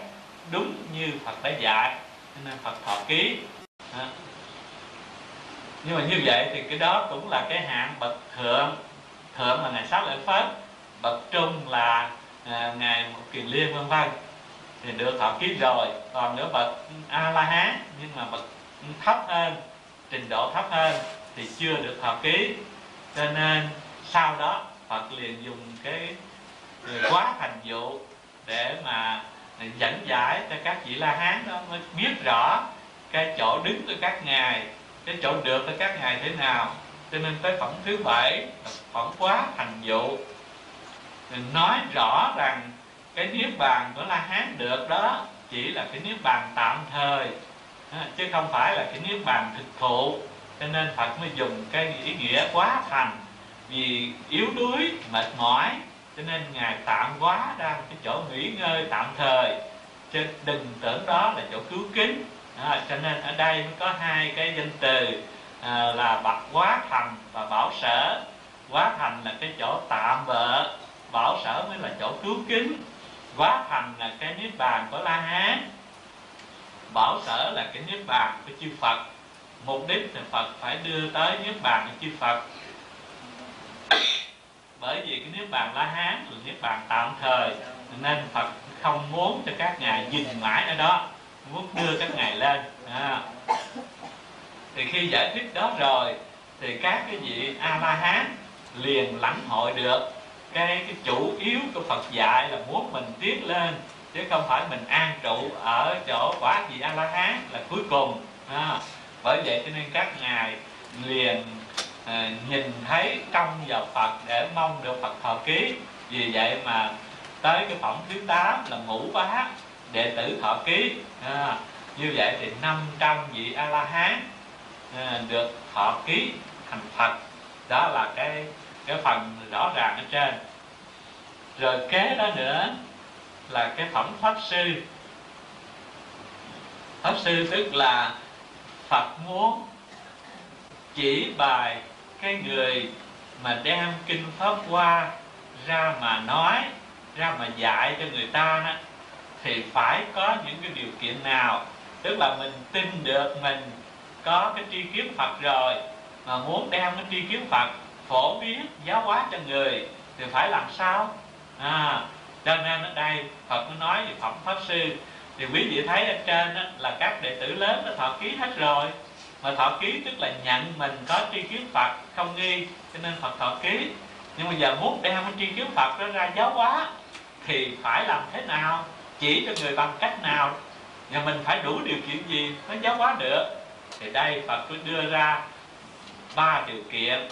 đúng 0.52 0.74
như 0.93 1.12
Phật 1.26 1.43
đã 1.43 1.50
dạy 1.60 1.95
nên 2.45 2.54
Phật 2.64 2.74
thọ 2.86 2.98
ký. 3.08 3.38
Đó. 3.98 4.04
nhưng 5.84 5.95
mà 5.95 6.04
như 6.10 6.22
vậy 6.26 6.50
thì 6.54 6.64
cái 6.70 6.80
đó 6.80 7.08
cũng 7.10 7.30
là 7.30 7.45
cái 7.50 7.60
hạng 7.60 7.93
bậc 8.00 8.18
thượng 8.36 8.76
thượng 9.38 9.64
là 9.64 9.70
ngày 9.74 9.88
sáu 9.88 10.06
lễ 10.06 10.18
phất 10.26 10.45
bậc 11.02 11.32
trung 11.32 11.70
là 11.70 12.12
à, 12.45 12.74
một 13.14 13.20
kiền 13.32 13.45
liên 13.45 13.76
vân 13.76 13.88
vân. 13.88 14.10
Thì 14.84 14.91
được 14.91 15.18
thọ 15.20 15.38
ký 15.39 15.54
rồi 15.54 15.88
còn 16.14 16.36
nữa 16.36 16.50
bậc 16.54 16.76
a 17.10 17.32
la 17.32 17.41
hán 17.41 17.80
nhưng 18.02 18.10
mà 18.16 18.26
bậc 18.32 18.45
thấp 19.06 19.26
hơn 19.28 19.56
trình 20.10 20.30
độ 20.30 20.52
thấp 20.54 20.66
hơn 20.70 20.95
thì 21.36 21.50
chưa 21.60 21.74
được 21.74 22.00
thọ 22.02 22.16
ký. 22.22 22.54
Cho 23.16 23.32
nên 23.32 23.70
sau 24.10 24.36
đó 24.39 24.66
Phật 24.90 25.14
liền 25.18 25.44
dùng 25.44 25.60
cái 25.84 26.16
quá 27.12 27.34
thành 27.40 27.60
dụ 27.64 28.00
để 28.46 28.76
mà 28.84 29.22
dẫn 29.78 30.06
giải 30.08 30.42
cho 30.50 30.56
các 30.64 30.78
vị 30.86 30.96
La 30.96 31.16
Hán 31.16 31.44
đó, 31.48 31.60
mới 31.70 31.80
biết 31.98 32.14
rõ 32.26 32.64
cái 33.12 33.36
chỗ 33.38 33.60
đứng 33.64 33.88
của 33.88 33.94
các 34.02 34.26
ngài, 34.26 34.64
cái 35.06 35.16
chỗ 35.24 35.42
được 35.44 35.66
của 35.66 35.74
các 35.80 36.00
ngài 36.02 36.20
thế 36.24 36.30
nào. 36.30 36.76
Cho 37.12 37.18
nên 37.18 37.36
tới 37.42 37.58
phẩm 37.60 37.74
thứ 37.86 37.98
bảy, 38.04 38.48
phẩm 38.92 39.12
quá 39.18 39.48
thành 39.58 39.74
dụ 39.82 40.18
nói 41.54 41.80
rõ 41.94 42.34
rằng 42.38 42.72
cái 43.16 43.28
niết 43.28 43.58
bàn 43.58 43.92
của 43.96 44.04
la 44.04 44.16
hán 44.16 44.58
được 44.58 44.90
đó 44.90 45.26
chỉ 45.50 45.72
là 45.72 45.86
cái 45.92 46.00
niết 46.00 46.22
bàn 46.24 46.52
tạm 46.56 46.80
thời 46.92 47.28
chứ 48.18 48.28
không 48.32 48.48
phải 48.52 48.76
là 48.76 48.86
cái 48.92 49.00
niết 49.08 49.26
bàn 49.26 49.52
thực 49.58 49.66
thụ. 49.80 50.20
Cho 50.60 50.68
nên 50.68 50.94
phật 50.96 51.20
mới 51.20 51.30
dùng 51.36 51.66
cái 51.72 51.94
ý 52.04 52.16
nghĩa 52.16 52.48
quá 52.54 52.82
thành 52.90 53.18
vì 53.70 54.11
yếu 54.30 54.47
đuối 54.55 54.91
mệt 55.11 55.26
mỏi 55.38 55.72
cho 56.18 56.24
nên 56.28 56.41
ngài 56.53 56.78
tạm 56.86 57.11
quá 57.20 57.55
ra 57.57 57.70
cái 57.70 57.97
chỗ 58.03 58.24
nghỉ 58.32 58.51
ngơi 58.59 58.86
tạm 58.89 59.05
thời. 59.18 59.61
Chứ 60.11 60.26
đừng 60.45 60.68
tưởng 60.82 61.05
đó 61.05 61.34
là 61.36 61.41
chỗ 61.51 61.59
cứu 61.70 61.84
kính. 61.93 62.24
À, 62.63 62.82
cho 62.89 62.95
nên 62.95 63.22
ở 63.22 63.32
đây 63.32 63.63
mới 63.63 63.74
có 63.80 63.93
hai 63.99 64.34
cái 64.36 64.53
danh 64.57 64.72
từ 64.80 65.24
à, 65.61 65.93
là 65.95 66.22
bậc 66.24 66.38
quá 66.53 66.82
thành 66.89 67.15
và 67.34 67.45
bảo 67.45 67.72
sở. 67.82 68.22
Quá 68.70 68.95
thành 68.97 69.22
là 69.26 69.34
cái 69.39 69.53
chỗ 69.59 69.82
tạm 69.89 70.26
bợ 70.28 70.76
bảo 71.11 71.39
sở 71.43 71.65
mới 71.70 71.78
là 71.78 71.89
chỗ 71.99 72.13
cứu 72.24 72.36
kính. 72.47 72.84
Quá 73.38 73.63
thành 73.70 73.93
là 73.97 74.11
cái 74.20 74.36
niết 74.41 74.57
bàn 74.57 74.88
của 74.91 74.99
la 75.03 75.18
hán 75.18 75.70
bảo 76.93 77.22
sở 77.26 77.51
là 77.55 77.70
cái 77.74 77.84
niết 77.88 78.05
bàn 78.07 78.38
của 78.45 78.51
chư 78.61 78.68
phật. 78.82 79.05
Mục 79.65 79.86
đích 79.88 80.11
thì 80.13 80.20
phật 80.32 80.47
phải 80.59 80.78
đưa 80.84 81.09
tới 81.09 81.38
niết 81.45 81.55
bàn 81.61 81.88
của 81.88 81.95
chư 82.01 82.11
phật 82.20 82.41
bởi 84.80 85.02
vì 85.08 85.20
cái 85.20 85.40
niết 85.40 85.50
bàn 85.50 85.76
la 85.76 85.86
hán 85.86 86.14
là 86.14 86.38
niết 86.46 86.62
bàn 86.62 86.82
tạm 86.88 87.16
thời 87.22 87.52
nên 88.02 88.18
phật 88.34 88.52
không 88.82 89.12
muốn 89.12 89.44
cho 89.46 89.52
các 89.58 89.76
ngài 89.80 90.06
dừng 90.12 90.42
mãi 90.42 90.64
ở 90.68 90.76
đó 90.76 91.08
muốn 91.54 91.68
đưa 91.74 91.98
các 92.00 92.16
ngài 92.16 92.36
lên. 92.36 92.62
À. 92.94 93.22
thì 94.76 94.86
khi 94.92 95.08
giải 95.08 95.32
thích 95.34 95.54
đó 95.54 95.72
rồi 95.80 96.16
thì 96.62 96.78
các 96.78 97.04
cái 97.08 97.18
vị 97.18 97.56
a 97.60 97.80
la 97.82 97.94
hán 97.94 98.36
liền 98.78 99.22
lãnh 99.22 99.40
hội 99.48 99.74
được. 99.74 100.12
Cái 100.54 100.68
cái 100.68 100.96
chủ 101.04 101.34
yếu 101.40 101.60
của 101.74 101.82
Phật 101.90 102.12
dạy 102.12 102.50
là 102.50 102.58
muốn 102.68 102.92
mình 102.94 103.06
tiến 103.20 103.48
lên 103.48 103.76
chứ 104.14 104.24
không 104.30 104.44
phải 104.48 104.62
mình 104.70 104.86
an 104.88 105.20
trụ 105.24 105.50
ở 105.64 106.00
chỗ 106.08 106.34
quả 106.40 106.68
vị 106.70 106.82
a 106.82 106.94
la 106.94 107.08
hán 107.08 107.42
là 107.52 107.60
cuối 107.70 107.82
cùng. 107.90 108.22
À, 108.50 108.80
bởi 109.24 109.42
vậy 109.46 109.62
cho 109.66 109.72
nên 109.76 109.86
các 109.94 110.08
ngài 110.22 110.56
liền 111.06 111.44
Ờ, 112.08 112.30
nhìn 112.49 112.72
thấy 112.88 113.20
công 113.34 113.64
vào 113.68 113.88
Phật 113.93 114.12
để 114.28 114.47
mong 114.55 114.80
được 114.84 115.01
Phật 115.01 115.14
thọ 115.24 115.38
ký 115.45 115.74
vì 116.10 116.32
vậy 116.34 116.58
mà 116.66 116.91
tới 117.41 117.66
cái 117.70 117.78
phẩm 117.82 117.97
thứ 118.10 118.22
8 118.28 118.66
là 118.70 118.78
ngũ 118.78 119.01
bá 119.14 119.47
đệ 119.91 120.14
tử 120.18 120.39
thọ 120.41 120.58
ký. 120.66 120.95
À, 121.26 121.58
như 121.97 122.14
vậy 122.16 122.38
thì 122.39 122.51
500 122.62 123.18
vị 123.34 123.53
a 123.53 123.70
la 123.70 123.84
hán 123.84 124.30
à, 124.95 125.10
ờ, 125.12 125.22
được 125.30 125.51
thọ 125.74 125.99
ký 126.05 126.32
thành 126.70 126.82
Phật. 126.97 127.18
Đó 127.70 127.88
là 127.88 128.12
cái 128.16 128.45
cái 128.86 128.97
phần 129.03 129.38
rõ 129.51 129.72
ràng 129.76 129.97
ở 129.97 130.03
trên. 130.12 130.34
Rồi 131.60 131.80
kế 131.89 132.16
đó 132.16 132.30
nữa 132.36 132.68
là 133.49 133.74
cái 133.78 133.88
phẩm 133.93 134.12
pháp 134.22 134.36
sư. 134.43 134.84
Pháp 137.01 137.14
sư 137.18 137.47
tức 137.51 137.76
là 137.76 138.16
phật 138.89 139.08
muốn 139.26 139.64
chỉ 140.95 141.34
bài 141.38 141.78
cái 142.22 142.39
người 142.47 142.89
mà 143.43 143.59
đem 143.63 143.93
kinh 144.05 144.24
pháp 144.39 144.55
qua 144.70 145.09
ra 145.68 145.93
mà 146.01 146.20
nói 146.20 146.55
ra 147.15 147.36
mà 147.39 147.47
dạy 147.57 147.95
cho 147.99 148.05
người 148.11 148.28
ta 148.32 148.63
đó, 148.65 148.74
thì 149.43 149.63
phải 149.74 150.03
có 150.13 150.36
những 150.45 150.55
cái 150.61 150.72
điều 150.76 150.91
kiện 151.01 151.24
nào? 151.24 151.65
Tức 152.01 152.18
là 152.20 152.36
mình 152.39 152.51
tin 152.72 153.03
được 153.03 153.38
mình 153.41 153.72
có 154.24 154.51
cái 154.55 154.65
tri 154.72 154.84
kiến 154.84 155.13
phật 155.18 155.41
rồi 155.41 155.74
mà 156.26 156.38
muốn 156.38 156.70
đem 156.70 156.95
cái 156.95 157.05
tri 157.11 157.22
kiến 157.22 157.45
phật 157.49 157.70
phổ 158.07 158.39
biến 158.39 158.65
giáo 158.86 159.01
hóa 159.01 159.26
cho 159.32 159.38
người 159.47 159.88
thì 160.18 160.26
phải 160.32 160.49
làm 160.49 160.65
sao? 160.72 161.09
À, 161.59 162.01
cho 162.45 162.55
nên 162.55 162.84
ở 162.84 162.93
đây 162.93 163.24
Phật 163.47 163.68
mới 163.70 163.78
nói 163.80 164.05
về 164.05 164.13
phẩm 164.20 164.34
pháp 164.45 164.57
sư. 164.68 164.95
Thì 165.38 165.45
quý 165.45 165.68
vị 165.70 165.84
thấy 165.88 166.05
ở 166.05 166.18
trên 166.26 166.55
đó, 166.55 166.61
là 166.80 166.97
các 166.99 167.22
đệ 167.22 167.36
tử 167.36 167.55
lớn 167.55 167.84
đã 167.86 167.91
thọ 167.97 168.18
ký 168.22 168.36
hết 168.36 168.57
rồi 168.57 168.86
mà 169.42 169.56
thọ 169.56 169.78
ký 169.82 170.02
tức 170.06 170.12
là 170.20 170.32
nhận 170.44 170.74
mình 170.78 170.98
có 171.08 171.20
tri 171.34 171.42
kiến 171.42 171.68
Phật 171.74 171.92
không 172.16 172.36
nghi, 172.36 172.68
cho 172.94 173.00
nên 173.04 173.14
Phật 173.22 173.40
thọ 173.40 173.56
ký. 173.64 173.90
Nhưng 174.38 174.48
mà 174.48 174.54
giờ 174.54 174.76
muốn 174.82 175.00
đem 175.02 175.14
cái 175.14 175.34
tri 175.40 175.46
kiến 175.46 175.66
Phật 175.76 176.00
đó 176.00 176.08
ra 176.08 176.30
giáo 176.36 176.50
hóa, 176.50 176.88
thì 177.48 177.78
phải 177.84 178.08
làm 178.08 178.24
thế 178.34 178.42
nào? 178.42 178.86
Chỉ 179.20 179.46
cho 179.46 179.64
người 179.64 179.76
bằng 179.76 179.94
cách 180.00 180.22
nào? 180.22 180.56
Và 181.12 181.22
mình 181.26 181.40
phải 181.44 181.60
đủ 181.64 181.80
điều 181.84 181.98
kiện 182.08 182.28
gì 182.28 182.52
mới 182.68 182.78
giáo 182.82 182.96
hóa 182.96 183.16
được? 183.20 183.46
Thì 184.00 184.12
đây, 184.12 184.44
Phật 184.48 184.66
cứ 184.70 184.78
đưa 184.86 185.02
ra 185.10 185.42
ba 186.36 186.64
điều 186.68 186.82
kiện. 186.92 187.28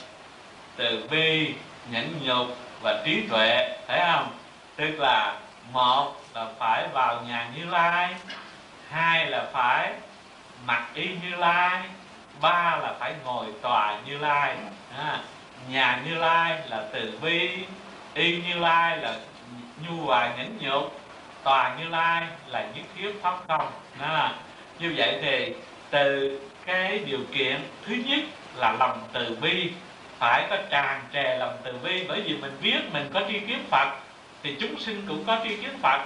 Từ 0.76 1.08
bi, 1.10 1.53
nhẫn 1.91 2.20
nhục 2.24 2.58
và 2.82 3.01
trí 3.06 3.22
tuệ 3.30 3.78
thấy 3.88 3.99
không? 4.12 4.32
Tức 4.76 4.99
là, 4.99 5.39
một 5.72 6.14
là 6.34 6.45
phải 6.60 6.88
vào 6.93 7.22
nhà 7.28 7.47
như 7.56 7.66
lai, 7.66 8.16
hai 8.89 9.26
là 9.26 9.45
phải 9.53 9.91
mặc 10.66 10.88
y 10.93 11.07
như 11.22 11.36
lai 11.38 11.84
ba 12.41 12.78
là 12.82 12.93
phải 12.99 13.13
ngồi 13.24 13.45
tòa 13.61 13.99
như 14.05 14.18
lai. 14.18 14.55
À, 14.97 15.20
nhà 15.70 16.01
như 16.05 16.16
lai 16.16 16.59
là 16.70 16.84
từ 16.93 17.20
bi 17.22 17.49
y 18.13 18.41
như 18.41 18.59
lai 18.59 18.97
là 18.97 19.16
nhu 19.88 20.05
hòa 20.05 20.34
nhẫn 20.38 20.57
nhục 20.59 20.99
tòa 21.43 21.76
như 21.80 21.89
lai 21.89 22.24
là 22.47 22.66
nhất 22.76 22.86
thiết 22.95 23.11
pháp 23.22 23.38
không 23.47 23.72
à, 23.99 24.34
như 24.80 24.93
vậy 24.97 25.20
thì 25.22 25.53
từ 25.89 26.39
cái 26.66 26.99
điều 26.99 27.20
kiện 27.34 27.61
thứ 27.86 27.95
nhất 28.05 28.20
là 28.55 28.76
lòng 28.80 29.07
từ 29.13 29.38
bi. 29.41 29.72
Phải 30.20 30.47
có 30.49 30.57
tràn 30.70 31.01
trề 31.13 31.38
lòng 31.38 31.57
từ 31.63 31.74
bi 31.84 32.05
bởi 32.07 32.22
vì 32.22 32.38
mình 32.38 32.57
biết 32.61 32.80
mình 32.93 33.09
có 33.13 33.22
tri 33.28 33.39
kiến 33.39 33.63
phật 33.72 33.97
thì 34.43 34.55
chúng 34.59 34.80
sinh 34.80 35.05
cũng 35.07 35.24
có 35.28 35.39
tri 35.43 35.57
kiến 35.57 35.78
phật. 35.82 36.01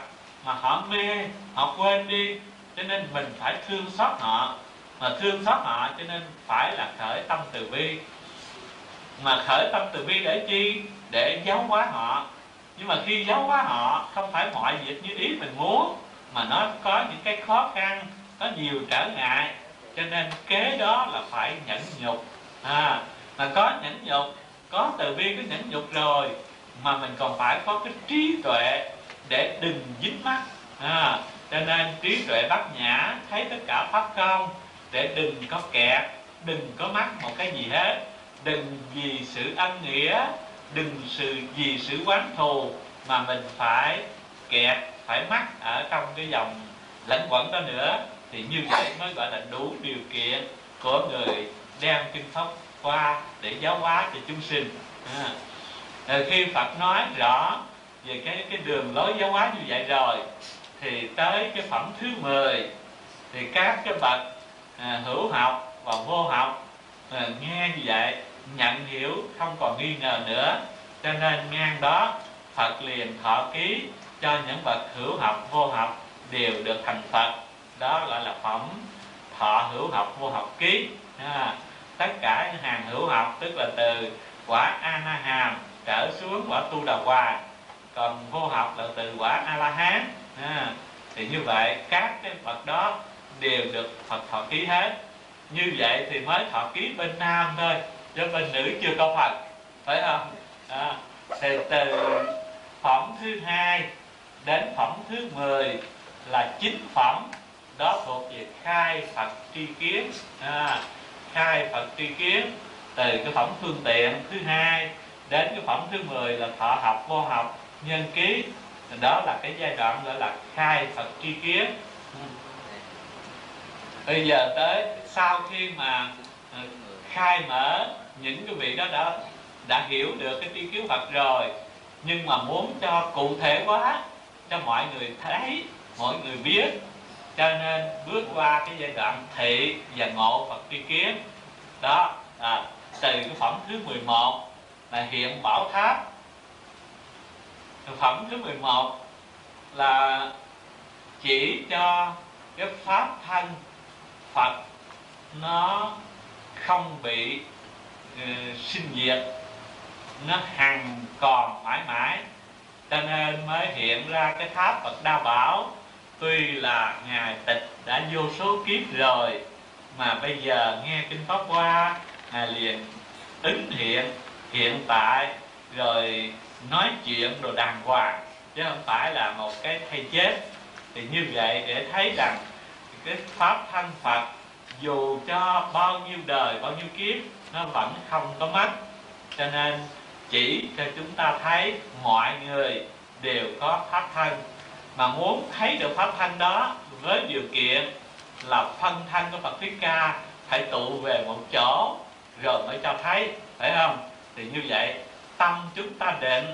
Mà 0.46 0.54
họ 0.54 0.84
mê 0.90 1.26
họ 1.54 1.76
quên 1.78 2.08
đi 2.08 2.40
cho 2.80 2.86
nên 2.88 3.08
mình 3.14 3.34
phải 3.40 3.56
thương 3.68 3.86
xót 3.98 4.20
họ. 4.20 4.56
Mà 5.00 5.10
thương 5.20 5.46
xót 5.46 5.58
họ 5.64 5.90
cho 5.98 6.04
nên 6.08 6.22
phải 6.48 6.74
là 6.78 6.92
khởi 7.00 7.22
tâm 7.28 7.40
từ 7.52 7.70
bi. 7.72 8.00
Mà 9.24 9.44
khởi 9.48 9.70
tâm 9.72 9.88
từ 9.94 10.06
bi 10.06 10.20
để 10.20 10.46
chi? 10.50 10.82
Để 11.12 11.42
giáo 11.46 11.66
hóa 11.68 11.86
họ. 11.86 12.26
Nhưng 12.78 12.88
mà 12.88 12.96
khi 13.06 13.26
giáo 13.26 13.44
hóa 13.44 13.64
họ 13.64 14.10
không 14.16 14.32
phải 14.32 14.50
mọi 14.54 14.78
việc 14.86 15.04
như 15.04 15.16
ý 15.16 15.28
mình 15.40 15.54
muốn 15.58 15.98
mà 16.34 16.44
nó 16.50 16.68
có 16.84 17.06
những 17.10 17.20
cái 17.24 17.42
khó 17.48 17.72
khăn 17.76 18.06
có 18.40 18.50
nhiều 18.58 18.82
trở 18.90 19.10
ngại. 19.16 19.54
Cho 19.96 20.04
nên 20.04 20.30
kế 20.48 20.78
đó 20.78 21.08
là 21.14 21.22
phải 21.30 21.54
nhẫn 21.68 21.82
nhục. 22.00 22.26
À 22.64 23.02
mà 23.38 23.50
có 23.56 23.74
nhẫn 23.84 24.00
nhục 24.04 24.36
có 24.70 24.92
từ 24.98 25.16
bi 25.16 25.36
có 25.36 25.42
nhẫn 25.50 25.70
nhục 25.70 25.94
rồi 25.94 26.30
mà 26.84 26.98
mình 26.98 27.16
còn 27.20 27.38
phải 27.38 27.60
có 27.66 27.82
cái 27.84 27.94
trí 28.08 28.42
tuệ 28.44 28.90
để 29.30 29.58
đừng 29.62 29.84
dính 30.02 30.22
mắt. 30.24 30.44
À, 30.82 31.20
cho 31.52 31.60
nên 31.60 31.88
trí 32.02 32.24
tuệ 32.28 32.48
bát 32.50 32.66
nhã 32.80 33.16
thấy 33.30 33.46
tất 33.50 33.58
cả 33.68 33.88
pháp 33.92 34.10
không 34.16 34.50
để 34.92 35.14
đừng 35.16 35.36
có 35.50 35.62
kẹt, 35.72 36.02
đừng 36.46 36.72
có 36.78 36.88
mắc 36.88 37.10
một 37.22 37.32
cái 37.38 37.52
gì 37.52 37.68
hết 37.72 38.06
đừng 38.44 38.78
vì 38.94 39.20
sự 39.26 39.56
ân 39.56 39.80
nghĩa, 39.84 40.26
đừng 40.74 41.02
sự, 41.10 41.36
vì 41.56 41.80
sự 41.80 41.98
quán 42.06 42.32
thù 42.38 42.72
mà 43.08 43.22
mình 43.22 43.44
phải 43.58 44.00
kẹt, 44.50 44.78
phải 45.06 45.24
mắc 45.30 45.48
ở 45.62 45.88
trong 45.90 46.04
cái 46.16 46.28
dòng 46.28 46.62
lẫn 47.08 47.28
quẩn 47.30 47.52
đó 47.52 47.60
nữa 47.60 48.00
thì 48.32 48.44
như 48.50 48.64
vậy 48.72 48.92
mới 49.00 49.14
gọi 49.14 49.32
là 49.32 49.42
đủ 49.52 49.74
điều 49.82 49.98
kiện 50.14 50.48
của 50.84 51.08
người 51.12 51.46
đem 51.82 52.06
kinh 52.14 52.26
pháp 52.32 52.46
qua 52.82 53.22
để 53.42 53.54
giáo 53.60 53.80
hóa 53.80 54.10
cho 54.14 54.20
chúng 54.28 54.42
sinh 54.42 54.78
à. 55.18 55.30
Rồi 56.08 56.26
khi 56.30 56.46
Phật 56.54 56.80
nói 56.80 57.06
rõ 57.18 57.60
về 58.06 58.22
cái 58.26 58.46
cái 58.50 58.60
đường 58.66 58.96
lối 58.96 59.14
giáo 59.20 59.32
hóa 59.32 59.52
như 59.56 59.62
vậy 59.68 59.86
rồi 59.90 60.18
thì 60.82 61.10
tới 61.16 61.52
cái 61.56 61.64
phẩm 61.70 61.92
thứ 62.00 62.08
10 62.22 62.70
thì 63.34 63.48
các 63.54 63.80
cái 63.86 63.94
bậc 64.02 64.20
à, 64.78 65.02
hữu 65.06 65.30
học 65.32 65.74
và 65.86 65.94
vô 66.08 66.24
học 66.24 66.68
à, 67.12 67.28
nghe 67.42 67.70
như 67.76 67.82
vậy 67.86 68.16
nhận 68.56 68.88
hiểu 68.88 69.24
không 69.40 69.56
còn 69.60 69.78
nghi 69.78 69.96
ngờ 69.96 70.20
nữa. 70.28 70.60
Cho 71.04 71.14
nên 71.14 71.40
ngang 71.52 71.78
đó 71.82 72.14
Phật 72.56 72.82
liền 72.82 73.18
thọ 73.24 73.50
ký 73.54 73.82
cho 74.22 74.38
những 74.48 74.58
bậc 74.64 74.82
hữu 74.96 75.18
học 75.18 75.48
vô 75.52 75.68
học 75.68 76.06
đều 76.32 76.64
được 76.64 76.82
thành 76.86 77.02
Phật. 77.12 77.34
Đó 77.80 78.06
gọi 78.10 78.24
là 78.26 78.36
phẩm 78.42 78.70
thọ 79.40 79.70
hữu 79.74 79.88
học 79.92 80.16
vô 80.20 80.30
học 80.30 80.56
ký. 80.60 80.90
À, 81.18 81.54
tất 81.98 82.10
cả 82.22 82.50
những 82.54 82.62
hàng 82.62 82.84
hữu 82.90 83.08
học 83.08 83.38
tức 83.40 83.54
là 83.56 83.70
từ 83.78 84.12
quả 84.48 84.78
a 84.82 85.02
na 85.06 85.20
hàm 85.24 85.58
trở 85.86 86.12
xuống 86.20 86.46
quả 86.50 86.62
tu 86.72 86.86
đà 86.86 86.96
hòa 86.96 87.40
còn 87.96 88.26
vô 88.32 88.48
học 88.48 88.76
là 88.78 88.88
từ 88.96 89.16
quả 89.18 89.44
a 89.46 89.58
la 89.58 89.72
hán 89.72 90.14
à, 90.44 90.74
thì 91.16 91.28
như 91.28 91.42
vậy 91.46 91.78
các 91.90 92.14
cái 92.24 92.32
vật 92.44 92.66
đó 92.66 93.00
đều 93.40 93.62
được 93.74 94.08
phật 94.08 94.22
thọ 94.32 94.46
ký 94.50 94.66
hết. 94.66 94.98
Như 95.50 95.74
vậy 95.78 96.06
thì 96.12 96.20
mới 96.20 96.46
thọ 96.52 96.70
ký 96.74 96.94
bên 96.98 97.20
nam 97.20 97.54
thôi 97.58 97.76
chứ 98.16 98.28
bên 98.34 98.52
nữ 98.52 98.72
chưa 98.82 98.96
có 98.98 99.16
phật 99.16 99.38
phải 99.86 100.02
không? 100.02 100.32
À, 100.68 100.96
thì 101.42 101.58
từ 101.70 101.86
phẩm 102.82 103.12
thứ 103.22 103.40
hai 103.40 103.84
đến 104.46 104.66
phẩm 104.78 104.94
thứ 105.10 105.30
10 105.36 105.78
là 106.32 106.54
chín 106.60 106.88
phẩm 106.94 107.32
đó 107.78 108.02
thuộc 108.06 108.32
về 108.32 108.46
khai 108.64 109.04
phật 109.16 109.30
tri 109.56 109.66
kiến. 109.80 110.12
À, 110.42 110.82
khai 111.34 111.68
phật 111.72 111.88
tri 111.98 112.08
kiến 112.08 112.52
từ 112.96 113.04
cái 113.04 113.32
phẩm 113.36 113.50
phương 113.62 113.82
tiện 113.84 114.24
thứ 114.32 114.38
hai 114.46 114.90
đến 115.30 115.48
cái 115.50 115.62
phẩm 115.66 115.88
thứ 115.92 115.98
10 116.04 116.34
là 116.34 116.48
thọ 116.60 116.80
học 116.82 117.06
vô 117.08 117.22
học 117.22 117.60
nhân 117.82 118.04
ký 118.16 118.44
đó 119.02 119.22
là 119.26 119.40
cái 119.42 119.54
giai 119.60 119.76
đoạn 119.76 120.04
gọi 120.06 120.20
là 120.20 120.36
khai 120.56 120.88
phật 120.96 121.08
tri 121.24 121.34
kiến. 121.34 121.66
Bây 124.06 124.28
giờ 124.28 124.54
tới 124.56 124.86
sau 125.06 125.42
khi 125.52 125.70
mà 125.78 126.12
ờ, 126.54 126.60
khai 127.12 127.44
mở 127.48 127.88
những 128.22 128.46
cái 128.46 128.56
vị 128.56 128.76
đó 128.76 128.88
đã 128.92 129.20
đã 129.68 129.88
hiểu 129.90 130.08
được 130.20 130.40
cái 130.42 130.50
tri 130.54 130.68
kiến 130.68 130.88
phật 130.88 131.12
rồi 131.12 131.48
nhưng 132.04 132.26
mà 132.26 132.38
muốn 132.38 132.74
cho 132.82 133.12
cụ 133.16 133.36
thể 133.42 133.64
quá 133.66 134.04
cho 134.50 134.60
mọi 134.66 134.86
người 134.94 135.16
thấy 135.24 135.64
mọi 135.98 136.16
người 136.24 136.38
biết 136.44 136.82
cho 137.38 137.50
nên 137.50 137.86
bước 138.12 138.24
qua 138.34 138.60
cái 138.66 138.76
giai 138.78 138.92
đoạn 138.92 139.28
thị 139.38 139.76
và 139.98 140.08
ngộ 140.08 140.48
Phật 140.50 140.62
tri 140.72 140.82
kiến. 140.82 141.18
Đó 141.82 142.16
à, 142.40 142.64
từ 143.02 143.12
cái 143.12 143.32
phẩm 143.40 143.60
thứ 143.70 143.80
11 143.86 144.48
là 144.92 145.08
hiện 145.12 145.42
bảo 145.44 145.70
tháp 145.74 146.09
phẩm 147.98 148.26
thứ 148.32 148.38
11 148.38 149.06
là 149.76 150.32
chỉ 151.22 151.64
cho 151.70 152.14
cái 152.58 152.68
pháp 152.86 153.18
thân 153.28 153.46
Phật 154.34 154.62
nó 155.42 155.92
không 156.56 156.98
bị 157.04 157.40
uh, 158.24 158.58
sinh 158.58 158.90
diệt 158.96 159.26
nó 160.28 160.38
hằng 160.56 161.06
còn 161.20 161.64
mãi 161.64 161.80
mãi. 161.88 162.20
Cho 162.90 163.02
nên 163.02 163.48
mới 163.48 163.68
hiện 163.68 164.10
ra 164.10 164.36
cái 164.40 164.50
tháp 164.56 164.84
Phật 164.84 165.04
Đa 165.04 165.24
Bảo. 165.24 165.72
Tuy 166.20 166.52
là 166.52 166.96
ngài 167.08 167.36
tịch 167.46 167.70
đã 167.86 168.04
vô 168.14 168.22
số 168.40 168.64
kiếp 168.68 168.98
rồi 168.98 169.42
mà 169.98 170.16
bây 170.22 170.38
giờ 170.42 170.82
nghe 170.86 171.04
kinh 171.10 171.26
pháp 171.28 171.42
hoa 171.48 171.98
ngài 172.34 172.48
liền 172.48 172.86
ứng 173.42 173.72
hiện 173.72 174.06
hiện 174.52 174.84
tại 174.88 175.28
rồi 175.76 176.34
nói 176.70 176.90
chuyện 177.06 177.42
đồ 177.42 177.52
đàng 177.52 177.82
hoàng, 177.86 178.20
chứ 178.56 178.64
không 178.64 178.82
phải 178.86 179.14
là 179.14 179.32
một 179.32 179.52
cái 179.64 179.80
thay 179.92 180.06
chết. 180.12 180.38
Thì 180.96 181.02
như 181.12 181.28
vậy 181.34 181.64
để 181.68 181.86
thấy 181.92 182.14
rằng 182.18 182.38
cái 183.06 183.16
pháp 183.38 183.68
thân 183.72 183.86
phật 184.04 184.24
dù 184.82 185.20
cho 185.28 185.70
bao 185.74 186.00
nhiêu 186.00 186.18
đời, 186.26 186.60
bao 186.62 186.72
nhiêu 186.72 186.88
kiếp, 186.98 187.16
nó 187.54 187.66
vẫn 187.66 187.94
không 188.10 188.34
có 188.40 188.48
mất. 188.48 188.70
Cho 189.38 189.48
nên 189.52 189.80
chỉ 190.30 190.66
cho 190.78 190.84
chúng 190.96 191.12
ta 191.12 191.40
thấy 191.44 191.74
mọi 192.04 192.34
người 192.48 192.86
đều 193.22 193.46
có 193.60 193.86
pháp 193.92 194.10
thân. 194.16 194.42
Mà 194.98 195.08
muốn 195.08 195.50
thấy 195.58 195.78
được 195.78 195.96
pháp 195.96 196.14
thân 196.18 196.38
đó 196.38 196.76
với 197.02 197.22
điều 197.30 197.42
kiện 197.54 197.94
là 198.48 198.66
phân 198.80 199.02
thân 199.12 199.26
của 199.32 199.38
Phật 199.44 199.62
Thích 199.62 199.74
Ca 199.82 200.20
phải 200.50 200.64
tụ 200.64 201.02
về 201.02 201.24
một 201.28 201.38
chỗ, 201.52 201.98
rồi 202.42 202.68
mới 202.68 202.80
cho 202.84 202.94
thấy, 203.04 203.32
phải 203.58 203.72
không? 203.78 204.10
Thì 204.36 204.44
như 204.54 204.64
vậy 204.68 204.96
tâm 205.40 205.70
chúng 205.76 205.94
ta 205.94 206.18
định 206.22 206.46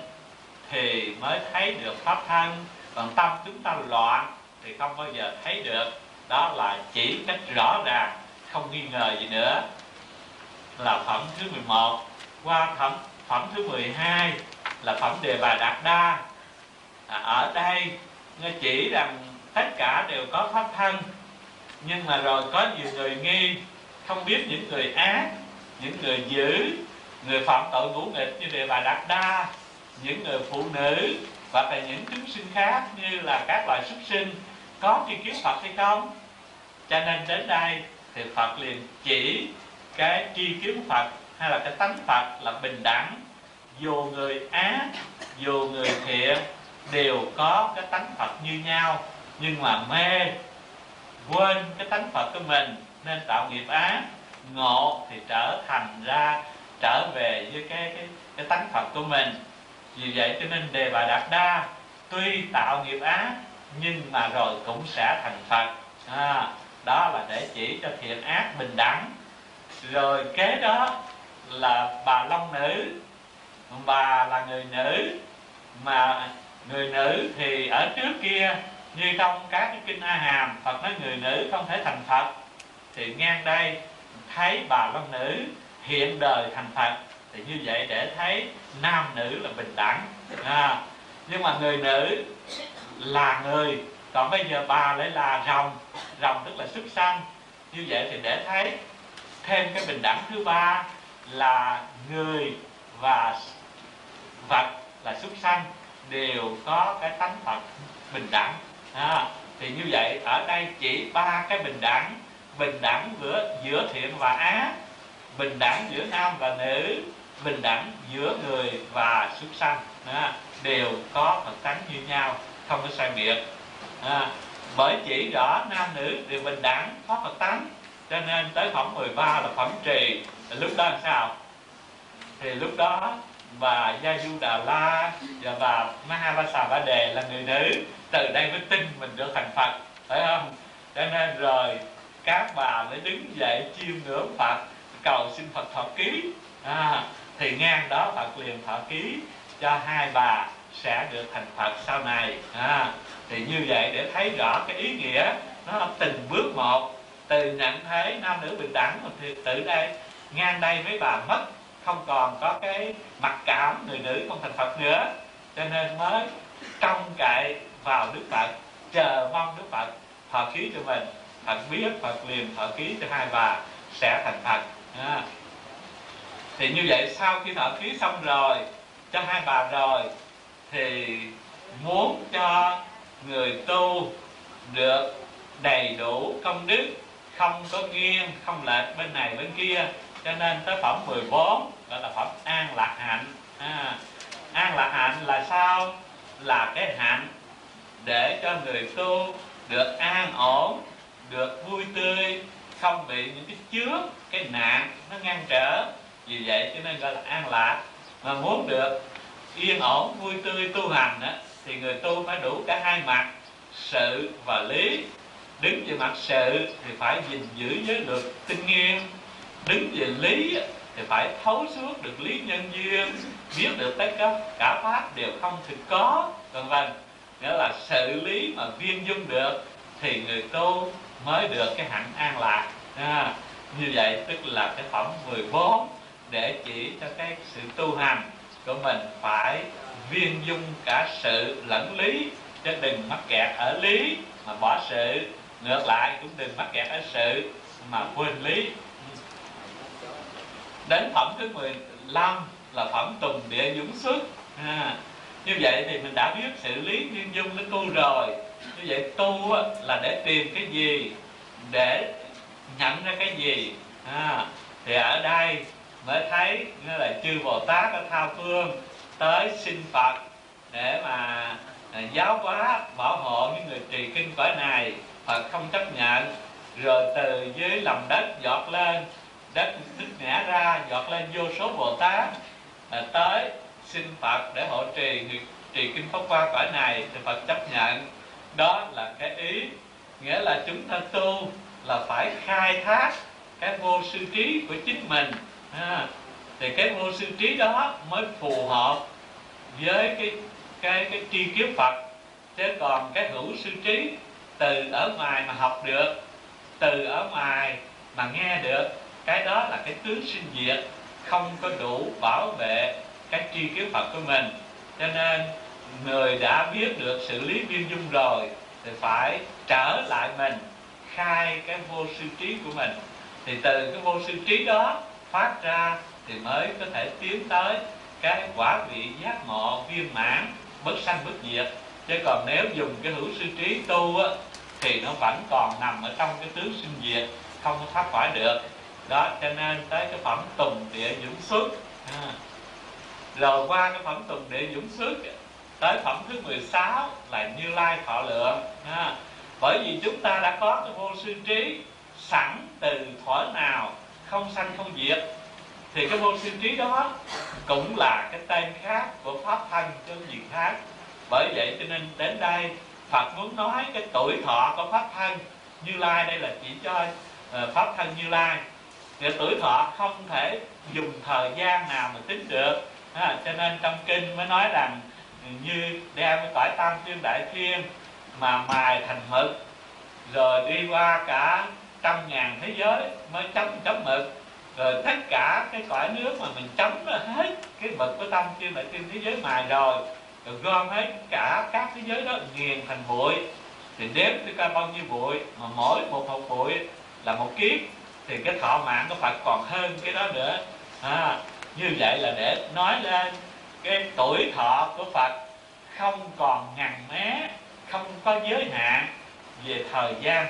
thì 0.69 1.15
mới 1.21 1.39
thấy 1.53 1.75
được 1.83 2.03
pháp 2.03 2.23
thân. 2.27 2.65
Còn 2.95 3.13
tâm 3.15 3.31
chúng 3.45 3.59
ta 3.63 3.75
loạn 3.87 4.33
thì 4.63 4.75
không 4.79 4.97
bao 4.97 5.07
giờ 5.13 5.35
thấy 5.43 5.63
được. 5.63 6.01
Đó 6.27 6.53
là 6.55 6.77
chỉ 6.93 7.19
cách 7.27 7.39
rõ 7.55 7.81
ràng 7.85 8.17
không 8.51 8.71
nghi 8.71 8.81
ngờ 8.91 9.15
gì 9.19 9.27
nữa. 9.27 9.61
Là 10.77 11.03
phẩm 11.05 11.21
thứ 11.39 11.51
11 11.51 12.01
qua 12.43 12.75
phẩm 12.79 12.93
phẩm 13.27 13.47
thứ 13.55 13.69
12 13.69 14.33
là 14.83 14.97
phẩm 14.99 15.15
đề 15.21 15.37
bà 15.41 15.55
đạt 15.59 15.83
đa. 15.83 16.19
À, 17.07 17.19
ở 17.19 17.51
đây 17.53 17.91
nó 18.41 18.49
chỉ 18.61 18.89
rằng 18.89 19.17
tất 19.53 19.69
cả 19.77 20.05
đều 20.09 20.25
có 20.31 20.49
pháp 20.53 20.69
thân 20.77 20.95
nhưng 21.87 22.05
mà 22.05 22.17
rồi 22.17 22.43
có 22.53 22.67
nhiều 22.77 22.91
người 22.93 23.15
nghi 23.15 23.55
không 24.07 24.25
biết 24.25 24.45
những 24.49 24.69
người 24.69 24.93
ác 24.93 25.29
những 25.81 25.93
người 26.01 26.23
dữ 26.29 26.75
người 27.27 27.43
phạm 27.45 27.65
tội 27.71 27.91
ngũ 27.91 28.05
nghịch 28.05 28.37
như 28.39 28.47
đề 28.47 28.67
bà 28.67 28.79
đạt 28.79 29.07
đa, 29.07 29.45
những 30.03 30.23
người 30.23 30.39
phụ 30.51 30.63
nữ 30.73 31.15
và 31.51 31.61
là 31.61 31.79
những 31.87 32.05
chúng 32.11 32.27
sinh 32.27 32.45
khác 32.53 32.83
như 33.01 33.19
là 33.19 33.43
các 33.47 33.63
loài 33.67 33.81
súc 33.89 33.97
sinh 34.05 34.35
có 34.79 35.05
tri 35.09 35.15
kiến 35.15 35.35
phật 35.43 35.59
hay 35.63 35.73
không? 35.77 36.11
Cho 36.89 36.99
nên 36.99 37.19
đến 37.27 37.47
đây 37.47 37.81
thì 38.15 38.23
phật 38.35 38.59
liền 38.59 38.87
chỉ 39.03 39.47
cái 39.97 40.25
tri 40.35 40.55
kiến 40.63 40.83
phật 40.89 41.09
hay 41.37 41.49
là 41.49 41.59
cái 41.59 41.73
tánh 41.77 41.97
phật 42.07 42.39
là 42.41 42.51
bình 42.51 42.83
đẳng. 42.83 43.21
Dù 43.79 44.09
người 44.15 44.41
ác 44.51 44.87
dù 45.39 45.69
người 45.71 45.91
thiện 46.05 46.37
đều 46.91 47.19
có 47.37 47.73
cái 47.75 47.85
tánh 47.91 48.15
phật 48.17 48.31
như 48.43 48.61
nhau, 48.65 49.03
nhưng 49.39 49.61
mà 49.61 49.83
mê, 49.89 50.19
quên 51.33 51.57
cái 51.77 51.87
tánh 51.89 52.09
phật 52.13 52.31
của 52.33 52.39
mình 52.47 52.75
nên 53.05 53.21
tạo 53.27 53.49
nghiệp 53.49 53.67
ác, 53.67 54.01
ngộ 54.53 55.07
thì 55.11 55.19
trở 55.27 55.61
thành 55.67 56.01
ra 56.05 56.43
trở 56.81 57.07
về 57.15 57.47
với 57.53 57.65
cái 57.69 57.91
cái, 57.95 58.07
cái 58.37 58.45
tánh 58.49 58.67
phật 58.73 58.85
của 58.93 59.03
mình. 59.03 59.43
Vì 59.95 60.11
vậy 60.15 60.37
cho 60.39 60.45
nên 60.49 60.69
đề 60.71 60.89
bà 60.89 61.05
đạt 61.07 61.29
đa 61.29 61.67
tuy 62.09 62.41
tạo 62.53 62.85
nghiệp 62.85 62.99
ác 62.99 63.31
nhưng 63.81 64.01
mà 64.11 64.27
rồi 64.27 64.55
cũng 64.65 64.83
sẽ 64.87 65.19
thành 65.23 65.37
phật. 65.49 65.73
À, 66.15 66.47
đó 66.85 67.11
là 67.13 67.25
để 67.29 67.47
chỉ 67.53 67.79
cho 67.81 67.89
thiện 68.01 68.21
ác 68.21 68.51
bình 68.59 68.71
đẳng. 68.75 69.11
Rồi 69.91 70.25
kế 70.37 70.55
đó 70.61 71.01
là 71.49 72.01
bà 72.05 72.23
long 72.23 72.53
nữ. 72.53 72.85
Bà 73.85 74.25
là 74.25 74.45
người 74.49 74.65
nữ 74.71 75.19
mà 75.83 76.27
người 76.71 76.89
nữ 76.89 77.29
thì 77.37 77.67
ở 77.67 77.89
trước 77.95 78.13
kia 78.21 78.55
như 78.95 79.13
trong 79.17 79.39
các 79.49 79.65
cái 79.65 79.79
kinh 79.85 79.99
a 79.99 80.15
hàm 80.15 80.57
phật 80.63 80.83
nói 80.83 80.91
người 81.03 81.15
nữ 81.17 81.47
không 81.51 81.65
thể 81.67 81.83
thành 81.83 82.01
phật. 82.07 82.33
Thì 82.95 83.13
ngang 83.13 83.45
đây 83.45 83.77
thấy 84.35 84.63
bà 84.69 84.91
long 84.93 85.11
nữ 85.11 85.45
hiện 85.85 86.19
đời 86.19 86.49
thành 86.55 86.67
phật. 86.75 86.97
Thì 87.33 87.43
như 87.47 87.59
vậy 87.63 87.85
để 87.89 88.11
thấy 88.17 88.47
nam 88.81 89.05
nữ 89.15 89.39
là 89.43 89.49
bình 89.57 89.73
đẳng. 89.75 90.01
À, 90.43 90.81
nhưng 91.27 91.41
mà 91.41 91.57
người 91.61 91.77
nữ 91.77 92.23
là 92.99 93.41
người. 93.45 93.77
Còn 94.13 94.29
bây 94.29 94.45
giờ 94.49 94.65
bà 94.67 94.93
lại 94.93 95.09
là 95.09 95.43
rồng. 95.47 95.71
Rồng 96.21 96.41
tức 96.45 96.55
là 96.57 96.67
xuất 96.67 96.83
sanh. 96.95 97.21
Như 97.73 97.85
vậy 97.87 98.07
thì 98.11 98.19
để 98.23 98.43
thấy 98.47 98.77
thêm 99.43 99.73
cái 99.73 99.83
bình 99.87 99.99
đẳng 100.01 100.23
thứ 100.29 100.43
ba 100.43 100.83
là 101.31 101.83
người 102.11 102.53
và 103.01 103.39
vật 104.47 104.69
là 105.03 105.19
xuất 105.21 105.31
sanh 105.41 105.63
đều 106.09 106.57
có 106.65 106.97
cái 107.01 107.11
tánh 107.19 107.35
phật 107.45 107.59
bình 108.13 108.27
đẳng. 108.31 108.53
À, 108.93 109.25
thì 109.59 109.69
như 109.69 109.83
vậy 109.91 110.19
ở 110.25 110.45
đây 110.47 110.67
chỉ 110.79 111.09
ba 111.13 111.45
cái 111.49 111.59
bình 111.59 111.77
đẳng. 111.81 112.19
Bình 112.57 112.81
đẳng 112.81 113.13
giữa 113.21 113.57
giữa 113.65 113.89
thiện 113.93 114.17
và 114.17 114.31
ác 114.31 114.71
bình 115.37 115.59
đẳng 115.59 115.91
giữa 115.91 116.03
nam 116.11 116.33
và 116.39 116.55
nữ 116.57 117.01
bình 117.43 117.61
đẳng 117.61 117.91
giữa 118.13 118.37
người 118.47 118.71
và 118.93 119.29
xuất 119.39 119.47
sanh. 119.53 119.79
À, 120.13 120.33
đều 120.63 120.91
có 121.13 121.41
phật 121.45 121.53
tánh 121.63 121.81
như 121.93 121.99
nhau 122.07 122.35
không 122.67 122.81
có 122.81 122.87
sai 122.97 123.11
biệt. 123.15 123.43
À, 124.03 124.29
bởi 124.77 124.95
chỉ 125.07 125.31
rõ 125.33 125.65
nam 125.69 125.89
nữ 125.95 126.17
đều 126.27 126.41
bình 126.43 126.61
đẳng 126.61 126.89
có 127.07 127.21
phật 127.23 127.39
tánh 127.39 127.67
cho 128.09 128.19
nên 128.27 128.45
tới 128.53 128.69
phẩm 128.73 128.93
13 128.95 129.41
là 129.41 129.49
phẩm 129.55 129.71
trì. 129.83 130.23
Lúc 130.59 130.71
đó 130.77 130.89
làm 130.89 130.99
sao? 131.03 131.35
Thì 132.39 132.49
lúc 132.49 132.71
đó 132.77 133.17
bà 133.59 133.93
Gia 134.01 134.17
Du 134.17 134.29
Đà 134.39 134.57
La 134.57 135.11
và 135.41 135.55
bà 135.59 135.85
Mahavasa 136.09 136.67
Ba 136.69 136.79
Đề 136.85 137.13
là 137.13 137.23
người 137.31 137.41
nữ 137.41 137.83
từ 138.11 138.27
đây 138.33 138.51
mới 138.51 138.59
tin 138.69 138.87
mình 138.99 139.09
được 139.15 139.31
thành 139.35 139.51
Phật 139.55 139.79
phải 140.07 140.21
không? 140.27 140.53
Cho 140.95 141.05
nên 141.05 141.37
rồi 141.39 141.79
các 142.23 142.51
bà 142.55 142.83
mới 142.83 142.99
đứng 143.03 143.25
dậy 143.35 143.63
chiêm 143.79 143.95
ngưỡng 144.05 144.35
Phật 144.37 144.57
cầu 145.05 145.29
xin 145.37 145.45
Phật 145.53 145.73
thọ 145.73 145.85
ký. 145.95 146.23
À, 146.63 147.03
thì 147.39 147.57
ngang 147.57 147.89
đó 147.89 148.11
Phật 148.15 148.27
liền 148.37 148.59
thọ 148.65 148.79
ký 148.89 149.19
cho 149.61 149.79
hai 149.85 150.09
bà 150.13 150.47
sẽ 150.73 151.07
được 151.11 151.25
thành 151.33 151.45
Phật 151.55 151.73
sau 151.85 152.03
này. 152.03 152.37
À, 152.53 152.93
thì 153.29 153.45
như 153.45 153.65
vậy 153.67 153.91
để 153.93 154.11
thấy 154.13 154.29
rõ 154.29 154.65
cái 154.67 154.77
ý 154.77 154.93
nghĩa 154.93 155.33
nó 155.67 155.87
từng 155.99 156.27
bước 156.29 156.51
một 156.55 156.91
từ 157.27 157.51
nhận 157.51 157.79
thấy 157.89 158.17
nam 158.21 158.39
nữ 158.41 158.55
bình 158.59 158.73
đẳng 158.73 158.99
thì 159.21 159.35
từ 159.45 159.63
đây 159.63 159.89
ngang 160.33 160.61
đây 160.61 160.83
mấy 160.85 160.99
bà 160.99 161.19
mất 161.27 161.45
không 161.85 162.03
còn 162.07 162.37
có 162.41 162.59
cái 162.61 162.93
mặc 163.21 163.37
cảm 163.45 163.87
người 163.87 163.99
nữ 163.99 164.25
không 164.29 164.39
thành 164.41 164.53
Phật 164.57 164.81
nữa. 164.81 165.13
Cho 165.55 165.63
nên 165.65 165.97
mới 165.97 166.27
trông 166.79 167.11
cậy 167.17 167.55
vào 167.83 168.07
Đức 168.13 168.21
Phật 168.31 168.49
chờ 168.91 169.29
mong 169.33 169.55
Đức 169.57 169.63
Phật 169.71 169.87
thọ 170.31 170.49
ký 170.53 170.71
cho 170.75 170.81
mình. 170.85 171.07
Phật 171.45 171.59
biết 171.69 171.89
Phật 172.01 172.15
liền 172.29 172.55
thọ 172.55 172.67
ký 172.67 172.95
cho 173.01 173.07
hai 173.09 173.27
bà 173.31 173.59
sẽ 173.93 174.21
thành 174.25 174.39
Phật 174.43 174.74
à. 174.99 175.23
thì 176.57 176.69
như 176.69 176.81
vậy 176.87 177.13
sau 177.17 177.39
khi 177.45 177.53
thở 177.53 177.77
ký 177.81 177.97
xong 177.97 178.21
rồi 178.23 178.57
cho 179.11 179.21
hai 179.27 179.41
bà 179.45 179.69
rồi 179.71 180.01
thì 180.71 181.17
muốn 181.83 182.23
cho 182.31 182.79
người 183.27 183.61
tu 183.67 184.11
được 184.73 185.13
đầy 185.61 185.95
đủ 185.99 186.35
công 186.43 186.67
đức 186.67 186.87
không 187.37 187.65
có 187.71 187.81
nghiêng 187.93 188.29
không 188.45 188.65
lệch 188.65 188.97
bên 188.97 189.13
này 189.13 189.35
bên 189.37 189.51
kia 189.57 189.87
cho 190.23 190.31
nên 190.31 190.57
tới 190.65 190.77
phẩm 190.81 190.99
14 191.07 191.71
gọi 191.89 192.01
là 192.01 192.11
phẩm 192.15 192.27
an 192.43 192.67
lạc 192.75 192.95
hạnh 192.99 193.25
à, 193.57 193.97
an 194.53 194.75
lạc 194.75 194.89
hạnh 194.93 195.25
là 195.25 195.45
sao 195.49 195.93
là 196.39 196.71
cái 196.75 196.95
hạnh 196.97 197.27
để 198.05 198.39
cho 198.43 198.55
người 198.65 198.89
tu 198.95 199.33
được 199.69 199.97
an 199.99 200.33
ổn 200.37 200.81
được 201.29 201.63
vui 201.69 201.85
tươi 201.95 202.41
không 202.85 203.07
bị 203.07 203.23
những 203.25 203.45
cái 203.47 203.57
chướng 203.71 204.01
cái 204.31 204.45
nạn 204.51 204.91
nó 205.11 205.17
ngăn 205.23 205.45
trở. 205.49 205.91
Vì 206.27 206.41
vậy 206.45 206.71
cho 206.75 206.79
nên 206.83 206.99
gọi 206.99 207.13
là 207.13 207.21
an 207.27 207.49
lạc. 207.49 207.81
Mà 208.23 208.33
muốn 208.33 208.67
được 208.67 209.01
yên 209.55 209.79
ổn 209.79 210.15
vui 210.21 210.33
tươi 210.43 210.71
tu 210.73 210.89
hành 210.89 211.19
đó, 211.21 211.29
thì 211.65 211.75
người 211.75 211.93
tu 211.93 212.23
phải 212.27 212.39
đủ 212.43 212.63
cả 212.67 212.81
hai 212.83 213.01
mặt 213.05 213.31
sự 213.73 214.29
và 214.45 214.63
lý. 214.69 215.03
Đứng 215.61 215.85
về 215.87 215.97
mặt 215.97 216.11
sự 216.15 216.67
thì 216.85 216.93
phải 216.99 217.21
gìn 217.31 217.47
giữ 217.55 217.69
giới 217.85 217.99
luật 217.99 218.23
tinh 218.47 218.65
nghiêm. 218.67 219.01
Đứng 219.67 219.89
về 219.95 220.05
lý 220.05 220.59
thì 220.95 221.03
phải 221.07 221.29
thấu 221.43 221.65
suốt 221.75 222.03
được 222.03 222.21
lý 222.21 222.41
nhân 222.45 222.71
duyên 222.73 223.15
biết 223.57 223.69
được 223.77 223.95
tất 223.97 224.11
cả 224.17 224.39
cả 224.59 224.79
pháp 224.83 225.15
đều 225.15 225.29
không 225.41 225.57
thực 225.67 225.77
có 225.89 226.31
vân 226.53 226.67
vân. 226.67 226.89
Nghĩa 227.41 227.53
là 227.57 227.73
sự 227.89 228.21
lý 228.25 228.53
mà 228.55 228.63
viên 228.79 229.07
dung 229.07 229.27
được 229.27 229.63
thì 230.01 230.21
người 230.27 230.41
tu 230.41 230.91
mới 231.25 231.47
được 231.47 231.73
cái 231.77 231.85
hạnh 231.89 232.11
an 232.17 232.39
lạc. 232.39 232.67
À, 232.95 233.33
như 233.79 233.91
vậy 233.93 234.23
tức 234.27 234.37
là 234.45 234.73
cái 234.77 234.85
phẩm 234.91 235.11
14 235.31 235.87
để 236.31 236.59
chỉ 236.65 236.91
cho 237.01 237.07
cái 237.17 237.37
sự 237.53 237.61
tu 237.75 237.95
hành 237.95 238.21
của 238.65 238.75
mình 238.83 238.97
phải 239.21 239.59
viên 240.09 240.41
dung 240.45 240.63
cả 240.85 241.09
sự 241.21 241.63
lẫn 241.67 241.97
lý 241.97 242.29
chứ 242.63 242.71
đừng 242.81 243.09
mắc 243.09 243.19
kẹt 243.27 243.57
ở 243.57 243.79
lý 243.81 244.17
mà 244.47 244.53
bỏ 244.61 244.79
sự. 244.89 245.19
Ngược 245.61 245.83
lại 245.87 246.17
cũng 246.21 246.29
đừng 246.37 246.57
mắc 246.57 246.67
kẹt 246.73 246.87
ở 246.87 247.01
sự 247.13 247.51
mà 247.91 248.05
quên 248.15 248.43
lý. 248.43 248.69
Đến 250.89 251.11
phẩm 251.13 251.33
thứ 251.39 251.49
15 251.53 252.37
là 252.73 252.85
phẩm 252.91 253.15
tùng 253.21 253.41
địa 253.49 253.73
dũng 253.77 253.97
xuất. 253.97 254.19
À, 254.65 254.95
như 255.45 255.57
vậy 255.61 255.85
thì 255.89 255.97
mình 255.97 256.15
đã 256.15 256.35
biết 256.35 256.49
sự 256.63 256.75
lý 256.75 257.09
viên 257.09 257.35
dung 257.35 257.55
nó 257.55 257.63
tu 257.71 257.89
rồi 257.89 258.27
như 258.77 258.83
vậy 258.87 259.11
tu 259.17 259.55
là 259.81 259.99
để 260.03 260.21
tìm 260.25 260.55
cái 260.55 260.67
gì? 260.71 261.11
Để 261.71 262.13
nhận 262.79 263.03
ra 263.03 263.15
cái 263.19 263.35
gì? 263.37 263.73
À, 264.13 264.45
thì 264.85 264.93
ở 264.93 265.21
đây 265.23 265.65
mới 266.07 266.23
thấy 266.31 266.65
như 266.85 266.97
là 266.97 267.13
chư 267.23 267.39
bồ 267.43 267.59
tát 267.59 267.93
ở 267.93 268.03
thao 268.09 268.31
phương 268.37 268.81
tới 269.17 269.49
xin 269.57 269.83
phật 269.91 270.15
để 270.71 271.01
mà 271.03 271.55
à, 271.91 272.01
giáo 272.13 272.37
hóa 272.37 272.81
bảo 272.97 273.17
hộ 273.17 273.53
những 273.55 273.69
người 273.69 273.79
trì 273.91 274.09
kinh 274.15 274.31
cõi 274.37 274.55
này. 274.57 274.93
Phật 275.25 275.43
không 275.51 275.67
chấp 275.71 275.95
nhận. 275.95 276.35
Rồi 276.83 277.03
từ 277.15 277.53
dưới 277.55 277.81
lòng 277.81 278.05
đất 278.09 278.25
giọt 278.41 278.69
lên 278.71 279.05
đất 279.53 279.73
nứt 279.99 280.07
nẻ 280.19 280.43
ra 280.47 280.81
giọt 280.89 281.09
lên 281.11 281.25
vô 281.33 281.43
số 281.59 281.69
bồ 281.77 281.95
tát 281.95 282.29
à, 282.89 283.03
tới 283.13 283.49
xin 283.85 284.03
phật 284.21 284.51
để 284.55 284.67
hộ 284.69 284.83
trì 284.95 285.27
trì 285.73 285.91
kinh 285.95 286.09
pháp 286.11 286.19
qua 286.27 286.49
cõi 286.53 286.67
này. 286.73 287.03
Thì 287.13 287.19
phật 287.23 287.39
chấp 287.47 287.71
nhận 287.71 288.07
đó 288.57 288.87
là 288.93 289.13
cái 289.19 289.35
ý 289.35 289.61
nghĩa 290.21 290.39
là 290.39 290.63
chúng 290.67 290.81
ta 290.83 290.99
tu 291.11 291.51
là 291.85 291.99
phải 292.07 292.31
khai 292.45 292.81
thác 292.85 293.13
cái 293.59 293.77
vô 293.77 294.01
sư 294.11 294.19
trí 294.35 294.65
của 294.69 294.75
chính 294.85 295.09
mình. 295.09 295.31
À, 295.79 296.07
thì 296.59 296.69
cái 296.77 296.89
vô 296.89 297.11
sư 297.11 297.27
trí 297.39 297.55
đó 297.57 297.93
mới 298.09 298.25
phù 298.39 298.67
hợp 298.67 298.99
với 299.81 300.15
cái 300.17 300.31
cái 300.81 301.07
cái 301.11 301.21
tri 301.31 301.45
kiến 301.45 301.73
Phật. 301.77 302.05
Chứ 302.57 302.63
còn 302.79 303.11
cái 303.13 303.29
hữu 303.29 303.55
sư 303.63 303.69
trí 303.83 304.11
từ 304.57 304.91
ở 304.91 305.13
ngoài 305.17 305.43
mà 305.47 305.53
học 305.53 305.81
được 305.85 306.21
từ 306.79 307.05
ở 307.05 307.29
ngoài 307.31 307.77
mà 308.15 308.29
nghe 308.33 308.59
được 308.63 308.87
cái 309.25 309.45
đó 309.45 309.67
là 309.69 309.79
cái 309.85 309.93
tướng 310.05 310.25
sinh 310.25 310.43
diệt 310.59 310.83
không 311.25 311.51
có 311.61 311.69
đủ 311.79 312.07
bảo 312.21 312.51
vệ 312.59 312.95
cái 313.29 313.43
tri 313.53 313.67
kiến 313.67 313.89
Phật 313.93 314.13
của 314.13 314.19
mình. 314.27 314.45
Cho 314.99 315.07
nên 315.07 315.41
người 316.05 316.37
đã 316.37 316.71
biết 316.73 316.99
được 316.99 317.21
xử 317.27 317.39
lý 317.39 317.59
viên 317.59 317.89
dung 317.89 318.09
rồi 318.11 318.49
thì 318.83 318.91
phải 319.01 319.39
trở 319.67 320.01
lại 320.07 320.29
mình 320.37 320.53
khai 321.15 321.61
cái 321.67 321.79
vô 321.91 322.05
sư 322.19 322.25
trí 322.39 322.57
của 322.65 322.71
mình. 322.75 322.91
Thì 323.45 323.57
từ 323.63 323.91
cái 323.91 324.01
vô 324.01 324.19
sư 324.27 324.33
trí 324.47 324.65
đó 324.65 325.01
phát 325.31 325.55
ra 325.63 325.97
thì 326.27 326.33
mới 326.33 326.67
có 326.79 326.85
thể 326.93 327.09
tiến 327.21 327.49
tới 327.49 327.77
cái 328.21 328.49
quả 328.55 328.85
vị 328.91 329.07
giác 329.23 329.47
ngộ 329.47 329.83
viên 329.89 330.13
mãn 330.13 330.53
bất 330.83 330.95
sanh 331.05 331.19
bất 331.25 331.31
diệt. 331.51 331.67
Chứ 332.07 332.15
còn 332.25 332.45
nếu 332.47 332.65
dùng 332.73 332.95
cái 333.03 333.13
hữu 333.13 333.27
sư 333.39 333.45
trí 333.57 333.81
tu 333.87 334.17
á, 334.17 334.29
thì 334.81 335.01
nó 335.01 335.11
vẫn 335.19 335.43
còn 335.49 335.73
nằm 335.79 336.03
ở 336.03 336.13
trong 336.17 336.29
cái 336.39 336.49
tướng 336.55 336.73
sinh 336.81 336.93
diệt 337.03 337.29
không 337.63 337.77
có 337.79 337.85
thoát 337.93 338.11
khỏi 338.11 338.31
được. 338.33 338.61
Đó 339.07 339.31
cho 339.41 339.49
nên 339.53 339.77
tới 339.89 340.07
cái 340.11 340.19
phẩm 340.23 340.39
tùng 340.57 340.85
địa 340.93 341.15
dũng 341.23 341.41
xuất 341.41 341.67
à. 342.11 342.31
rồi 343.35 343.67
qua 343.67 343.91
cái 343.91 343.99
phẩm 344.03 344.23
tùng 344.27 344.43
địa 344.49 344.67
dũng 344.75 344.87
xuất 344.97 345.13
tới 345.79 345.99
phẩm 346.03 346.23
thứ 346.29 346.41
16 346.41 347.09
là 347.31 347.49
như 347.57 347.69
lai 347.69 347.97
thọ 348.05 348.21
lượng. 348.21 348.59
Ha. 348.91 349.15
bởi 349.61 349.79
vì 349.85 349.99
chúng 350.03 350.21
ta 350.21 350.39
đã 350.39 350.57
có 350.59 350.81
cái 350.85 350.93
vô 350.97 351.11
sư 351.23 351.35
trí 351.45 351.81
sẵn 352.17 352.67
từ 352.79 353.07
thuở 353.25 353.45
nào 353.53 353.91
không 354.29 354.51
sanh 354.55 354.71
không 354.77 354.91
diệt 354.97 355.23
thì 355.95 356.07
cái 356.09 356.17
vô 356.17 356.37
sư 356.37 356.51
trí 356.61 356.75
đó 356.75 357.11
cũng 357.67 357.97
là 357.97 358.29
cái 358.31 358.41
tên 358.47 358.73
khác 358.83 359.07
của 359.23 359.39
pháp 359.45 359.59
thân 359.71 359.85
trong 360.07 360.31
gì 360.31 360.37
khác. 360.51 360.75
Bởi 361.29 361.53
vậy 361.55 361.75
cho 361.79 361.85
nên 361.89 362.09
đến 362.17 362.39
đây 362.39 362.69
Phật 363.09 363.37
muốn 363.37 363.55
nói 363.55 363.85
cái 363.93 364.03
tuổi 364.13 364.37
thọ 364.45 364.73
của 364.75 364.87
pháp 364.91 365.09
thân 365.15 365.37
Như 365.85 365.91
Lai 365.97 366.25
đây 366.25 366.39
là 366.39 366.49
chỉ 366.63 366.69
cho 366.83 367.05
ờ, 367.51 367.71
pháp 367.75 367.93
thân 367.97 368.15
Như 368.17 368.29
Lai. 368.29 368.57
Thì 369.19 369.29
tuổi 369.37 369.55
thọ 369.61 369.91
không 369.97 370.13
thể 370.29 370.59
dùng 370.93 371.11
thời 371.25 371.51
gian 371.57 371.87
nào 371.89 372.09
mà 372.13 372.19
tính 372.27 372.45
được. 372.47 372.81
Ha, 373.13 373.37
cho 373.45 373.53
nên 373.53 373.79
trong 373.81 373.97
kinh 374.05 374.35
mới 374.35 374.45
nói 374.45 374.67
rằng 374.73 374.99
như 375.63 375.99
đem 376.15 376.37
cái 376.37 376.51
cõi 376.53 376.69
tam 376.77 376.97
thiên 377.05 377.17
đại 377.23 377.41
thiên 377.53 377.83
mà 378.39 378.57
mài 378.57 379.01
thành 379.07 379.21
mực 379.29 379.65
rồi 380.33 380.71
đi 380.71 380.87
qua 380.87 381.23
cả 381.27 381.67
trăm 382.01 382.29
ngàn 382.29 382.59
thế 382.61 382.73
giới 382.77 383.01
mới 383.33 383.43
chấm 383.53 383.69
chấm 383.83 384.03
mực 384.03 384.41
rồi 384.77 384.93
tất 385.05 385.15
cả 385.29 385.65
cái 385.71 385.83
cõi 385.89 386.09
nước 386.09 386.37
mà 386.41 386.47
mình 386.55 386.67
chấm 386.77 387.05
hết 387.05 387.55
cái 387.81 387.91
mực 387.97 388.17
của 388.17 388.29
tâm 388.31 388.45
thiên 388.59 388.73
đại 388.73 388.85
thiên 388.91 389.09
thế 389.13 389.19
giới 389.23 389.37
mài 389.37 389.63
rồi 389.69 389.97
rồi 390.45 390.55
gom 390.63 390.89
hết 390.89 391.07
cả 391.29 391.69
các 391.73 391.89
thế 391.95 392.01
giới 392.05 392.21
đó 392.21 392.37
nghiền 392.55 392.81
thành 392.87 393.03
bụi. 393.07 393.33
Thì 393.97 394.07
đếm 394.13 394.31
tới 394.45 394.53
coi 394.57 394.69
bao 394.69 394.89
nhiêu 394.95 395.03
bụi? 395.09 395.39
Mà 395.59 395.65
mỗi 395.75 396.01
một 396.11 396.25
hộp 396.27 396.41
bụi 396.49 396.73
là 397.23 397.33
một 397.35 397.51
kiếp. 397.57 397.79
Thì 398.27 398.37
cái 398.45 398.55
thọ 398.61 398.83
mạng 398.85 399.05
của 399.09 399.15
Phật 399.15 399.33
còn 399.45 399.65
hơn 399.69 399.97
cái 400.03 400.13
đó 400.13 400.27
nữa. 400.33 400.57
À, 401.01 401.37
như 401.75 401.89
vậy 401.99 402.17
là 402.19 402.33
để 402.37 402.67
nói 402.75 402.95
lên 403.03 403.33
cái 403.85 404.05
tuổi 404.15 404.51
thọ 404.55 404.93
của 404.97 405.05
Phật 405.13 405.31
không 405.97 406.29
còn 406.37 406.73
ngàn 406.77 406.93
mé 407.11 407.49
không 407.89 408.05
có 408.23 408.39
giới 408.49 408.69
hạn 408.73 409.07
về 409.65 409.85
thời 409.91 410.13
gian. 410.21 410.47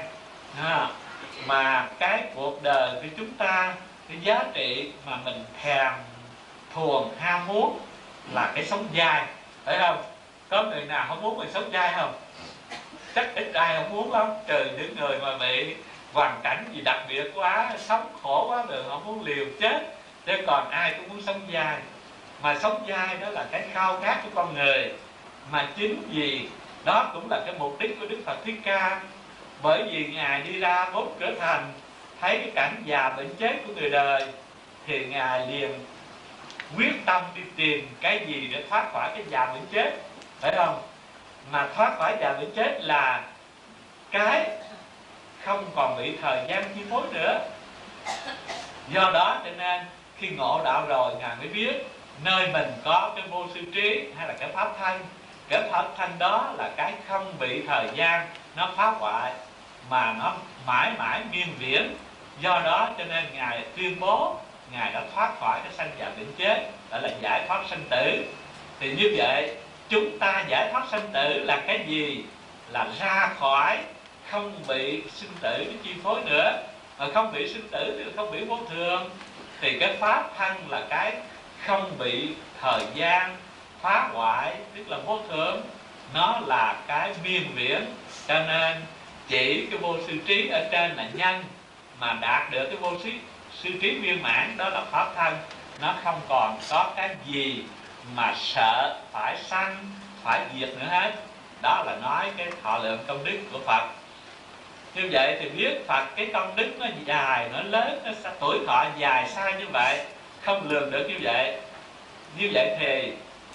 À, 0.64 0.88
mà 1.48 1.88
cái 2.00 2.24
cuộc 2.36 2.64
đời 2.64 2.90
của 2.94 3.08
chúng 3.18 3.32
ta 3.32 3.74
cái 4.08 4.18
giá 4.22 4.44
trị 4.54 4.92
mà 5.06 5.18
mình 5.26 5.46
thèm 5.62 5.94
thuồng 6.74 7.16
ham 7.20 7.48
muốn 7.48 7.80
là 8.34 8.52
cái 8.56 8.66
sống 8.66 8.88
dài 8.94 9.26
phải 9.66 9.80
không? 9.80 10.04
Có 10.50 10.64
người 10.64 10.86
nào 10.86 11.06
không 11.10 11.22
muốn 11.22 11.38
mình 11.38 11.50
sống 11.54 11.70
dai 11.74 11.94
không? 11.96 12.14
Chắc 13.16 13.36
ít 13.36 13.54
ai 13.54 13.76
không 13.76 13.96
muốn 13.96 14.12
lắm. 14.12 14.28
Trừ 14.48 14.66
những 14.78 14.96
người 15.00 15.20
mà 15.20 15.38
bị 15.38 15.76
hoàn 16.14 16.40
cảnh 16.44 16.66
gì 16.74 16.82
đặc 16.82 17.00
biệt 17.10 17.32
quá 17.36 17.74
sống 17.78 18.08
khổ 18.22 18.48
quá 18.50 18.66
rồi 18.70 18.84
không 18.90 19.06
muốn 19.06 19.26
liều 19.26 19.46
chết. 19.62 19.96
Chứ 20.26 20.34
còn 20.48 20.70
ai 20.70 20.94
cũng 20.98 21.10
muốn 21.10 21.22
sống 21.26 21.42
dai 21.54 21.78
mà 22.46 22.60
sống 22.60 22.86
dai 22.90 23.18
đó 23.18 23.30
là 23.30 23.46
cái 23.52 23.64
khao 23.74 24.00
khát 24.02 24.20
của 24.24 24.30
con 24.36 24.54
người. 24.54 24.92
Mà 25.52 25.68
chính 25.78 26.02
vì 26.10 26.50
đó 26.84 27.12
cũng 27.14 27.32
là 27.32 27.42
cái 27.46 27.56
mục 27.60 27.76
đích 27.80 28.00
của 28.00 28.06
đức 28.06 28.22
phật 28.26 28.38
thích 28.46 28.56
ca. 28.64 29.02
Bởi 29.62 29.84
vì 29.92 30.06
ngài 30.06 30.42
đi 30.42 30.60
ra 30.60 30.90
bốn 30.94 31.16
cửa 31.20 31.32
thành, 31.40 31.74
thấy 32.22 32.38
cái 32.38 32.52
cảnh 32.56 32.84
già 32.86 33.10
bệnh 33.10 33.36
chết 33.36 33.54
của 33.68 33.74
người 33.74 33.90
đời, 33.90 34.28
thì 34.88 35.06
ngài 35.06 35.48
liền 35.48 35.86
quyết 36.78 36.94
tâm 37.06 37.22
đi 37.36 37.42
tìm 37.56 37.88
cái 38.02 38.26
gì 38.28 38.50
để 38.54 38.64
thoát 38.70 38.92
khỏi 38.94 39.10
cái 39.16 39.24
già 39.30 39.46
bệnh 39.46 39.66
chết. 39.72 39.94
Phải 40.40 40.54
không? 40.56 40.82
Mà 41.52 41.68
thoát 41.76 41.98
khỏi 41.98 42.18
già 42.22 42.34
bệnh 42.34 42.52
chết 42.56 42.80
là 42.82 43.24
cái 44.12 44.50
không 45.46 45.66
còn 45.76 45.98
bị 45.98 46.18
thời 46.22 46.46
gian 46.50 46.64
chi 46.76 46.82
phối 46.90 47.04
nữa. 47.14 47.40
Do 48.90 49.12
đó 49.14 49.42
cho 49.46 49.52
nên 49.58 49.82
khi 50.18 50.30
ngộ 50.30 50.62
đạo 50.64 50.86
rồi, 50.88 51.14
ngài 51.20 51.36
mới 51.36 51.48
biết 51.48 51.88
nơi 52.24 52.48
mình 52.48 52.72
có 52.86 53.12
cái 53.16 53.28
vô 53.28 53.46
sư 53.54 53.62
trí 53.74 54.06
hay 54.18 54.28
là 54.28 54.34
cái 54.40 54.50
pháp 54.54 54.72
thân, 54.80 55.02
cái 55.50 55.62
pháp 55.72 55.86
thân 55.98 56.10
đó 56.20 56.54
là 56.58 56.70
cái 56.78 56.94
không 57.08 57.34
bị 57.40 57.62
thời 57.68 57.88
gian 57.96 58.28
nó 58.56 58.70
phá 58.76 58.86
hoại, 58.86 59.34
mà 59.90 60.14
nó 60.20 60.34
mãi 60.66 60.92
mãi 60.98 61.22
miên 61.32 61.48
viễn. 61.60 61.96
Do 62.40 62.62
đó 62.66 62.90
cho 62.98 63.04
nên 63.04 63.24
ngài 63.34 63.64
tuyên 63.78 64.00
bố, 64.00 64.36
ngài 64.72 64.92
đã 64.94 65.02
thoát 65.16 65.40
khỏi 65.40 65.60
cái 65.64 65.74
sanh 65.74 65.90
già 66.00 66.06
bệnh 66.18 66.34
chết 66.38 66.70
đó 66.90 66.98
là 66.98 67.10
giải 67.22 67.46
thoát 67.48 67.64
sanh 67.70 67.84
tử. 67.90 68.26
Thì 68.80 68.96
như 68.96 69.14
vậy, 69.18 69.56
chúng 69.90 70.20
ta 70.20 70.44
giải 70.48 70.70
thoát 70.72 70.84
sanh 70.92 71.08
tử 71.14 71.44
là 71.44 71.64
cái 71.68 71.80
gì? 71.88 72.24
Là 72.70 72.88
ra 73.00 73.30
khỏi 73.40 73.78
không 74.30 74.54
bị 74.68 75.04
sinh 75.14 75.32
tử 75.42 75.58
cái 75.58 75.78
chi 75.84 75.94
phối 76.04 76.22
nữa. 76.26 76.64
Mà 76.98 77.06
không 77.14 77.34
bị 77.34 77.54
sinh 77.54 77.68
tử 77.72 78.04
thì 78.06 78.12
không 78.16 78.32
bị 78.32 78.46
vô 78.46 78.60
thường. 78.70 79.10
Thì 79.62 79.80
cái 79.80 79.96
pháp 80.00 80.30
thân 80.38 80.70
là 80.70 80.82
cái 80.90 81.12
không 81.66 81.98
bị 81.98 82.30
thời 82.62 82.82
gian 82.94 83.38
phá 83.82 84.10
hoại, 84.14 84.56
tức 84.76 84.84
là 84.88 84.98
vô 85.06 85.20
thường 85.30 85.62
nó 86.14 86.40
là 86.46 86.76
cái 86.88 87.14
miên 87.24 87.44
viễn, 87.56 87.86
cho 88.28 88.40
nên 88.40 88.86
chỉ 89.28 89.68
cái 89.72 89.80
vô 89.80 89.96
sư 90.08 90.18
trí 90.28 90.50
ở 90.50 90.70
trên 90.72 90.96
là 90.96 91.10
nhân 91.14 91.44
mà 92.00 92.18
đạt 92.22 92.52
được 92.52 92.66
cái 92.66 92.76
vô 92.76 92.92
sư 93.04 93.10
sư 93.64 93.70
trí 93.82 94.00
viên 94.00 94.24
mãn, 94.24 94.58
đó 94.58 94.70
là 94.70 94.82
pháp 94.92 95.16
thân. 95.16 95.38
Nó 95.82 95.96
không 96.04 96.22
còn 96.30 96.58
có 96.70 96.94
cái 96.96 97.16
gì 97.26 97.64
mà 98.16 98.34
sợ 98.38 99.00
phải 99.12 99.38
sanh, 99.38 99.76
phải 100.24 100.42
diệt 100.60 100.70
nữa 100.70 100.88
hết. 100.90 101.12
Đó 101.62 101.84
là 101.86 101.96
nói 102.02 102.32
cái 102.38 102.48
thọ 102.64 102.78
lượng 102.78 103.00
công 103.08 103.24
đức 103.24 103.40
của 103.52 103.60
phật. 103.66 103.88
Như 104.96 105.10
vậy 105.12 105.38
thì 105.40 105.50
biết 105.50 105.88
phật 105.88 106.06
cái 106.16 106.28
công 106.34 106.56
đức 106.56 106.70
nó 106.80 106.88
dài, 107.06 107.50
nó 107.54 107.60
lớn, 107.62 108.02
nó 108.06 108.32
tuổi 108.40 108.60
thọ 108.68 108.86
dài 108.98 109.30
xa 109.30 109.52
như 109.52 109.66
vậy 109.74 110.06
không 110.46 110.70
lường 110.70 110.92
được 110.92 111.08
như 111.10 111.16
vậy. 111.22 111.58
Như 112.40 112.50
vậy 112.54 112.76
thì 112.80 113.12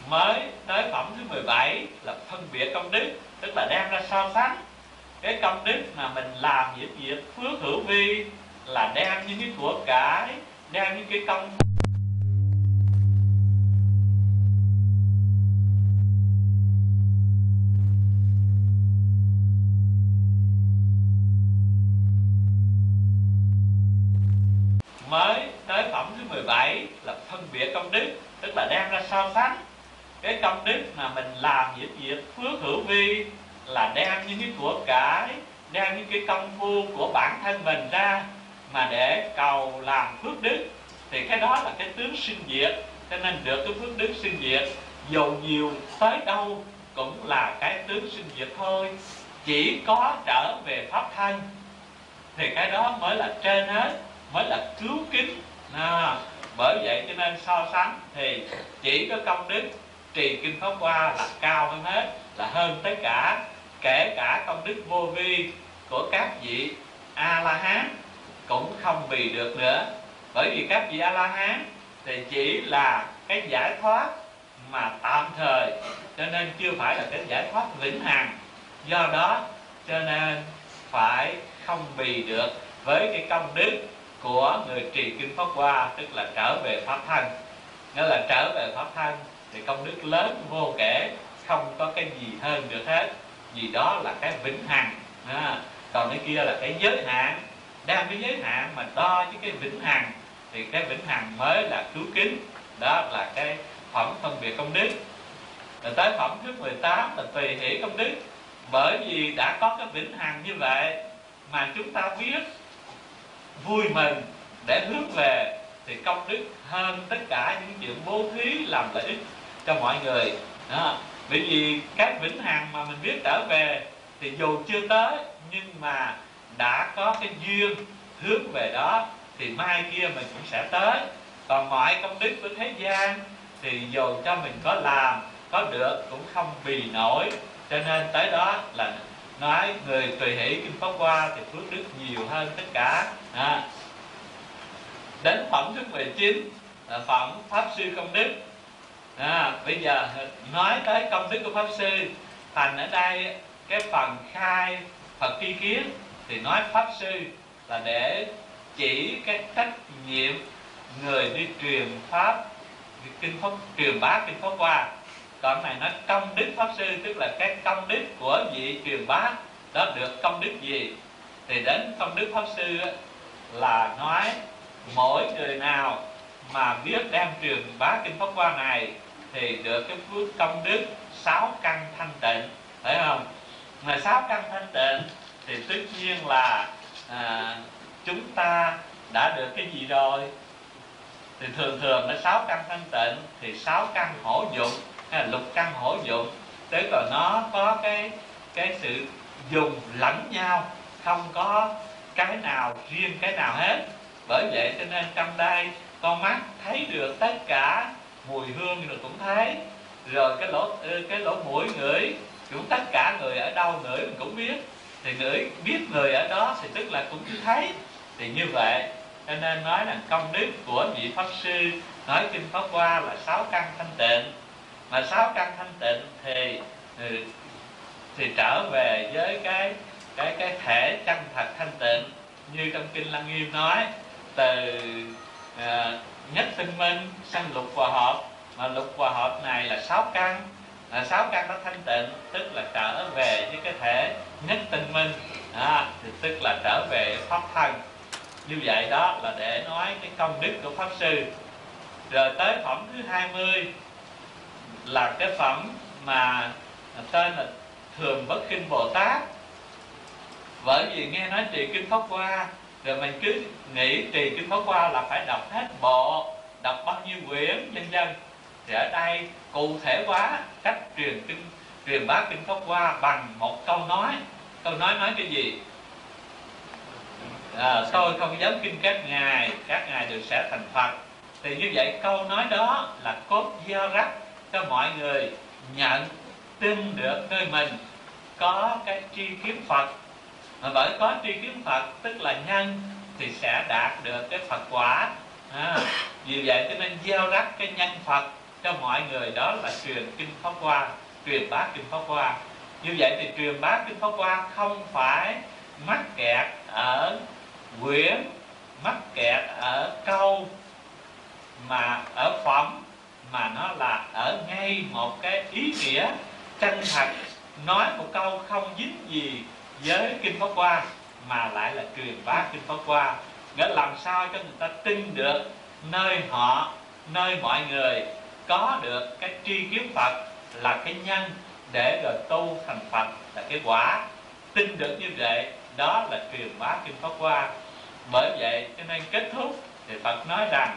mới 0.08 0.40
tới 0.66 0.82
phẩm 0.92 1.12
thứ 1.16 1.22
17 1.28 1.86
là 2.04 2.14
phân 2.30 2.48
biệt 2.52 2.70
công 2.74 2.90
đức, 2.90 3.10
tức 3.40 3.52
là 3.56 3.66
đem 3.70 3.90
ra 3.90 4.02
so 4.10 4.30
sánh. 4.34 4.56
Cái 5.22 5.38
công 5.42 5.64
đức 5.64 5.82
mà 5.96 6.10
mình 6.14 6.34
làm 6.40 6.70
những 6.80 6.96
việc 7.00 7.36
phước 7.36 7.60
hữu 7.60 7.80
vi 7.80 8.24
là 8.66 8.92
đem 8.94 9.26
những 9.28 9.40
cái 9.40 9.50
của 9.60 9.80
cải, 9.86 10.28
đem 10.72 10.96
những 10.96 11.06
cái 11.10 11.20
công 11.26 11.50
mới 25.10 25.40
tới 25.66 25.84
phẩm 25.92 26.06
thứ 26.16 26.24
17 26.28 26.86
là 27.04 27.16
phân 27.30 27.48
biệt 27.52 27.70
công 27.74 27.90
đức 27.90 28.06
tức 28.40 28.52
là 28.56 28.66
đem 28.70 28.90
ra 28.90 29.02
so 29.10 29.30
sánh 29.34 29.56
cái 30.22 30.38
công 30.42 30.64
đức 30.64 30.82
mà 30.96 31.10
mình 31.14 31.34
làm 31.40 31.70
những 31.80 31.96
việc 32.00 32.36
phước 32.36 32.60
hữu 32.62 32.80
vi 32.80 33.26
là 33.94 33.94
đem 33.94 34.26
những 34.26 34.38
cái 34.40 34.48
của 34.60 34.80
cải 34.86 35.28
đem 35.72 35.96
những 35.96 36.06
cái 36.10 36.22
công 36.28 36.50
phu 36.58 36.96
của 36.96 37.10
bản 37.14 37.40
thân 37.42 37.64
mình 37.64 37.88
ra 37.90 38.24
mà 38.72 38.88
để 38.90 39.30
cầu 39.36 39.80
làm 39.84 40.18
phước 40.22 40.42
đức. 40.42 40.66
Thì 41.10 41.28
cái 41.28 41.40
đó 41.40 41.62
là 41.64 41.72
cái 41.78 41.88
tướng 41.96 42.16
sinh 42.16 42.38
diệt. 42.48 42.84
Cho 43.10 43.16
nên 43.16 43.40
được 43.44 43.64
cái 43.64 43.74
phước 43.80 43.98
đức 43.98 44.14
sinh 44.22 44.38
diệt 44.42 44.68
dầu 45.10 45.36
nhiều 45.42 45.72
tới 45.98 46.18
đâu 46.26 46.64
cũng 46.94 47.28
là 47.28 47.56
cái 47.60 47.78
tướng 47.88 48.10
sinh 48.10 48.24
diệt 48.38 48.48
thôi. 48.58 48.90
Chỉ 49.44 49.80
có 49.86 50.16
trở 50.26 50.56
về 50.64 50.88
pháp 50.90 51.10
thân 51.16 51.40
thì 52.36 52.50
cái 52.54 52.70
đó 52.70 52.96
mới 53.00 53.16
là 53.16 53.34
trên 53.42 53.68
hết 53.68 53.92
mới 54.32 54.44
là 54.48 54.72
cứu 54.80 54.98
kính. 55.10 55.42
À, 55.74 56.16
bởi 56.56 56.78
vậy 56.84 57.04
cho 57.08 57.14
nên 57.14 57.40
so 57.46 57.68
sánh 57.72 58.00
thì 58.14 58.42
chỉ 58.82 59.08
có 59.10 59.16
công 59.26 59.48
đức 59.48 59.62
trì 60.14 60.36
kinh 60.36 60.60
pháp 60.60 60.74
hoa 60.78 61.14
là 61.18 61.28
cao 61.40 61.70
hơn 61.70 61.84
hết 61.84 62.12
là 62.36 62.46
hơn 62.46 62.80
tất 62.82 62.94
cả 63.02 63.42
kể 63.80 64.12
cả 64.16 64.44
công 64.46 64.62
đức 64.64 64.82
vô 64.88 65.06
vi 65.06 65.50
của 65.90 66.08
các 66.12 66.30
vị 66.42 66.70
a 67.14 67.42
la 67.44 67.52
hán 67.52 67.96
cũng 68.48 68.72
không 68.82 69.06
bì 69.10 69.28
được 69.28 69.56
nữa. 69.58 69.86
Bởi 70.34 70.50
vì 70.50 70.66
các 70.70 70.86
vị 70.92 70.98
a 70.98 71.10
la 71.10 71.26
hán 71.26 71.64
thì 72.04 72.24
chỉ 72.30 72.60
là 72.60 73.06
cái 73.28 73.42
giải 73.48 73.74
thoát 73.82 74.06
mà 74.70 74.90
tạm 75.02 75.26
thời, 75.36 75.72
cho 76.18 76.26
nên 76.26 76.52
chưa 76.58 76.70
phải 76.78 76.96
là 76.96 77.02
cái 77.10 77.20
giải 77.28 77.44
thoát 77.52 77.64
vĩnh 77.80 78.00
hằng. 78.04 78.38
Do 78.86 79.08
đó, 79.12 79.44
cho 79.88 79.98
nên 79.98 80.42
phải 80.90 81.34
không 81.66 81.84
bì 81.96 82.22
được 82.22 82.50
với 82.84 83.08
cái 83.12 83.26
công 83.30 83.48
đức 83.54 83.86
của 84.22 84.64
người 84.68 84.84
trì 84.94 85.14
kinh 85.18 85.36
pháp 85.36 85.46
hoa, 85.54 85.88
tức 85.96 86.06
là 86.14 86.26
trở 86.34 86.56
về 86.64 86.82
pháp 86.86 86.98
thân. 87.06 87.24
Nghĩa 87.94 88.02
là 88.02 88.26
trở 88.28 88.52
về 88.54 88.72
pháp 88.76 88.86
thân 88.94 89.14
thì 89.52 89.60
công 89.66 89.84
đức 89.84 90.04
lớn 90.04 90.44
vô 90.50 90.74
kể, 90.78 91.10
không 91.46 91.74
có 91.78 91.92
cái 91.96 92.10
gì 92.20 92.26
hơn 92.42 92.62
được 92.70 92.82
hết 92.86 93.08
vì 93.54 93.68
đó 93.68 94.00
là 94.04 94.14
cái 94.20 94.32
vĩnh 94.42 94.64
hằng 94.68 94.94
à, 95.28 95.58
còn 95.92 96.08
cái 96.10 96.18
kia 96.26 96.44
là 96.44 96.56
cái 96.60 96.74
giới 96.80 97.04
hạn 97.06 97.40
đang 97.86 98.06
cái 98.08 98.18
giới 98.20 98.38
hạn 98.42 98.68
mà 98.76 98.86
đo 98.94 99.24
với 99.24 99.36
cái 99.42 99.50
vĩnh 99.50 99.80
hằng 99.80 100.12
thì 100.52 100.64
cái 100.64 100.84
vĩnh 100.84 101.06
hằng 101.06 101.32
mới 101.38 101.62
là 101.62 101.84
cứu 101.94 102.04
kính 102.14 102.36
đó 102.80 103.08
là 103.12 103.30
cái 103.34 103.56
phẩm 103.92 104.14
phân 104.22 104.36
biệt 104.40 104.56
công 104.56 104.72
đức. 104.72 104.88
Rồi 105.82 105.92
tới 105.96 106.12
phẩm 106.18 106.38
thứ 106.44 106.52
18 106.58 107.16
là 107.16 107.22
tùy 107.34 107.56
hỷ 107.60 107.78
công 107.82 107.96
đức. 107.96 108.10
Bởi 108.72 108.98
vì 108.98 109.34
đã 109.36 109.58
có 109.60 109.76
cái 109.78 109.86
vĩnh 109.92 110.18
hằng 110.18 110.42
như 110.46 110.54
vậy 110.58 110.96
mà 111.52 111.68
chúng 111.76 111.92
ta 111.92 112.16
biết 112.20 112.40
vui 113.64 113.84
mừng 113.94 114.22
để 114.66 114.86
hướng 114.88 115.10
về 115.16 115.58
thì 115.86 115.94
công 116.04 116.28
đức 116.28 116.44
hơn 116.68 117.06
tất 117.08 117.18
cả 117.28 117.60
những 117.60 117.78
chuyện 117.80 117.96
bố 118.06 118.24
thí 118.34 118.58
làm 118.58 118.88
lợi 118.94 119.04
ích 119.04 119.18
cho 119.66 119.74
mọi 119.74 119.96
người 120.04 120.32
đó 120.70 120.96
bởi 121.30 121.40
vì 121.40 121.80
cái 121.96 122.14
vĩnh 122.22 122.38
hằng 122.38 122.66
mà 122.72 122.84
mình 122.84 122.98
biết 123.02 123.20
trở 123.24 123.46
về 123.48 123.86
thì 124.20 124.32
dù 124.38 124.62
chưa 124.68 124.88
tới, 124.88 125.16
nhưng 125.50 125.74
mà 125.80 126.16
đã 126.58 126.92
có 126.96 127.16
cái 127.20 127.30
duyên 127.46 127.74
hướng 128.22 128.52
về 128.52 128.70
đó, 128.74 129.06
thì 129.38 129.48
mai 129.48 129.84
kia 129.92 130.08
mình 130.14 130.24
cũng 130.34 130.46
sẽ 130.50 130.68
tới. 130.70 131.00
Còn 131.48 131.70
mọi 131.70 131.96
công 132.02 132.18
đức 132.18 132.36
của 132.42 132.48
thế 132.58 132.74
gian 132.78 133.18
thì 133.62 133.80
dù 133.90 134.14
cho 134.24 134.36
mình 134.36 134.52
có 134.64 134.74
làm, 134.74 135.20
có 135.50 135.64
được 135.70 136.06
cũng 136.10 136.22
không 136.34 136.54
bì 136.64 136.82
nổi. 136.92 137.30
Cho 137.70 137.78
nên 137.78 138.06
tới 138.12 138.30
đó 138.30 138.60
là 138.74 138.92
nói 139.40 139.74
người 139.86 140.08
tùy 140.20 140.36
hỷ 140.36 140.54
kinh 140.54 140.72
pháp 140.80 140.90
qua 140.98 141.30
thì 141.36 141.42
phước 141.52 141.70
đức 141.70 141.84
nhiều 141.98 142.26
hơn 142.30 142.48
tất 142.56 142.62
cả. 142.72 143.12
À. 143.34 143.62
đến 145.22 145.46
phẩm 145.50 145.72
thứ 145.76 145.82
19 145.90 146.50
là 146.88 146.98
phẩm 147.06 147.30
pháp 147.48 147.70
sư 147.76 147.92
công 147.96 148.12
đức 148.12 148.28
à, 149.20 149.52
bây 149.66 149.80
giờ 149.80 150.08
nói 150.52 150.80
tới 150.86 151.04
công 151.10 151.30
đức 151.30 151.40
của 151.44 151.50
pháp 151.54 151.66
sư 151.78 151.90
thành 152.54 152.76
ở 152.76 152.86
đây 152.86 153.36
cái 153.68 153.80
phần 153.92 154.16
khai 154.32 154.78
phật 155.18 155.38
tri 155.40 155.52
kiến 155.52 155.90
thì 156.28 156.40
nói 156.40 156.60
pháp 156.72 156.88
sư 157.00 157.20
là 157.68 157.80
để 157.84 158.26
chỉ 158.76 159.18
cái 159.26 159.44
trách 159.56 159.72
nhiệm 160.06 160.32
người 161.04 161.30
đi 161.34 161.46
truyền 161.62 161.88
pháp 162.10 162.44
kinh 163.20 163.40
pháp 163.40 163.50
truyền 163.78 164.00
bá 164.00 164.20
kinh 164.26 164.40
pháp 164.40 164.50
qua. 164.58 164.88
Còn 165.42 165.62
này 165.62 165.74
nói 165.80 165.90
công 166.06 166.28
đức 166.34 166.46
pháp 166.56 166.68
sư 166.78 166.96
tức 167.04 167.16
là 167.16 167.28
cái 167.38 167.56
công 167.64 167.88
đức 167.88 168.04
của 168.20 168.44
vị 168.54 168.80
truyền 168.84 169.06
bá 169.06 169.32
đó 169.72 169.86
được 169.96 170.22
công 170.22 170.40
đức 170.40 170.52
gì? 170.62 170.92
Thì 171.48 171.62
đến 171.64 171.94
công 171.98 172.14
đức 172.14 172.30
pháp 172.34 172.44
sư 172.56 172.78
là 173.52 173.94
nói 173.98 174.32
mỗi 174.94 175.32
người 175.32 175.56
nào 175.56 176.02
mà 176.52 176.76
biết 176.84 177.10
đem 177.10 177.28
truyền 177.42 177.62
bá 177.78 177.98
kinh 178.04 178.18
pháp 178.18 178.28
qua 178.34 178.56
này 178.56 178.92
thì 179.32 179.56
được 179.62 179.84
cái 179.88 179.96
phước 180.10 180.28
công 180.38 180.64
đức 180.64 180.86
sáu 181.22 181.54
căn 181.62 181.86
thanh 181.98 182.10
tịnh 182.20 182.48
phải 182.82 182.98
không? 183.04 183.26
Mà 183.82 183.98
sáu 184.04 184.22
căn 184.28 184.42
thanh 184.50 184.66
tịnh 184.72 185.08
thì 185.46 185.62
tất 185.68 185.98
nhiên 185.98 186.26
là 186.26 186.68
à, 187.08 187.56
chúng 188.04 188.20
ta 188.34 188.78
đã 189.12 189.34
được 189.36 189.48
cái 189.56 189.66
gì 189.72 189.86
rồi? 189.86 190.20
Thì 191.40 191.46
thường 191.56 191.80
thường 191.80 192.08
nó 192.08 192.14
sáu 192.22 192.44
căn 192.48 192.64
thanh 192.68 192.84
tịnh 192.90 193.16
thì 193.40 193.58
sáu 193.58 193.86
căn 193.94 194.14
hổ 194.22 194.44
dụng 194.56 194.72
hay 195.10 195.20
là 195.20 195.26
lục 195.26 195.42
căn 195.54 195.72
hổ 195.74 195.96
dụng. 196.04 196.30
Tức 196.70 196.88
là 196.90 197.02
nó 197.10 197.44
có 197.52 197.76
cái 197.82 198.10
cái 198.54 198.78
sự 198.82 199.06
dùng 199.50 199.80
lẫn 199.98 200.28
nhau 200.30 200.64
không 201.04 201.28
có 201.32 201.74
cái 202.14 202.36
nào 202.36 202.74
riêng 202.90 203.18
cái 203.20 203.32
nào 203.32 203.54
hết. 203.56 203.78
Bởi 204.28 204.46
vậy 204.52 204.74
cho 204.78 204.84
nên 204.90 205.04
trong 205.14 205.36
đây 205.36 205.68
con 206.02 206.22
mắt 206.22 206.40
thấy 206.64 206.86
được 206.90 207.16
tất 207.20 207.34
cả 207.46 207.92
mùi 208.30 208.46
hương 208.46 208.88
rồi 208.88 208.98
cũng 209.02 209.18
thấy. 209.18 209.56
Rồi 210.12 210.36
cái 210.40 210.48
lỗ 210.52 210.76
cái 211.08 211.18
lỗ 211.18 211.36
mũi 211.44 211.66
ngửi 211.78 212.14
cũng 212.52 212.64
tất 212.68 212.82
cả 212.92 213.18
người 213.20 213.38
ở 213.38 213.50
đâu 213.50 213.80
ngửi 213.82 213.98
mình 213.98 214.14
cũng 214.18 214.36
biết. 214.36 214.54
Thì 215.04 215.12
ngửi 215.18 215.50
biết 215.64 215.78
người 215.92 216.12
ở 216.12 216.28
đó 216.28 216.56
thì 216.62 216.68
tức 216.74 216.92
là 216.92 217.04
cũng 217.10 217.20
thấy. 217.44 217.68
Thì 218.18 218.28
như 218.28 218.46
vậy 218.52 218.82
cho 219.26 219.34
nên 219.40 219.64
nói 219.64 219.86
là 219.86 219.96
công 220.08 220.32
đức 220.32 220.46
của 220.66 220.86
vị 220.96 221.12
pháp 221.16 221.26
sư 221.42 221.70
nói 222.06 222.24
kinh 222.32 222.48
pháp 222.52 222.64
hoa 222.70 223.00
là 223.00 223.16
sáu 223.26 223.46
căn 223.50 223.64
thanh 223.78 223.90
tịnh. 223.98 224.32
Mà 224.90 225.02
sáu 225.02 225.32
căn 225.34 225.52
thanh 225.58 225.72
tịnh 225.80 226.06
thì 226.24 226.60
thì, 226.98 227.24
thì 228.16 228.30
trở 228.36 228.68
về 228.72 229.10
với 229.14 229.40
cái 229.44 229.74
cái 230.16 230.34
cái 230.38 230.56
thể 230.64 230.98
chân 231.06 231.18
thật 231.34 231.46
thanh 231.58 231.70
tịnh. 231.78 232.12
Như 232.52 232.70
trong 232.72 232.82
kinh 232.94 233.12
lăng 233.12 233.28
nghiêm 233.28 233.52
nói 233.52 233.86
từ 234.34 234.80
à, 235.58 235.98
nhất 236.34 236.46
tinh 236.56 236.72
minh 236.78 237.12
sanh 237.30 237.44
lục 237.54 237.72
hòa 237.74 237.88
hợp. 237.88 238.22
Mà 238.56 238.68
lục 238.68 238.94
hòa 238.96 239.10
hợp 239.10 239.40
này 239.44 239.64
là 239.64 239.82
sáu 239.82 240.10
căn. 240.14 240.40
Là 240.92 241.04
sáu 241.04 241.28
căn 241.32 241.48
đó 241.48 241.54
thanh 241.64 241.82
tịnh 241.84 242.14
tức 242.32 242.50
là 242.54 242.62
trở 242.74 243.10
về 243.14 243.48
với 243.50 243.60
cái 243.64 243.72
thể 243.80 244.14
nhất 244.48 244.58
tinh 244.70 244.92
minh. 244.92 245.12
À, 245.54 245.86
thì 246.02 246.10
tức 246.20 246.38
là 246.42 246.58
trở 246.64 246.86
về 246.90 247.18
pháp 247.28 247.42
thân. 247.54 247.74
Như 248.46 248.56
vậy 248.64 248.86
đó 248.90 249.18
là 249.22 249.34
để 249.38 249.64
nói 249.68 249.86
cái 250.00 250.10
công 250.18 250.40
đức 250.40 250.52
của 250.62 250.70
pháp 250.76 250.88
sư. 250.98 251.24
Rồi 252.10 252.30
tới 252.38 252.56
phẩm 252.64 252.86
thứ 252.92 253.02
20 253.08 253.74
là 254.86 255.12
cái 255.18 255.28
phẩm 255.38 255.70
mà 256.04 256.50
tên 257.10 257.32
là 257.36 257.46
thường 257.98 258.24
bất 258.28 258.40
kinh 258.48 258.68
bồ 258.68 258.88
tát. 258.94 259.22
Bởi 260.64 260.86
vì 260.94 261.06
nghe 261.06 261.28
nói 261.28 261.44
trì 261.52 261.68
kinh 261.72 261.90
pháp 261.90 262.00
hoa 262.08 262.46
rồi 262.84 262.96
mình 263.00 263.18
cứ 263.22 263.42
nghĩ 263.74 264.04
trì 264.12 264.30
kinh 264.30 264.50
pháp 264.50 264.60
qua 264.66 264.88
là 264.88 265.02
phải 265.10 265.24
đọc 265.26 265.52
hết 265.52 265.66
bộ 265.80 266.34
đọc 266.62 266.76
bao 266.86 267.02
nhiêu 267.06 267.18
quyển 267.28 267.70
vân 267.74 267.90
dân 267.90 268.08
thì 268.66 268.74
ở 268.74 268.88
đây 268.92 269.28
cụ 269.52 269.76
thể 269.84 270.04
hóa 270.06 270.38
cách 270.62 270.78
truyền 270.96 271.20
kinh 271.28 271.44
truyền 271.86 272.06
bá 272.06 272.24
kinh 272.30 272.44
pháp 272.46 272.56
qua 272.66 272.98
bằng 273.00 273.34
một 273.38 273.66
câu 273.66 273.86
nói. 273.88 274.14
Câu 274.64 274.72
nói 274.72 274.94
nói 274.94 275.12
cái 275.16 275.26
gì? 275.26 275.58
À, 277.56 277.84
tôi 277.92 278.18
không 278.18 278.40
dám 278.40 278.54
kinh 278.62 278.76
các 278.82 279.00
ngài 279.08 279.50
các 279.66 279.88
ngài 279.88 280.06
đều 280.06 280.20
sẽ 280.22 280.48
thành 280.50 280.64
phật. 280.72 280.90
Thì 281.42 281.56
như 281.56 281.70
vậy 281.74 281.98
câu 282.02 282.24
nói 282.24 282.44
đó 282.50 282.94
là 283.04 283.16
cốt 283.28 283.52
gieo 283.68 283.88
rắc 283.88 284.08
cho 284.52 284.64
mọi 284.64 284.88
người 284.98 285.30
nhận 285.76 286.04
tin 286.58 286.96
được 286.96 287.26
nơi 287.30 287.46
mình 287.46 287.68
có 288.36 288.76
cái 288.86 289.02
tri 289.16 289.26
kiến 289.44 289.62
phật 289.68 289.88
bởi 290.62 290.90
có 291.00 291.14
tri 291.22 291.32
kiến 291.32 291.62
phật 291.64 291.82
tức 292.02 292.20
là 292.20 292.34
nhân 292.46 292.80
thì 293.18 293.32
sẽ 293.32 293.64
đạt 293.68 294.04
được 294.04 294.26
cái 294.30 294.38
phật 294.48 294.60
quả. 294.70 295.10
À, 295.54 295.78
vì 296.26 296.42
vậy 296.46 296.66
cho 296.68 296.78
nên 296.78 296.98
gieo 297.04 297.30
rắc 297.30 297.58
cái 297.58 297.72
nhân 297.76 297.90
phật 298.04 298.28
cho 298.62 298.72
mọi 298.72 299.02
người 299.12 299.30
đó 299.30 299.54
là 299.62 299.70
truyền 299.86 300.10
kinh 300.18 300.28
pháp 300.42 300.52
hoa 300.60 300.88
truyền 301.26 301.50
bá 301.50 301.68
kinh 301.74 301.84
pháp 301.90 302.00
hoa. 302.06 302.36
Như 302.82 302.94
vậy 302.98 303.16
thì 303.20 303.28
truyền 303.36 303.60
bá 303.60 303.84
kinh 303.88 303.98
pháp 304.00 304.10
hoa 304.16 304.46
không 304.54 304.84
phải 304.92 305.34
mắc 305.86 306.00
kẹt 306.16 306.46
ở 306.72 307.18
quyển 307.82 308.22
mắc 308.84 308.96
kẹt 309.14 309.44
ở 309.60 309.90
câu 310.06 310.48
mà 311.68 312.02
ở 312.14 312.42
phẩm 312.44 312.82
mà 313.32 313.50
nó 313.54 313.72
là 313.78 314.04
ở 314.12 314.38
ngay 314.48 314.84
một 314.90 315.18
cái 315.22 315.44
ý 315.52 315.74
nghĩa 315.80 316.10
chân 316.60 316.80
thật. 316.94 317.08
Nói 317.66 317.86
một 317.98 318.06
câu 318.12 318.42
không 318.48 318.74
dính 318.78 318.96
gì 319.08 319.42
với 319.84 320.14
kinh 320.22 320.40
pháp 320.40 320.48
hoa 320.54 320.84
mà 321.28 321.50
lại 321.54 321.74
là 321.74 321.82
truyền 321.96 322.14
bá 322.24 322.44
kinh 322.52 322.62
pháp 322.66 322.78
hoa. 322.86 323.14
Nghĩa 323.56 323.68
làm 323.68 323.94
sao 324.04 324.28
cho 324.32 324.38
người 324.38 324.52
ta 324.58 324.68
tin 324.84 325.14
được 325.14 325.42
nơi 325.90 326.20
họ, 326.30 326.72
nơi 327.12 327.36
mọi 327.42 327.60
người 327.70 328.02
có 328.48 328.78
được 328.82 329.16
cái 329.20 329.30
tri 329.44 329.66
kiến 329.70 329.90
phật 329.94 330.24
là 330.54 330.78
cái 330.84 330.94
nhân 331.04 331.30
để 331.72 332.00
rồi 332.04 332.14
tu 332.28 332.58
thành 332.66 332.78
phật 332.90 333.06
là 333.34 333.42
cái 333.48 333.60
quả. 333.64 334.06
Tin 334.54 334.78
được 334.78 334.96
như 335.00 335.10
vậy, 335.18 335.52
đó 335.76 336.06
là 336.10 336.20
truyền 336.32 336.48
bá 336.58 336.76
kinh 336.86 336.96
pháp 337.00 337.12
hoa. 337.18 337.48
Bởi 338.12 338.30
vậy 338.40 338.68
cho 338.78 338.84
nên 338.88 339.02
kết 339.10 339.30
thúc 339.32 339.64
thì 339.88 339.94
phật 340.04 340.28
nói 340.28 340.46
rằng, 340.50 340.76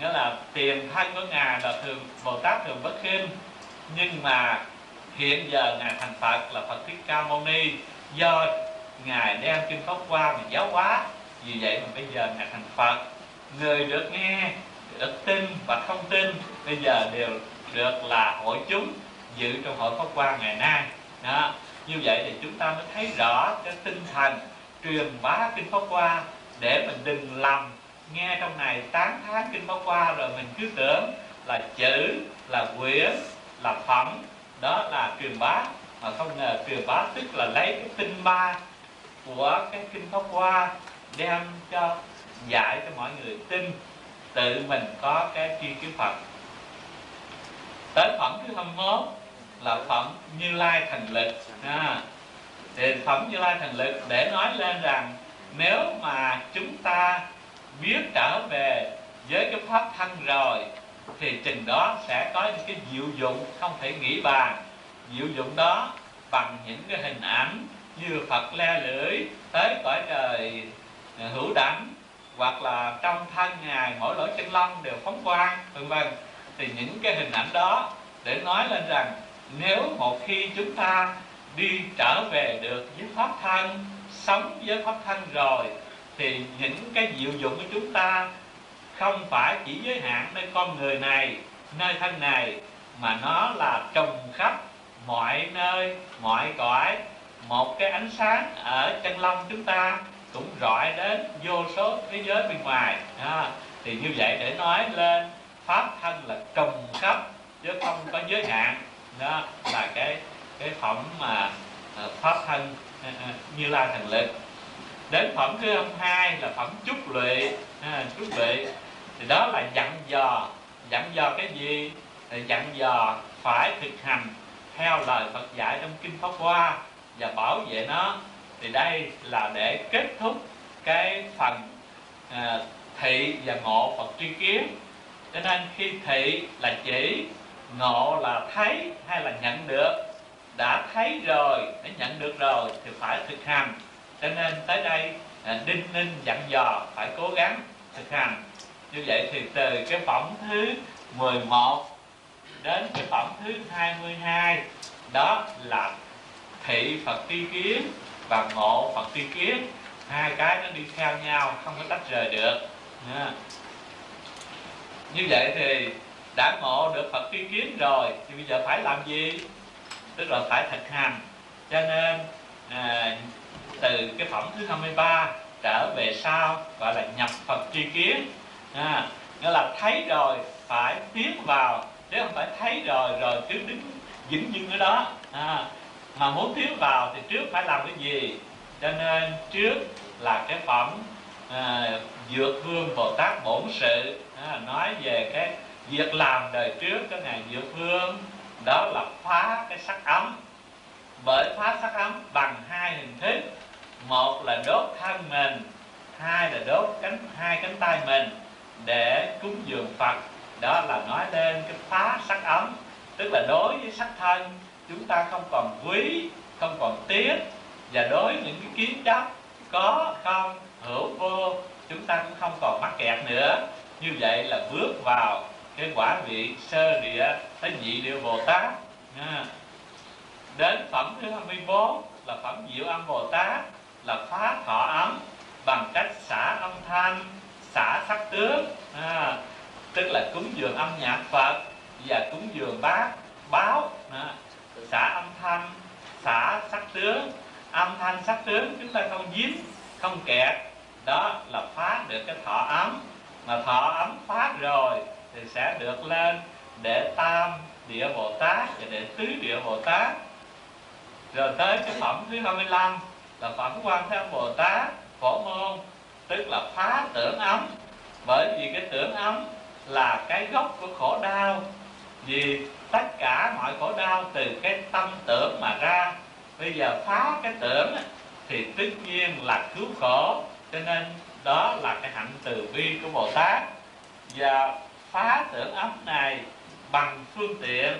nghĩa 0.00 0.12
là 0.12 0.36
tiền 0.52 0.88
thân 0.94 1.14
của 1.14 1.26
ngài 1.30 1.60
là 1.60 1.82
thường, 1.84 2.00
bồ 2.24 2.38
tát 2.42 2.66
thường 2.66 2.80
bất 2.82 2.92
khinh. 3.02 3.28
Nhưng 3.96 4.22
mà 4.22 4.64
hiện 5.16 5.50
giờ 5.50 5.76
ngài 5.78 5.92
thành 6.00 6.14
phật 6.20 6.40
là 6.52 6.60
phật 6.68 6.78
thích 6.86 6.98
ca 7.06 7.22
mâu 7.22 7.42
ni 7.46 7.70
do 8.16 8.46
ngài 9.04 9.36
đem 9.36 9.58
kinh 9.68 9.82
pháp 9.86 9.96
Qua 10.08 10.32
mình 10.32 10.46
giáo 10.50 10.68
hóa, 10.72 11.06
vì 11.46 11.52
vậy 11.60 11.80
mà 11.80 11.86
bây 11.94 12.06
giờ 12.14 12.28
ngài 12.36 12.46
thành 12.52 12.62
phật. 12.76 12.98
Người 13.60 13.84
được 13.84 14.10
nghe 14.12 14.50
được 14.98 15.24
tin 15.24 15.46
và 15.66 15.80
không 15.86 16.04
tin, 16.10 16.34
bây 16.66 16.76
giờ 16.76 17.10
đều 17.12 17.28
được 17.74 18.04
là 18.04 18.40
hội 18.44 18.58
chúng 18.68 18.92
dự 19.36 19.52
trong 19.64 19.76
hội 19.78 19.92
pháp 19.98 20.04
Qua 20.14 20.36
ngày 20.40 20.56
nay. 20.56 20.82
Đó, 21.22 21.54
như 21.86 21.94
vậy 22.02 22.22
thì 22.24 22.32
chúng 22.42 22.58
ta 22.58 22.70
mới 22.70 22.84
thấy 22.94 23.10
rõ 23.18 23.54
cái 23.64 23.74
tinh 23.84 24.02
thần 24.14 24.38
truyền 24.84 25.10
bá 25.22 25.50
kinh 25.56 25.70
pháp 25.70 25.80
Qua 25.90 26.22
để 26.60 26.86
mình 26.86 26.98
đừng 27.04 27.40
lầm. 27.40 27.70
Nghe 28.14 28.36
trong 28.40 28.58
này 28.58 28.82
tán 28.92 29.20
thán 29.26 29.44
kinh 29.52 29.66
pháp 29.66 29.78
Qua 29.84 30.12
rồi 30.12 30.28
mình 30.36 30.46
cứ 30.60 30.70
tưởng 30.76 31.12
là 31.46 31.60
chữ, 31.76 32.20
là 32.48 32.66
quyển, 32.78 33.10
là 33.62 33.74
phẩm, 33.86 34.22
đó 34.60 34.88
là 34.90 35.12
truyền 35.20 35.38
bá 35.38 35.64
mà 36.04 36.10
không 36.18 36.38
ngờ 36.38 36.58
truyền 36.68 36.86
bá 36.86 37.06
tức 37.14 37.34
là 37.34 37.44
lấy 37.46 37.66
cái 37.66 37.88
tinh 37.96 38.14
ba 38.24 38.58
của 39.26 39.66
cái 39.72 39.84
kinh 39.92 40.08
pháp 40.10 40.22
hoa 40.30 40.70
đem 41.16 41.40
cho 41.70 41.96
dạy 42.48 42.80
cho 42.84 42.90
mọi 42.96 43.10
người 43.24 43.36
tin 43.48 43.72
tự 44.34 44.64
mình 44.68 44.84
có 45.02 45.30
cái 45.34 45.58
tri 45.60 45.66
kiến 45.74 45.92
phật. 45.98 46.14
Tới 47.94 48.16
phẩm 48.18 48.38
thứ 48.46 48.54
21 48.56 49.08
là 49.62 49.78
phẩm 49.88 50.06
như 50.38 50.52
lai 50.52 50.82
thành 50.90 51.06
lực 51.10 51.32
à, 51.64 52.02
thì 52.76 52.94
phẩm 53.04 53.28
như 53.30 53.38
lai 53.38 53.56
thành 53.60 53.76
lực 53.76 54.02
để 54.08 54.30
nói 54.32 54.54
lên 54.54 54.82
rằng 54.82 55.14
nếu 55.58 55.78
mà 56.00 56.40
chúng 56.54 56.76
ta 56.82 57.20
biết 57.82 58.00
trở 58.14 58.40
về 58.50 58.98
với 59.30 59.48
cái 59.50 59.60
pháp 59.68 59.90
thân 59.98 60.10
rồi 60.24 60.64
thì 61.20 61.40
trình 61.44 61.66
đó 61.66 61.96
sẽ 62.08 62.30
có 62.34 62.44
những 62.44 62.66
cái 62.66 62.76
diệu 62.92 63.06
dụng 63.16 63.44
không 63.60 63.72
thể 63.80 63.92
nghĩ 63.92 64.20
bàn 64.20 64.63
diệu 65.12 65.26
dụng 65.36 65.56
đó 65.56 65.92
bằng 66.30 66.56
những 66.66 66.82
cái 66.88 67.02
hình 67.02 67.20
ảnh 67.20 67.66
như 68.00 68.20
Phật 68.28 68.54
le 68.54 68.80
lưỡi 68.80 69.18
tới 69.52 69.76
cõi 69.84 70.02
trời 70.08 70.62
à, 71.18 71.28
hữu 71.34 71.54
đẳng 71.54 71.88
hoặc 72.36 72.62
là 72.62 72.98
trong 73.02 73.26
thân 73.34 73.52
ngài 73.66 73.92
mỗi 74.00 74.16
lỗ 74.16 74.26
chân 74.36 74.52
lông 74.52 74.82
đều 74.82 74.94
phóng 75.04 75.20
quang, 75.24 75.58
vân 75.74 75.88
vân. 75.88 76.06
Thì 76.58 76.68
những 76.76 76.98
cái 77.02 77.16
hình 77.16 77.32
ảnh 77.32 77.48
đó 77.52 77.92
để 78.24 78.40
nói 78.44 78.68
lên 78.70 78.84
rằng 78.88 79.12
nếu 79.58 79.96
một 79.98 80.18
khi 80.26 80.50
chúng 80.56 80.76
ta 80.76 81.14
đi 81.56 81.80
trở 81.98 82.24
về 82.32 82.58
được 82.62 82.90
với 82.98 83.08
pháp 83.16 83.30
thân, 83.42 83.84
sống 84.10 84.58
với 84.66 84.82
pháp 84.84 84.96
thân 85.06 85.22
rồi, 85.32 85.66
thì 86.18 86.40
những 86.58 86.76
cái 86.94 87.12
diệu 87.18 87.32
dụng 87.32 87.56
của 87.56 87.64
chúng 87.72 87.92
ta 87.92 88.28
không 88.98 89.24
phải 89.30 89.56
chỉ 89.64 89.80
giới 89.82 90.00
hạn 90.00 90.26
nơi 90.34 90.48
con 90.54 90.78
người 90.80 90.98
này, 90.98 91.36
nơi 91.78 91.94
thân 92.00 92.20
này, 92.20 92.60
mà 93.00 93.18
nó 93.22 93.52
là 93.56 93.82
trùng 93.94 94.18
khắp 94.32 94.60
mọi 95.06 95.46
nơi 95.52 95.96
mọi 96.20 96.52
cõi 96.58 96.96
một 97.48 97.76
cái 97.78 97.90
ánh 97.90 98.10
sáng 98.18 98.54
ở 98.64 99.00
chân 99.02 99.18
lông 99.18 99.38
chúng 99.48 99.64
ta 99.64 99.98
cũng 100.32 100.48
rọi 100.60 100.92
đến 100.96 101.26
vô 101.44 101.64
số 101.76 101.98
thế 102.10 102.22
giới 102.26 102.42
bên 102.42 102.62
ngoài. 102.62 102.96
À, 103.20 103.50
thì 103.84 103.94
như 103.94 104.08
vậy 104.16 104.36
để 104.40 104.54
nói 104.58 104.84
lên 104.92 105.30
pháp 105.66 105.88
thân 106.02 106.22
là 106.26 106.36
trùng 106.54 106.86
khắp 107.00 107.22
chứ 107.62 107.70
không 107.84 107.98
có 108.12 108.20
giới 108.28 108.46
hạn. 108.46 108.82
Đó 109.18 109.42
là 109.72 109.88
cái 109.94 110.16
cái 110.58 110.70
phẩm 110.80 110.96
mà 111.20 111.50
à, 111.96 112.04
pháp 112.20 112.36
thân 112.46 112.74
à, 113.04 113.10
à, 113.20 113.28
như 113.56 113.66
la 113.66 113.86
thần 113.86 114.08
lực 114.08 114.30
đến 115.10 115.32
phẩm 115.36 115.56
thứ 115.62 115.84
hai 115.98 116.36
là 116.40 116.48
phẩm 116.56 116.70
chúc 116.84 117.14
lụy. 117.14 117.48
À, 117.82 118.04
chúc 118.18 118.28
lụy 118.38 118.66
thì 119.18 119.26
đó 119.28 119.46
là 119.52 119.62
dặn 119.74 119.92
dò. 120.08 120.48
Dặn 120.90 121.10
dò 121.14 121.34
cái 121.38 121.48
gì? 121.54 121.92
Dặn 122.46 122.66
dò 122.74 123.16
phải 123.42 123.72
thực 123.80 124.02
hành 124.04 124.26
theo 124.76 124.98
lời 125.06 125.24
Phật 125.32 125.46
dạy 125.56 125.78
trong 125.82 125.90
kinh 126.02 126.18
Pháp 126.20 126.30
Hoa 126.38 126.78
và 127.18 127.32
bảo 127.36 127.60
vệ 127.60 127.86
nó 127.86 128.16
thì 128.60 128.68
đây 128.68 129.10
là 129.22 129.50
để 129.54 129.84
kết 129.90 130.06
thúc 130.20 130.36
cái 130.84 131.24
phần 131.38 131.60
à, 132.30 132.58
thị 133.00 133.36
và 133.44 133.54
ngộ 133.54 133.94
Phật 133.98 134.06
tri 134.20 134.28
kiến. 134.28 134.66
Cho 135.34 135.40
nên 135.40 135.60
khi 135.76 135.92
thị 136.06 136.48
là 136.60 136.76
chỉ 136.84 137.26
ngộ 137.78 138.18
là 138.22 138.46
thấy 138.54 138.92
hay 139.06 139.22
là 139.22 139.32
nhận 139.42 139.66
được? 139.66 139.92
Đã 140.56 140.86
thấy 140.94 141.20
rồi 141.26 141.60
đã 141.84 141.90
nhận 141.98 142.18
được 142.18 142.38
rồi 142.38 142.70
thì 142.84 142.90
phải 142.98 143.18
thực 143.28 143.44
hành. 143.44 143.74
Cho 144.22 144.28
nên 144.28 144.54
tới 144.66 144.82
đây 144.82 145.12
à, 145.44 145.60
đinh 145.66 145.82
ninh 145.92 146.12
dặn 146.24 146.42
dò 146.48 146.86
phải 146.94 147.08
cố 147.16 147.30
gắng 147.36 147.60
thực 147.96 148.10
hành. 148.10 148.42
Như 148.92 149.04
vậy 149.06 149.28
thì 149.32 149.42
từ 149.54 149.84
cái 149.90 150.00
phẩm 150.06 150.30
thứ 150.48 150.74
11 151.18 151.93
đến 152.64 152.86
cái 152.94 153.04
phẩm 153.10 153.32
thứ 153.44 153.52
22 153.70 154.62
đó 155.12 155.44
là 155.64 155.92
thị 156.66 156.98
Phật 157.06 157.20
tri 157.28 157.44
kiến 157.52 157.92
và 158.28 158.48
ngộ 158.54 158.92
Phật 158.94 159.06
tri 159.14 159.26
kiến. 159.34 159.66
Hai 160.08 160.32
cái 160.36 160.58
nó 160.62 160.70
đi 160.70 160.80
theo 160.96 161.18
nhau 161.18 161.54
không 161.64 161.74
có 161.78 161.84
tách 161.88 162.10
rời 162.10 162.30
được. 162.36 162.58
Nha. 163.14 163.30
như 165.14 165.26
vậy 165.30 165.52
thì 165.56 165.88
đã 166.36 166.58
ngộ 166.62 166.92
được 166.94 167.10
Phật 167.12 167.28
tri 167.32 167.48
kiến 167.48 167.76
rồi 167.80 168.12
thì 168.28 168.34
bây 168.34 168.44
giờ 168.44 168.62
phải 168.66 168.82
làm 168.82 168.98
gì? 169.06 169.40
Tức 170.16 170.30
là 170.30 170.40
phải 170.50 170.68
thực 170.70 170.90
hành. 170.90 171.20
Cho 171.70 171.80
nên 171.80 172.20
à, 172.70 173.16
từ 173.80 174.10
cái 174.18 174.28
phẩm 174.30 174.48
thứ 174.58 174.66
23 174.66 175.32
trở 175.62 175.94
về 175.96 176.16
sau 176.22 176.62
gọi 176.80 176.94
là 176.94 177.06
nhập 177.16 177.30
Phật 177.46 177.66
tri 177.72 177.84
kiến. 177.94 178.32
À, 178.74 179.08
nghĩa 179.42 179.50
là 179.50 179.74
thấy 179.80 180.04
rồi 180.08 180.38
phải 180.68 180.96
tiến 181.14 181.42
vào 181.46 181.84
chứ 182.14 182.20
không 182.20 182.32
phải 182.34 182.46
thấy 182.58 182.82
rồi 182.86 183.10
rồi 183.20 183.40
cứ 183.48 183.54
đứng 183.66 183.80
vững 184.30 184.54
dưng 184.54 184.70
ở 184.70 184.76
đó. 184.76 185.12
À, 185.32 185.64
mà 186.18 186.30
muốn 186.30 186.52
tiến 186.56 186.76
vào 186.80 187.12
thì 187.14 187.20
trước 187.28 187.44
phải 187.52 187.64
làm 187.64 187.80
cái 187.86 187.96
gì? 187.98 188.38
Cho 188.80 188.90
nên 188.92 189.32
trước 189.50 189.74
là 190.20 190.44
cái 190.48 190.58
phẩm 190.66 191.02
à, 191.50 191.90
dược 192.36 192.64
vương 192.64 192.96
bồ 192.96 193.14
tát 193.18 193.44
bổn 193.44 193.62
sự 193.70 194.20
à, 194.46 194.60
nói 194.66 194.94
về 195.02 195.30
cái 195.32 195.50
việc 195.90 196.14
làm 196.14 196.52
đời 196.52 196.72
trước 196.80 196.98
cái 197.10 197.20
ngày 197.20 197.40
dược 197.52 197.78
vương. 197.78 198.18
Đó 198.64 198.90
là 198.94 199.04
phá 199.22 199.66
cái 199.68 199.78
sắc 199.78 200.04
ấm. 200.04 200.36
Bởi 201.24 201.54
phá 201.58 201.78
sắc 201.82 201.94
ấm 201.94 202.22
bằng 202.32 202.54
hai 202.68 202.96
hình 202.96 203.18
thức. 203.20 203.40
Một 204.08 204.42
là 204.44 204.62
đốt 204.66 204.96
thân 205.00 205.24
mình 205.30 205.62
hai 206.18 206.50
là 206.52 206.58
đốt 206.66 206.88
cánh 207.02 207.18
hai 207.36 207.58
cánh 207.62 207.76
tay 207.80 207.98
mình 208.06 208.40
để 208.84 209.38
cúng 209.42 209.56
dường 209.66 209.94
phật 209.98 210.14
đó 210.60 210.84
là 210.88 211.02
nói 211.08 211.26
lên 211.32 211.62
cái 211.62 211.76
phá 211.88 212.18
sắc 212.28 212.44
ấm 212.44 212.74
tức 213.16 213.30
là 213.32 213.44
đối 213.48 213.76
với 213.76 213.92
sắc 213.92 214.08
thân 214.18 214.58
chúng 214.88 215.04
ta 215.04 215.26
không 215.30 215.42
còn 215.50 215.78
quý 215.84 216.28
không 216.60 216.76
còn 216.80 216.96
tiếc. 217.08 217.36
Và 217.92 218.08
đối 218.10 218.32
với 218.32 218.42
những 218.44 218.60
cái 218.62 218.70
kiến 218.76 219.02
chấp 219.04 219.28
có 219.72 220.14
không 220.24 220.58
hữu 220.82 221.08
vô 221.18 221.54
chúng 221.88 222.06
ta 222.06 222.16
cũng 222.16 222.34
không 222.40 222.52
còn 222.60 222.80
mắc 222.80 222.92
kẹt 222.98 223.18
nữa. 223.30 223.66
Như 224.00 224.10
vậy 224.20 224.44
là 224.44 224.68
bước 224.72 224.92
vào 225.04 225.44
cái 225.76 225.92
quả 225.94 226.20
vị 226.26 226.54
sơ 226.68 227.00
địa 227.00 227.36
tới 227.60 227.72
nhị 227.82 228.00
địa 228.00 228.20
bồ 228.20 228.40
tát. 228.46 228.70
À, 229.18 229.44
đến 230.56 230.86
phẩm 230.90 231.14
thứ 231.22 231.30
24 231.30 232.02
là 232.26 232.36
phẩm 232.42 232.66
diệu 232.74 232.86
âm 232.86 233.06
bồ 233.06 233.26
tát 233.26 233.60
là 234.04 234.26
phá 234.30 234.56
thọ 234.66 234.78
ấm 234.78 235.20
bằng 235.66 235.90
cách 235.94 236.10
xả 236.20 236.56
âm 236.60 236.72
thanh 236.88 237.24
xả 237.72 238.04
sắc 238.08 238.30
tướng 238.30 238.66
à, 239.02 239.36
tức 239.94 240.10
là 240.10 240.30
cúng 240.34 240.50
dường 240.54 240.76
âm 240.76 240.88
nhạc 241.00 241.18
phật 241.30 241.62
và 242.06 242.28
cúng 242.30 242.48
dường 242.52 242.80
bát 242.80 243.10
báo. 243.50 243.90
Đó. 244.12 244.24
xả 244.90 245.12
âm 245.14 245.24
thanh, 245.42 245.70
xả 246.24 246.60
sắc 246.70 246.82
tướng. 246.92 247.32
Âm 247.70 247.88
thanh, 248.00 248.22
sắc 248.26 248.38
tướng 248.44 248.76
chúng 248.80 248.92
ta 248.92 249.08
không 249.10 249.26
dính 249.36 249.56
không 249.98 250.18
kẹt. 250.24 250.54
Đó 251.04 251.40
là 251.52 251.62
phá 251.74 252.04
được 252.08 252.22
cái 252.26 252.36
thọ 252.44 252.66
ấm. 252.68 253.00
Mà 253.46 253.62
thọ 253.62 253.80
ấm 253.80 254.18
phá 254.26 254.54
rồi 254.60 254.98
thì 255.34 255.40
sẽ 255.54 255.76
được 255.80 256.06
lên 256.06 256.40
để 256.82 257.12
tam 257.16 257.52
địa 257.88 258.08
bồ 258.16 258.32
tát 258.38 258.68
và 258.80 258.86
để 258.90 259.06
tứ 259.16 259.26
địa 259.40 259.60
bồ 259.64 259.80
tát. 259.80 260.12
Rồi 261.34 261.52
tới 261.58 261.78
cái 261.78 261.94
phẩm 262.00 262.24
thứ 262.30 262.40
25 262.40 262.98
là 263.40 263.50
phẩm 263.56 263.80
quan 263.82 264.04
thế 264.10 264.16
âm 264.16 264.30
bồ 264.30 264.52
tát, 264.56 264.88
phổ 265.20 265.42
môn, 265.44 265.78
tức 266.28 266.44
là 266.48 266.60
phá 266.74 267.06
tưởng 267.12 267.38
ấm. 267.38 267.66
Bởi 268.26 268.48
vì 268.58 268.70
cái 268.72 268.88
tưởng 268.92 269.14
ấm 269.14 269.44
là 269.88 270.24
cái 270.28 270.46
gốc 270.52 270.78
của 270.80 270.88
khổ 270.98 271.18
đau. 271.22 271.62
Vì 272.26 272.66
tất 272.90 273.18
cả 273.18 273.54
mọi 273.56 273.72
khổ 273.80 273.92
đau 273.96 274.24
từ 274.32 274.58
cái 274.62 274.82
tâm 274.92 275.10
tưởng 275.26 275.58
mà 275.60 275.76
ra. 275.80 276.12
Bây 276.58 276.72
giờ 276.72 277.02
phá 277.06 277.36
cái 277.42 277.54
tưởng 277.60 277.96
thì 278.48 278.64
tất 278.76 278.84
nhiên 279.04 279.46
là 279.46 279.68
cứu 279.76 279.86
khổ. 280.00 280.44
Cho 280.72 280.78
nên 280.80 281.04
đó 281.44 281.76
là 281.82 281.96
cái 282.02 282.10
hạnh 282.14 282.32
từ 282.44 282.68
bi 282.74 282.98
của 283.02 283.08
bồ 283.08 283.30
tát. 283.34 283.62
Và 284.36 284.78
phá 285.10 285.44
tưởng 285.52 285.74
ấm 285.74 285.92
này 286.04 286.38
bằng 286.92 287.24
phương 287.34 287.54
tiện 287.62 287.92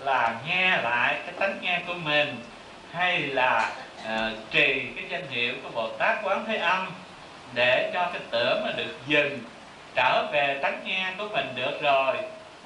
là 0.00 0.34
nghe 0.46 0.82
lại 0.82 1.20
cái 1.26 1.34
tánh 1.38 1.58
nghe 1.60 1.80
của 1.86 1.94
mình 1.94 2.44
hay 2.92 3.18
là 3.18 3.70
uh, 4.04 4.50
trì 4.50 4.86
cái 4.96 5.04
danh 5.08 5.30
hiệu 5.30 5.54
của 5.62 5.68
bồ 5.74 5.88
tát 5.98 6.16
quán 6.22 6.44
thế 6.46 6.56
âm 6.56 6.90
để 7.54 7.90
cho 7.94 8.10
cái 8.12 8.22
tưởng 8.30 8.64
mà 8.64 8.72
được 8.76 8.96
dừng 9.06 9.38
trở 9.94 10.26
về 10.32 10.58
tánh 10.62 10.80
nghe 10.84 11.12
của 11.18 11.28
mình 11.32 11.52
được 11.54 11.82
rồi 11.82 12.16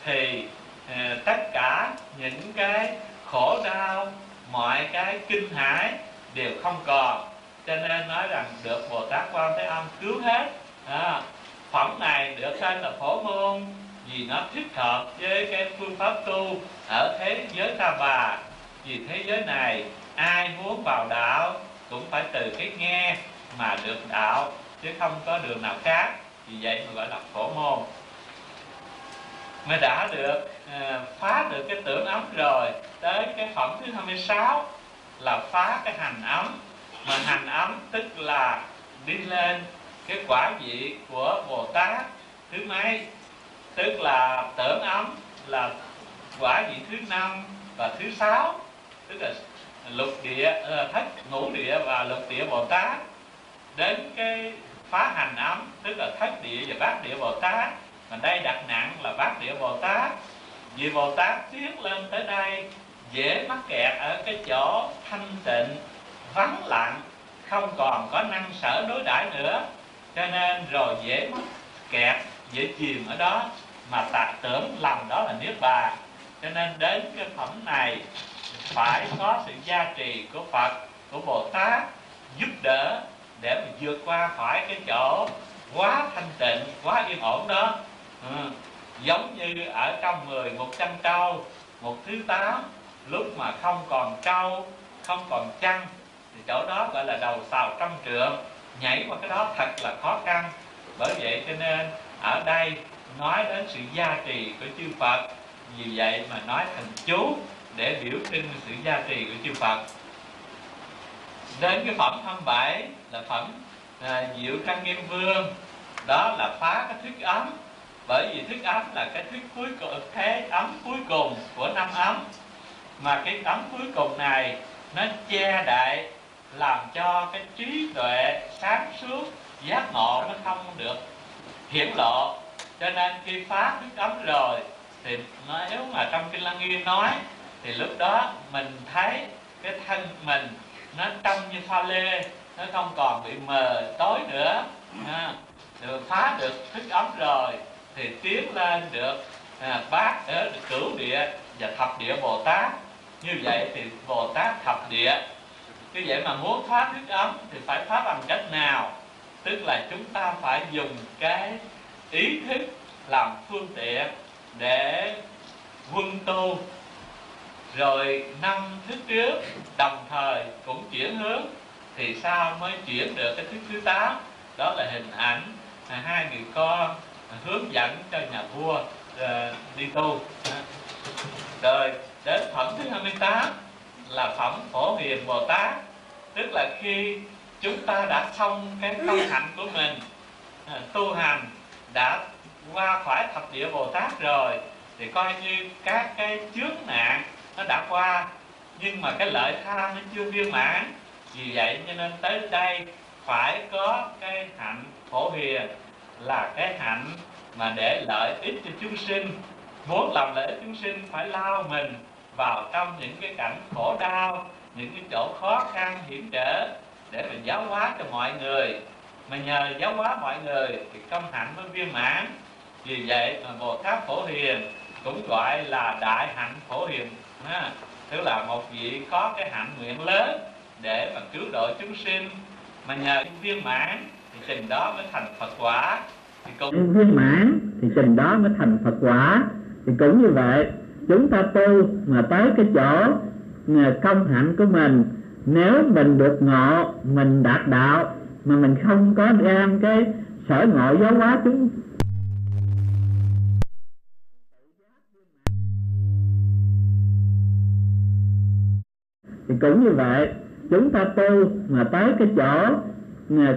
thì 0.04 0.44
ờ, 0.88 1.16
tất 1.24 1.52
cả 1.52 1.90
những 2.18 2.52
cái 2.56 2.96
khổ 3.24 3.60
đau 3.64 4.06
mọi 4.52 4.88
cái 4.92 5.18
kinh 5.28 5.54
hãi 5.54 5.92
đều 6.34 6.50
không 6.62 6.76
còn. 6.86 7.28
Cho 7.66 7.76
nên 7.76 8.08
nói 8.08 8.28
rằng 8.28 8.44
được 8.64 8.88
bồ 8.90 9.06
tát 9.06 9.24
quan 9.32 9.52
thế 9.58 9.64
âm 9.64 9.84
cứu 10.00 10.20
hết 10.20 10.46
à, 10.86 11.22
phẩm 11.70 11.96
này 12.00 12.34
được 12.34 12.56
tên 12.60 12.80
là 12.80 12.92
phổ 13.00 13.22
môn 13.22 13.64
vì 14.12 14.24
nó 14.24 14.42
thích 14.54 14.66
hợp 14.74 15.06
với 15.20 15.48
cái 15.50 15.70
phương 15.78 15.96
pháp 15.96 16.14
tu 16.26 16.56
ở 16.88 17.16
thế 17.20 17.46
giới 17.52 17.74
ta 17.78 17.96
bà. 18.00 18.38
Vì 18.84 19.00
thế 19.08 19.22
giới 19.26 19.40
này 19.40 19.84
ai 20.14 20.50
muốn 20.62 20.82
vào 20.84 21.06
đạo 21.10 21.54
cũng 21.90 22.04
phải 22.10 22.22
từ 22.32 22.54
cái 22.58 22.70
nghe 22.78 23.16
mà 23.58 23.76
được 23.86 23.98
đạo 24.08 24.52
chứ 24.82 24.88
không 24.98 25.12
có 25.26 25.38
đường 25.38 25.62
nào 25.62 25.74
khác 25.84 26.12
vì 26.46 26.56
vậy 26.62 26.82
mà 26.86 26.92
gọi 26.94 27.08
là 27.08 27.18
phổ 27.32 27.48
môn. 27.54 27.78
Mà 29.66 29.76
đã 29.80 30.08
được 30.12 30.40
à, 30.70 31.00
phá 31.20 31.48
được 31.50 31.66
cái 31.68 31.82
tưởng 31.84 32.06
ấm 32.06 32.24
rồi 32.36 32.70
tới 33.00 33.26
cái 33.36 33.48
phẩm 33.54 33.70
thứ 33.80 33.92
26 33.92 34.68
là 35.20 35.40
phá 35.50 35.80
cái 35.84 35.94
hành 35.98 36.22
ấm. 36.26 36.58
Mà 37.06 37.18
hành 37.18 37.46
ấm 37.46 37.80
tức 37.90 38.18
là 38.18 38.62
đi 39.06 39.18
lên 39.18 39.64
cái 40.06 40.18
quả 40.28 40.52
vị 40.64 40.96
của 41.08 41.42
bồ 41.48 41.66
tát 41.72 42.06
thứ 42.52 42.58
mấy? 42.66 43.06
Tức 43.74 44.00
là 44.00 44.48
tưởng 44.56 44.80
ấm 44.80 45.16
là 45.46 45.70
quả 46.40 46.62
vị 46.68 46.76
thứ 46.90 46.96
năm 47.08 47.44
và 47.76 47.94
thứ 47.98 48.10
sáu. 48.18 48.60
Tức 49.08 49.16
là 49.20 49.32
lục 49.90 50.08
địa 50.22 50.60
ờ, 50.64 50.88
thất 50.92 51.04
ngũ 51.30 51.50
địa 51.50 51.78
và 51.86 52.04
lục 52.04 52.18
địa 52.28 52.44
bồ 52.50 52.64
tát. 52.64 52.98
Đến 53.76 54.12
cái 54.16 54.52
phá 54.90 55.12
hành 55.14 55.36
ấm 55.36 55.72
tức 55.82 55.94
là 55.98 56.10
thất 56.20 56.42
địa 56.42 56.64
và 56.66 56.74
bát 56.80 57.02
địa 57.04 57.16
bồ 57.16 57.40
tát. 57.40 57.68
Mà 58.10 58.16
đây 58.22 58.38
đặt 58.38 58.62
nặng 58.68 58.92
là 59.02 59.12
bát 59.12 59.40
địa 59.40 59.54
bồ 59.60 59.76
tát. 59.76 60.12
Vì 60.76 60.90
bồ 60.90 61.16
tát 61.16 61.52
tiến 61.52 61.80
lên 61.80 62.08
tới 62.10 62.24
đây, 62.24 62.70
dễ 63.12 63.46
mắc 63.48 63.58
kẹt 63.68 63.98
ở 63.98 64.22
cái 64.26 64.38
chỗ 64.46 64.90
thanh 65.10 65.28
tịnh, 65.44 65.76
vắng 66.34 66.62
lặng, 66.66 67.00
không 67.48 67.74
còn 67.76 68.08
có 68.12 68.22
năng 68.22 68.50
sở 68.62 68.86
đối 68.88 69.02
đãi 69.04 69.26
nữa. 69.38 69.62
Cho 70.16 70.26
nên 70.26 70.64
rồi 70.70 70.96
dễ 71.04 71.28
mắc 71.32 71.42
kẹt, 71.90 72.16
dễ 72.52 72.68
chìm 72.78 73.06
ở 73.08 73.16
đó. 73.16 73.50
Mà 73.90 74.04
tạc 74.12 74.34
tưởng 74.42 74.76
lầm 74.80 74.98
đó 75.08 75.22
là 75.22 75.34
niết 75.40 75.60
bàn. 75.60 75.96
Cho 76.42 76.50
nên 76.50 76.74
đến 76.78 77.12
cái 77.16 77.26
phẩm 77.36 77.48
này, 77.64 77.96
phải 78.74 79.06
có 79.18 79.42
sự 79.46 79.52
gia 79.64 79.84
trì 79.96 80.26
của 80.32 80.44
phật, 80.52 80.72
của 81.12 81.20
bồ 81.26 81.48
tát, 81.52 81.82
giúp 82.38 82.48
đỡ 82.62 83.00
để 83.40 83.54
mà 83.54 83.72
vượt 83.80 83.98
qua 84.04 84.28
khỏi 84.36 84.64
cái 84.68 84.80
chỗ 84.86 85.28
quá 85.74 86.08
thanh 86.14 86.28
tịnh, 86.38 86.74
quá 86.84 87.06
yên 87.08 87.20
ổn 87.20 87.48
đó. 87.48 87.74
Ừ. 88.30 88.50
giống 89.02 89.36
như 89.36 89.66
ở 89.72 89.98
trong 90.02 90.28
người 90.28 90.50
một 90.50 90.68
trăm 90.78 90.88
trâu 91.02 91.44
một 91.80 91.96
thứ 92.06 92.22
tám, 92.26 92.62
lúc 93.08 93.26
mà 93.38 93.52
không 93.62 93.84
còn 93.88 94.16
trâu, 94.22 94.66
không 95.02 95.26
còn 95.30 95.50
chăn 95.60 95.86
thì 96.34 96.42
chỗ 96.48 96.64
đó 96.68 96.88
gọi 96.94 97.04
là 97.04 97.18
đầu 97.20 97.38
sào 97.50 97.76
trăm 97.78 97.90
trượng. 98.04 98.36
Nhảy 98.80 99.04
qua 99.08 99.16
cái 99.20 99.28
đó 99.28 99.54
thật 99.58 99.68
là 99.82 99.94
khó 100.02 100.20
khăn. 100.26 100.44
Bởi 100.98 101.14
vậy 101.18 101.44
cho 101.48 101.52
nên 101.58 101.90
ở 102.22 102.42
đây 102.46 102.72
nói 103.18 103.44
đến 103.44 103.66
sự 103.68 103.80
gia 103.94 104.20
trì 104.26 104.52
của 104.60 104.66
chư 104.78 104.84
Phật, 104.98 105.28
vì 105.78 105.96
vậy 105.96 106.24
mà 106.30 106.40
nói 106.46 106.64
thành 106.76 106.86
chú 107.06 107.36
để 107.76 108.00
biểu 108.04 108.18
trưng 108.30 108.48
sự 108.66 108.74
gia 108.84 109.02
trì 109.08 109.24
của 109.24 109.44
chư 109.44 109.54
Phật. 109.54 109.78
Đến 111.60 111.82
cái 111.86 111.94
phẩm 111.98 112.20
27 112.24 112.82
là 113.16 113.22
phẩm 113.28 113.52
à, 114.02 114.24
diệu 114.40 114.54
trang 114.66 114.84
nghiêm 114.84 115.06
vương. 115.08 115.54
Đó 116.06 116.34
là 116.38 116.56
phá 116.60 116.86
cái 116.88 116.96
thức 117.02 117.24
ấm. 117.24 117.50
Bởi 118.08 118.28
vì 118.34 118.42
thức 118.42 118.64
ấm 118.64 118.82
là 118.94 119.06
cái 119.14 119.24
thức 119.30 119.38
cuối 119.56 119.68
cùng 119.80 120.00
thế 120.14 120.48
ấm 120.50 120.78
cuối 120.84 120.98
cùng 121.08 121.36
của 121.56 121.68
năm 121.74 121.88
ấm. 121.94 122.24
Mà 123.00 123.22
cái 123.24 123.40
ấm 123.44 123.62
cuối 123.72 123.86
cùng 123.94 124.18
này 124.18 124.56
nó 124.94 125.02
che 125.28 125.62
đậy 125.66 126.08
làm 126.54 126.78
cho 126.94 127.28
cái 127.32 127.42
trí 127.56 127.88
tuệ 127.94 128.48
sáng 128.60 128.92
suốt 129.00 129.24
giác 129.64 129.84
ngộ 129.92 130.24
nó 130.28 130.34
không 130.44 130.58
được 130.76 130.96
hiển 131.70 131.88
lộ. 131.96 132.38
Cho 132.80 132.90
nên 132.90 133.12
khi 133.24 133.44
phá 133.48 133.78
thức 133.80 133.96
ấm 133.96 134.22
rồi 134.26 134.60
thì 135.04 135.18
nếu 135.70 135.86
mà 135.92 136.08
trong 136.12 136.24
kinh 136.32 136.42
lăng 136.42 136.58
nghiêm 136.58 136.84
nói 136.84 137.10
thì 137.62 137.72
lúc 137.72 137.90
đó 137.98 138.32
mình 138.52 138.80
thấy 138.92 139.20
cái 139.62 139.72
thân 139.86 140.08
mình 140.24 140.48
nó 140.98 141.04
trong 141.22 141.38
như 141.52 141.58
pha 141.68 141.82
lê 141.82 142.22
nó 142.56 142.64
không 142.72 142.92
còn 142.96 143.24
bị 143.24 143.32
mờ 143.46 143.94
tối 143.98 144.20
nữa. 144.32 144.64
Ha. 145.06 145.34
Được 145.80 146.00
phá 146.08 146.36
được 146.40 146.52
thức 146.72 146.82
ấm 146.90 147.06
rồi 147.18 147.52
thì 147.96 148.10
tiến 148.22 148.54
lên 148.54 148.82
được 148.92 149.24
à, 149.60 149.82
bát 149.90 150.26
ở 150.26 150.50
cửu 150.70 150.98
địa 150.98 151.28
và 151.58 151.70
thập 151.78 151.98
địa 151.98 152.16
bồ 152.22 152.42
tát. 152.44 152.72
Như 153.22 153.32
vậy 153.42 153.70
thì 153.74 153.82
bồ 154.06 154.32
tát 154.34 154.64
thập 154.64 154.90
địa. 154.90 155.20
Như 155.94 156.04
vậy 156.06 156.22
mà 156.24 156.34
muốn 156.34 156.68
thoát 156.68 156.92
thức 156.94 157.14
ấm 157.14 157.38
thì 157.52 157.58
phải 157.66 157.84
thoát 157.88 158.02
bằng 158.04 158.22
cách 158.26 158.44
nào? 158.52 158.92
Tức 159.42 159.58
là 159.66 159.86
chúng 159.90 160.04
ta 160.04 160.34
phải 160.40 160.62
dùng 160.70 160.96
cái 161.18 161.52
ý 162.10 162.40
thức 162.48 162.60
làm 163.08 163.36
phương 163.48 163.68
tiện 163.76 164.06
để 164.58 165.14
quân 165.94 166.18
tu 166.26 166.58
rồi 167.76 168.24
năm 168.42 168.80
thức 168.88 168.98
trước 169.08 169.40
đồng 169.76 170.04
thời 170.10 170.44
cũng 170.66 170.84
chuyển 170.92 171.16
hướng 171.16 171.42
thì 171.96 172.16
sao 172.22 172.56
mới 172.60 172.72
chuyển 172.86 173.14
được 173.14 173.34
cái 173.36 173.46
thứ 173.50 173.56
thứ 173.72 173.80
tám? 173.80 174.16
Đó 174.58 174.74
là 174.76 174.90
hình 174.92 175.10
ảnh 175.16 175.42
hai 175.88 176.26
người 176.30 176.44
con 176.54 176.94
hướng 177.44 177.72
dẫn 177.72 177.96
cho 178.10 178.18
nhà 178.32 178.42
vua 178.54 178.80
ờ, 179.18 179.54
đi 179.76 179.86
tu. 179.86 180.20
Rồi, 181.62 181.92
đến 182.24 182.40
phẩm 182.54 182.74
thứ 182.78 182.90
28 182.90 183.52
là 184.08 184.34
phẩm 184.38 184.60
phổ 184.72 184.96
hiền 184.96 185.26
bồ 185.26 185.46
tát. 185.48 185.74
Tức 186.34 186.46
là 186.52 186.68
khi 186.80 187.18
chúng 187.60 187.86
ta 187.86 188.06
đã 188.08 188.30
xong 188.38 188.76
cái 188.80 188.96
công 189.06 189.18
hạnh 189.18 189.48
của 189.56 189.66
mình 189.74 189.98
ờ, 190.66 190.80
tu 190.92 191.14
hành, 191.14 191.44
đã 191.94 192.24
qua 192.72 193.02
khỏi 193.04 193.26
thập 193.34 193.52
địa 193.52 193.68
bồ 193.68 193.90
tát 193.90 194.20
rồi, 194.20 194.58
thì 194.98 195.06
coi 195.14 195.34
như 195.42 195.68
các 195.84 196.10
cái 196.16 196.40
chướng 196.54 196.76
nạn 196.86 197.22
nó 197.56 197.64
đã 197.68 197.86
qua. 197.88 198.26
Nhưng 198.78 199.00
mà 199.00 199.12
cái 199.18 199.30
lợi 199.30 199.54
tha 199.64 199.92
nó 199.94 200.00
chưa 200.14 200.30
viên 200.30 200.50
mãn 200.50 200.92
vì 201.34 201.52
vậy 201.54 201.78
cho 201.86 201.92
nên 201.92 202.12
tới 202.20 202.40
đây 202.50 202.86
phải 203.24 203.62
có 203.72 204.08
cái 204.20 204.48
hạnh 204.58 204.84
phổ 205.10 205.30
hiền 205.30 205.68
là 206.20 206.52
cái 206.56 206.78
hạnh 206.78 207.04
mà 207.56 207.72
để 207.76 208.04
lợi 208.08 208.34
ích 208.42 208.54
cho 208.64 208.70
chúng 208.80 208.96
sinh. 208.96 209.40
Muốn 209.88 210.12
làm 210.14 210.34
lợi 210.34 210.46
ích 210.46 210.58
chúng 210.64 210.76
sinh 210.76 211.02
phải 211.12 211.28
lao 211.28 211.64
mình 211.70 211.94
vào 212.36 212.68
trong 212.72 212.92
những 213.00 213.16
cái 213.20 213.34
cảnh 213.36 213.60
khổ 213.74 213.96
đau, 214.00 214.50
những 214.74 214.90
cái 214.94 215.04
chỗ 215.10 215.32
khó 215.40 215.70
khăn, 215.72 215.98
hiểm 216.08 216.30
trở 216.32 216.68
để 217.10 217.22
mình 217.28 217.40
giáo 217.44 217.64
hóa 217.68 217.94
cho 217.98 218.04
mọi 218.10 218.32
người. 218.40 218.80
Mà 219.30 219.36
nhờ 219.36 219.72
giáo 219.78 219.94
hóa 219.94 220.16
mọi 220.20 220.36
người 220.44 220.68
thì 220.92 220.98
công 221.10 221.32
hạnh 221.32 221.52
mới 221.56 221.68
viên 221.68 221.92
mãn. 221.92 222.26
Vì 222.84 223.04
vậy 223.06 223.36
mà 223.44 223.50
bồ 223.60 223.76
tát 223.76 224.06
phổ 224.06 224.24
hiền 224.24 224.72
cũng 225.04 225.22
gọi 225.28 225.64
là 225.64 225.96
đại 226.00 226.28
hạnh 226.36 226.54
phổ 226.68 226.86
hiền. 226.86 227.08
Ha. 227.48 227.70
tức 228.10 228.20
là 228.24 228.44
một 228.48 228.72
vị 228.72 229.02
có 229.10 229.34
cái 229.36 229.50
hạnh 229.50 229.70
nguyện 229.78 230.04
lớn 230.04 230.40
để 230.86 231.12
mà 231.14 231.20
cứu 231.32 231.42
độ 231.52 231.68
chúng 231.80 231.94
sinh. 231.94 232.22
Mà 232.88 232.96
nhờ 232.96 233.24
viên 233.42 233.64
mãn 233.64 233.98
thì 234.32 234.38
trình 234.48 234.68
đó 234.68 234.92
mới 234.96 235.06
thành 235.12 235.26
phật 235.40 235.50
quả. 235.58 236.00
Thì 236.44 236.52
cũng 236.60 236.92
viên 236.92 237.16
mãn 237.16 237.60
thì 237.82 237.88
trình 237.94 238.16
đó 238.16 238.38
mới 238.38 238.50
thành 238.58 238.78
phật 238.84 238.94
quả. 239.00 239.44
Thì 239.86 239.92
cũng 239.98 240.22
như 240.22 240.28
vậy, 240.28 240.66
chúng 241.08 241.28
ta 241.28 241.42
tu 241.42 241.88
mà 242.06 242.22
tới 242.30 242.50
cái 242.56 242.66
chỗ 242.74 243.12
à, 243.76 243.94
công 244.02 244.28
hạnh 244.32 244.54
của 244.58 244.66
mình, 244.66 245.04
nếu 245.46 245.82
mình 245.94 246.18
được 246.18 246.38
ngộ, 246.40 246.94
mình 247.04 247.42
đạt 247.42 247.68
đạo, 247.68 248.14
mà 248.44 248.56
mình 248.56 248.76
không 248.82 249.14
có 249.16 249.32
đem 249.32 249.80
cái 249.80 250.06
sở 250.48 250.66
ngộ 250.66 250.96
giáo 251.00 251.14
hóa 251.14 251.40
chúng 251.44 251.68
thì 259.48 259.54
cũng 259.60 259.84
như 259.84 259.90
vậy 259.90 260.28
chúng 260.70 260.90
ta 260.90 261.04
tu 261.04 261.50
mà 261.68 261.84
tới 261.84 262.12
cái 262.18 262.28
chỗ 262.36 262.76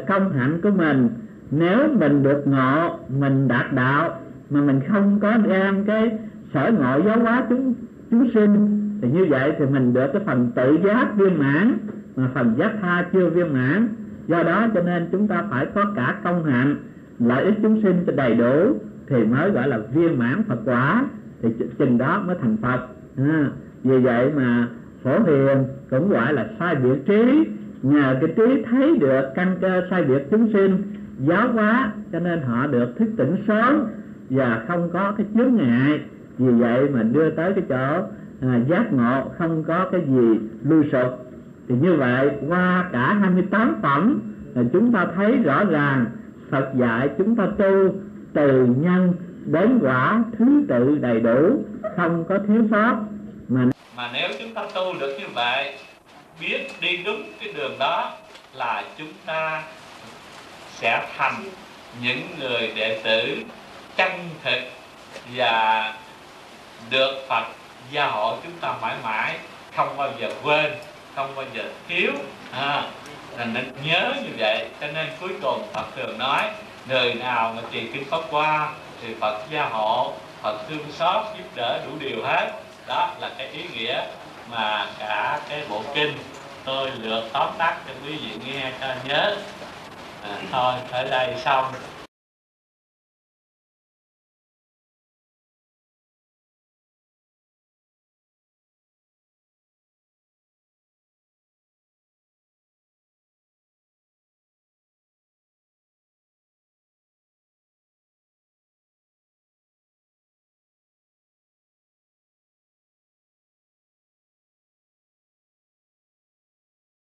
công 0.07 0.32
hạnh 0.32 0.62
của 0.64 0.72
mình. 0.72 1.10
Nếu 1.51 1.88
mình 1.99 2.24
được 2.24 2.47
ngộ 2.47 2.99
mình 3.20 3.47
đạt 3.47 3.74
đạo 3.74 4.20
mà 4.49 4.62
mình 4.62 4.80
không 4.88 5.20
có 5.20 5.38
đem 5.38 5.86
cái 5.86 6.18
sở 6.53 6.72
ngộ 6.80 7.01
giáo 7.05 7.20
hóa 7.20 7.45
chúng 7.49 7.74
chúng 8.12 8.30
sinh 8.34 8.80
thì 9.01 9.07
như 9.12 9.26
vậy 9.30 9.53
thì 9.60 9.66
mình 9.66 9.93
được 9.93 10.07
cái 10.14 10.22
phần 10.26 10.51
tự 10.55 10.78
giác 10.86 11.16
viên 11.16 11.39
mãn 11.39 11.77
mà 12.15 12.30
phần 12.34 12.56
giác 12.57 12.72
tha 12.81 13.06
chưa 13.14 13.30
viên 13.30 13.53
mãn. 13.53 13.88
Do 14.27 14.44
đó 14.44 14.68
cho 14.73 14.81
nên 14.81 15.07
chúng 15.11 15.27
ta 15.27 15.44
phải 15.49 15.65
có 15.65 15.86
cả 15.95 16.15
công 16.23 16.44
hạnh 16.44 16.76
lợi 17.19 17.44
ích 17.44 17.56
chúng 17.61 17.81
sinh 17.81 18.03
cho 18.07 18.14
đầy 18.15 18.36
đủ 18.36 18.73
thì 19.07 19.26
mới 19.26 19.52
gọi 19.52 19.68
là 19.68 19.77
viên 19.94 20.19
mãn 20.19 20.44
phật 20.44 20.60
quả. 20.65 21.06
Thì 21.41 21.49
chừng 21.80 21.98
đó 21.98 22.23
mới 22.27 22.36
thành 22.41 22.57
phật. 22.61 22.80
À, 23.18 23.45
vì 23.84 23.98
vậy 23.98 24.31
mà 24.36 24.68
phổ 25.03 25.19
hiền 25.19 25.64
cũng 25.90 26.10
gọi 26.10 26.34
là 26.34 26.48
sai 26.60 26.76
biệt 26.76 27.06
trí. 27.06 27.48
Nhờ 27.82 28.16
cái 28.22 28.34
trí 28.36 28.64
thấy 28.70 28.98
được 28.98 29.22
căn 29.36 29.56
cơ 29.61 29.82
sai 29.90 30.03
biệt 30.03 30.28
chúng 30.32 30.53
sinh 30.53 30.84
giáo 31.20 31.52
hóa 31.52 31.91
cho 32.11 32.20
nên 32.20 32.41
họ 32.41 32.68
được 32.68 32.98
thức 32.98 33.10
tỉnh 33.18 33.36
sớm 33.48 33.88
và 34.30 34.64
không 34.68 34.90
có 34.94 35.14
cái 35.18 35.26
chướng 35.36 35.56
ngại. 35.56 36.02
Vì 36.38 36.52
vậy 36.52 36.90
mà 36.90 37.03
đưa 37.03 37.30
tới 37.30 37.53
cái 37.53 37.64
chỗ 37.70 38.03
à, 38.41 38.60
giác 38.70 38.94
ngộ 38.94 39.24
không 39.38 39.64
có 39.64 39.90
cái 39.91 40.02
gì 40.07 40.40
lui 40.64 40.90
sụp. 40.91 41.20
Thì 41.68 41.76
như 41.82 41.95
vậy 41.95 42.32
qua 42.48 42.90
cả 42.91 43.14
28 43.14 43.76
phẩm 43.82 44.20
là 44.56 44.64
chúng 44.74 44.91
ta 44.91 45.07
thấy 45.16 45.38
rõ 45.38 45.64
ràng 45.64 46.06
Phật 46.49 46.70
dạy 46.76 47.10
chúng 47.18 47.36
ta 47.36 47.48
tu 47.57 47.95
từ 48.34 48.66
nhân 48.66 49.14
đến 49.45 49.80
quả 49.82 50.24
thứ 50.38 50.66
tự 50.68 50.98
đầy 50.98 51.20
đủ 51.20 51.64
không 51.95 52.24
có 52.30 52.40
thiếu 52.48 52.64
sót 52.72 52.95
mà 53.99 54.09
nếu 54.13 54.30
chúng 54.39 54.53
ta 54.53 54.61
tu 54.73 54.93
được 54.93 55.17
như 55.19 55.27
vậy 55.34 55.73
biết 56.39 56.67
đi 56.80 56.97
đúng 56.97 57.23
cái 57.39 57.53
đường 57.53 57.80
đó 57.80 58.11
là 58.53 58.84
chúng 58.97 59.13
ta 59.26 59.63
sẽ 60.73 61.07
thành 61.17 61.43
những 62.01 62.21
người 62.39 62.71
đệ 62.76 63.01
tử 63.03 63.38
chân 63.95 64.30
thực 64.43 64.59
và 65.35 65.93
được 66.89 67.26
Phật 67.27 67.43
gia 67.91 68.07
hộ 68.07 68.38
chúng 68.43 68.57
ta 68.61 68.73
mãi 68.81 68.95
mãi 69.03 69.38
không 69.76 69.97
bao 69.97 70.11
giờ 70.19 70.31
quên 70.43 70.73
không 71.15 71.35
bao 71.35 71.45
giờ 71.53 71.63
thiếu. 71.88 72.11
À, 72.51 72.84
nên 73.38 73.71
nhớ 73.84 74.13
như 74.23 74.30
vậy. 74.38 74.67
Cho 74.81 74.88
nên 74.88 75.07
cuối 75.21 75.31
cùng 75.41 75.67
Phật 75.73 75.85
thường 75.95 76.17
nói 76.17 76.43
người 76.88 77.13
nào 77.13 77.53
mà 77.55 77.61
trì 77.71 77.88
kinh 77.93 78.05
pháp 78.09 78.21
qua 78.31 78.73
thì 79.01 79.15
Phật 79.21 79.41
gia 79.51 79.65
hộ 79.65 80.13
Phật 80.41 80.57
thương 80.69 80.91
xót 80.91 81.26
giúp 81.38 81.45
đỡ 81.55 81.80
đủ 81.85 81.91
điều 81.99 82.26
hết 82.26 82.51
đó 82.90 83.10
là 83.20 83.30
cái 83.38 83.48
ý 83.48 83.64
nghĩa 83.74 84.02
mà 84.52 84.88
cả 84.99 85.40
cái 85.49 85.64
bộ 85.70 85.82
kinh 85.95 86.18
tôi 86.66 86.91
lượt 86.91 87.30
tóm 87.34 87.49
tắt 87.57 87.78
cho 87.88 87.94
quý 88.06 88.16
vị 88.16 88.32
nghe 88.45 88.72
cho 88.82 88.88
nhớ. 89.07 89.36
À, 90.24 90.30
thôi 90.52 90.74
ở 90.91 91.03
đây 91.03 91.36
xong. 91.45 91.74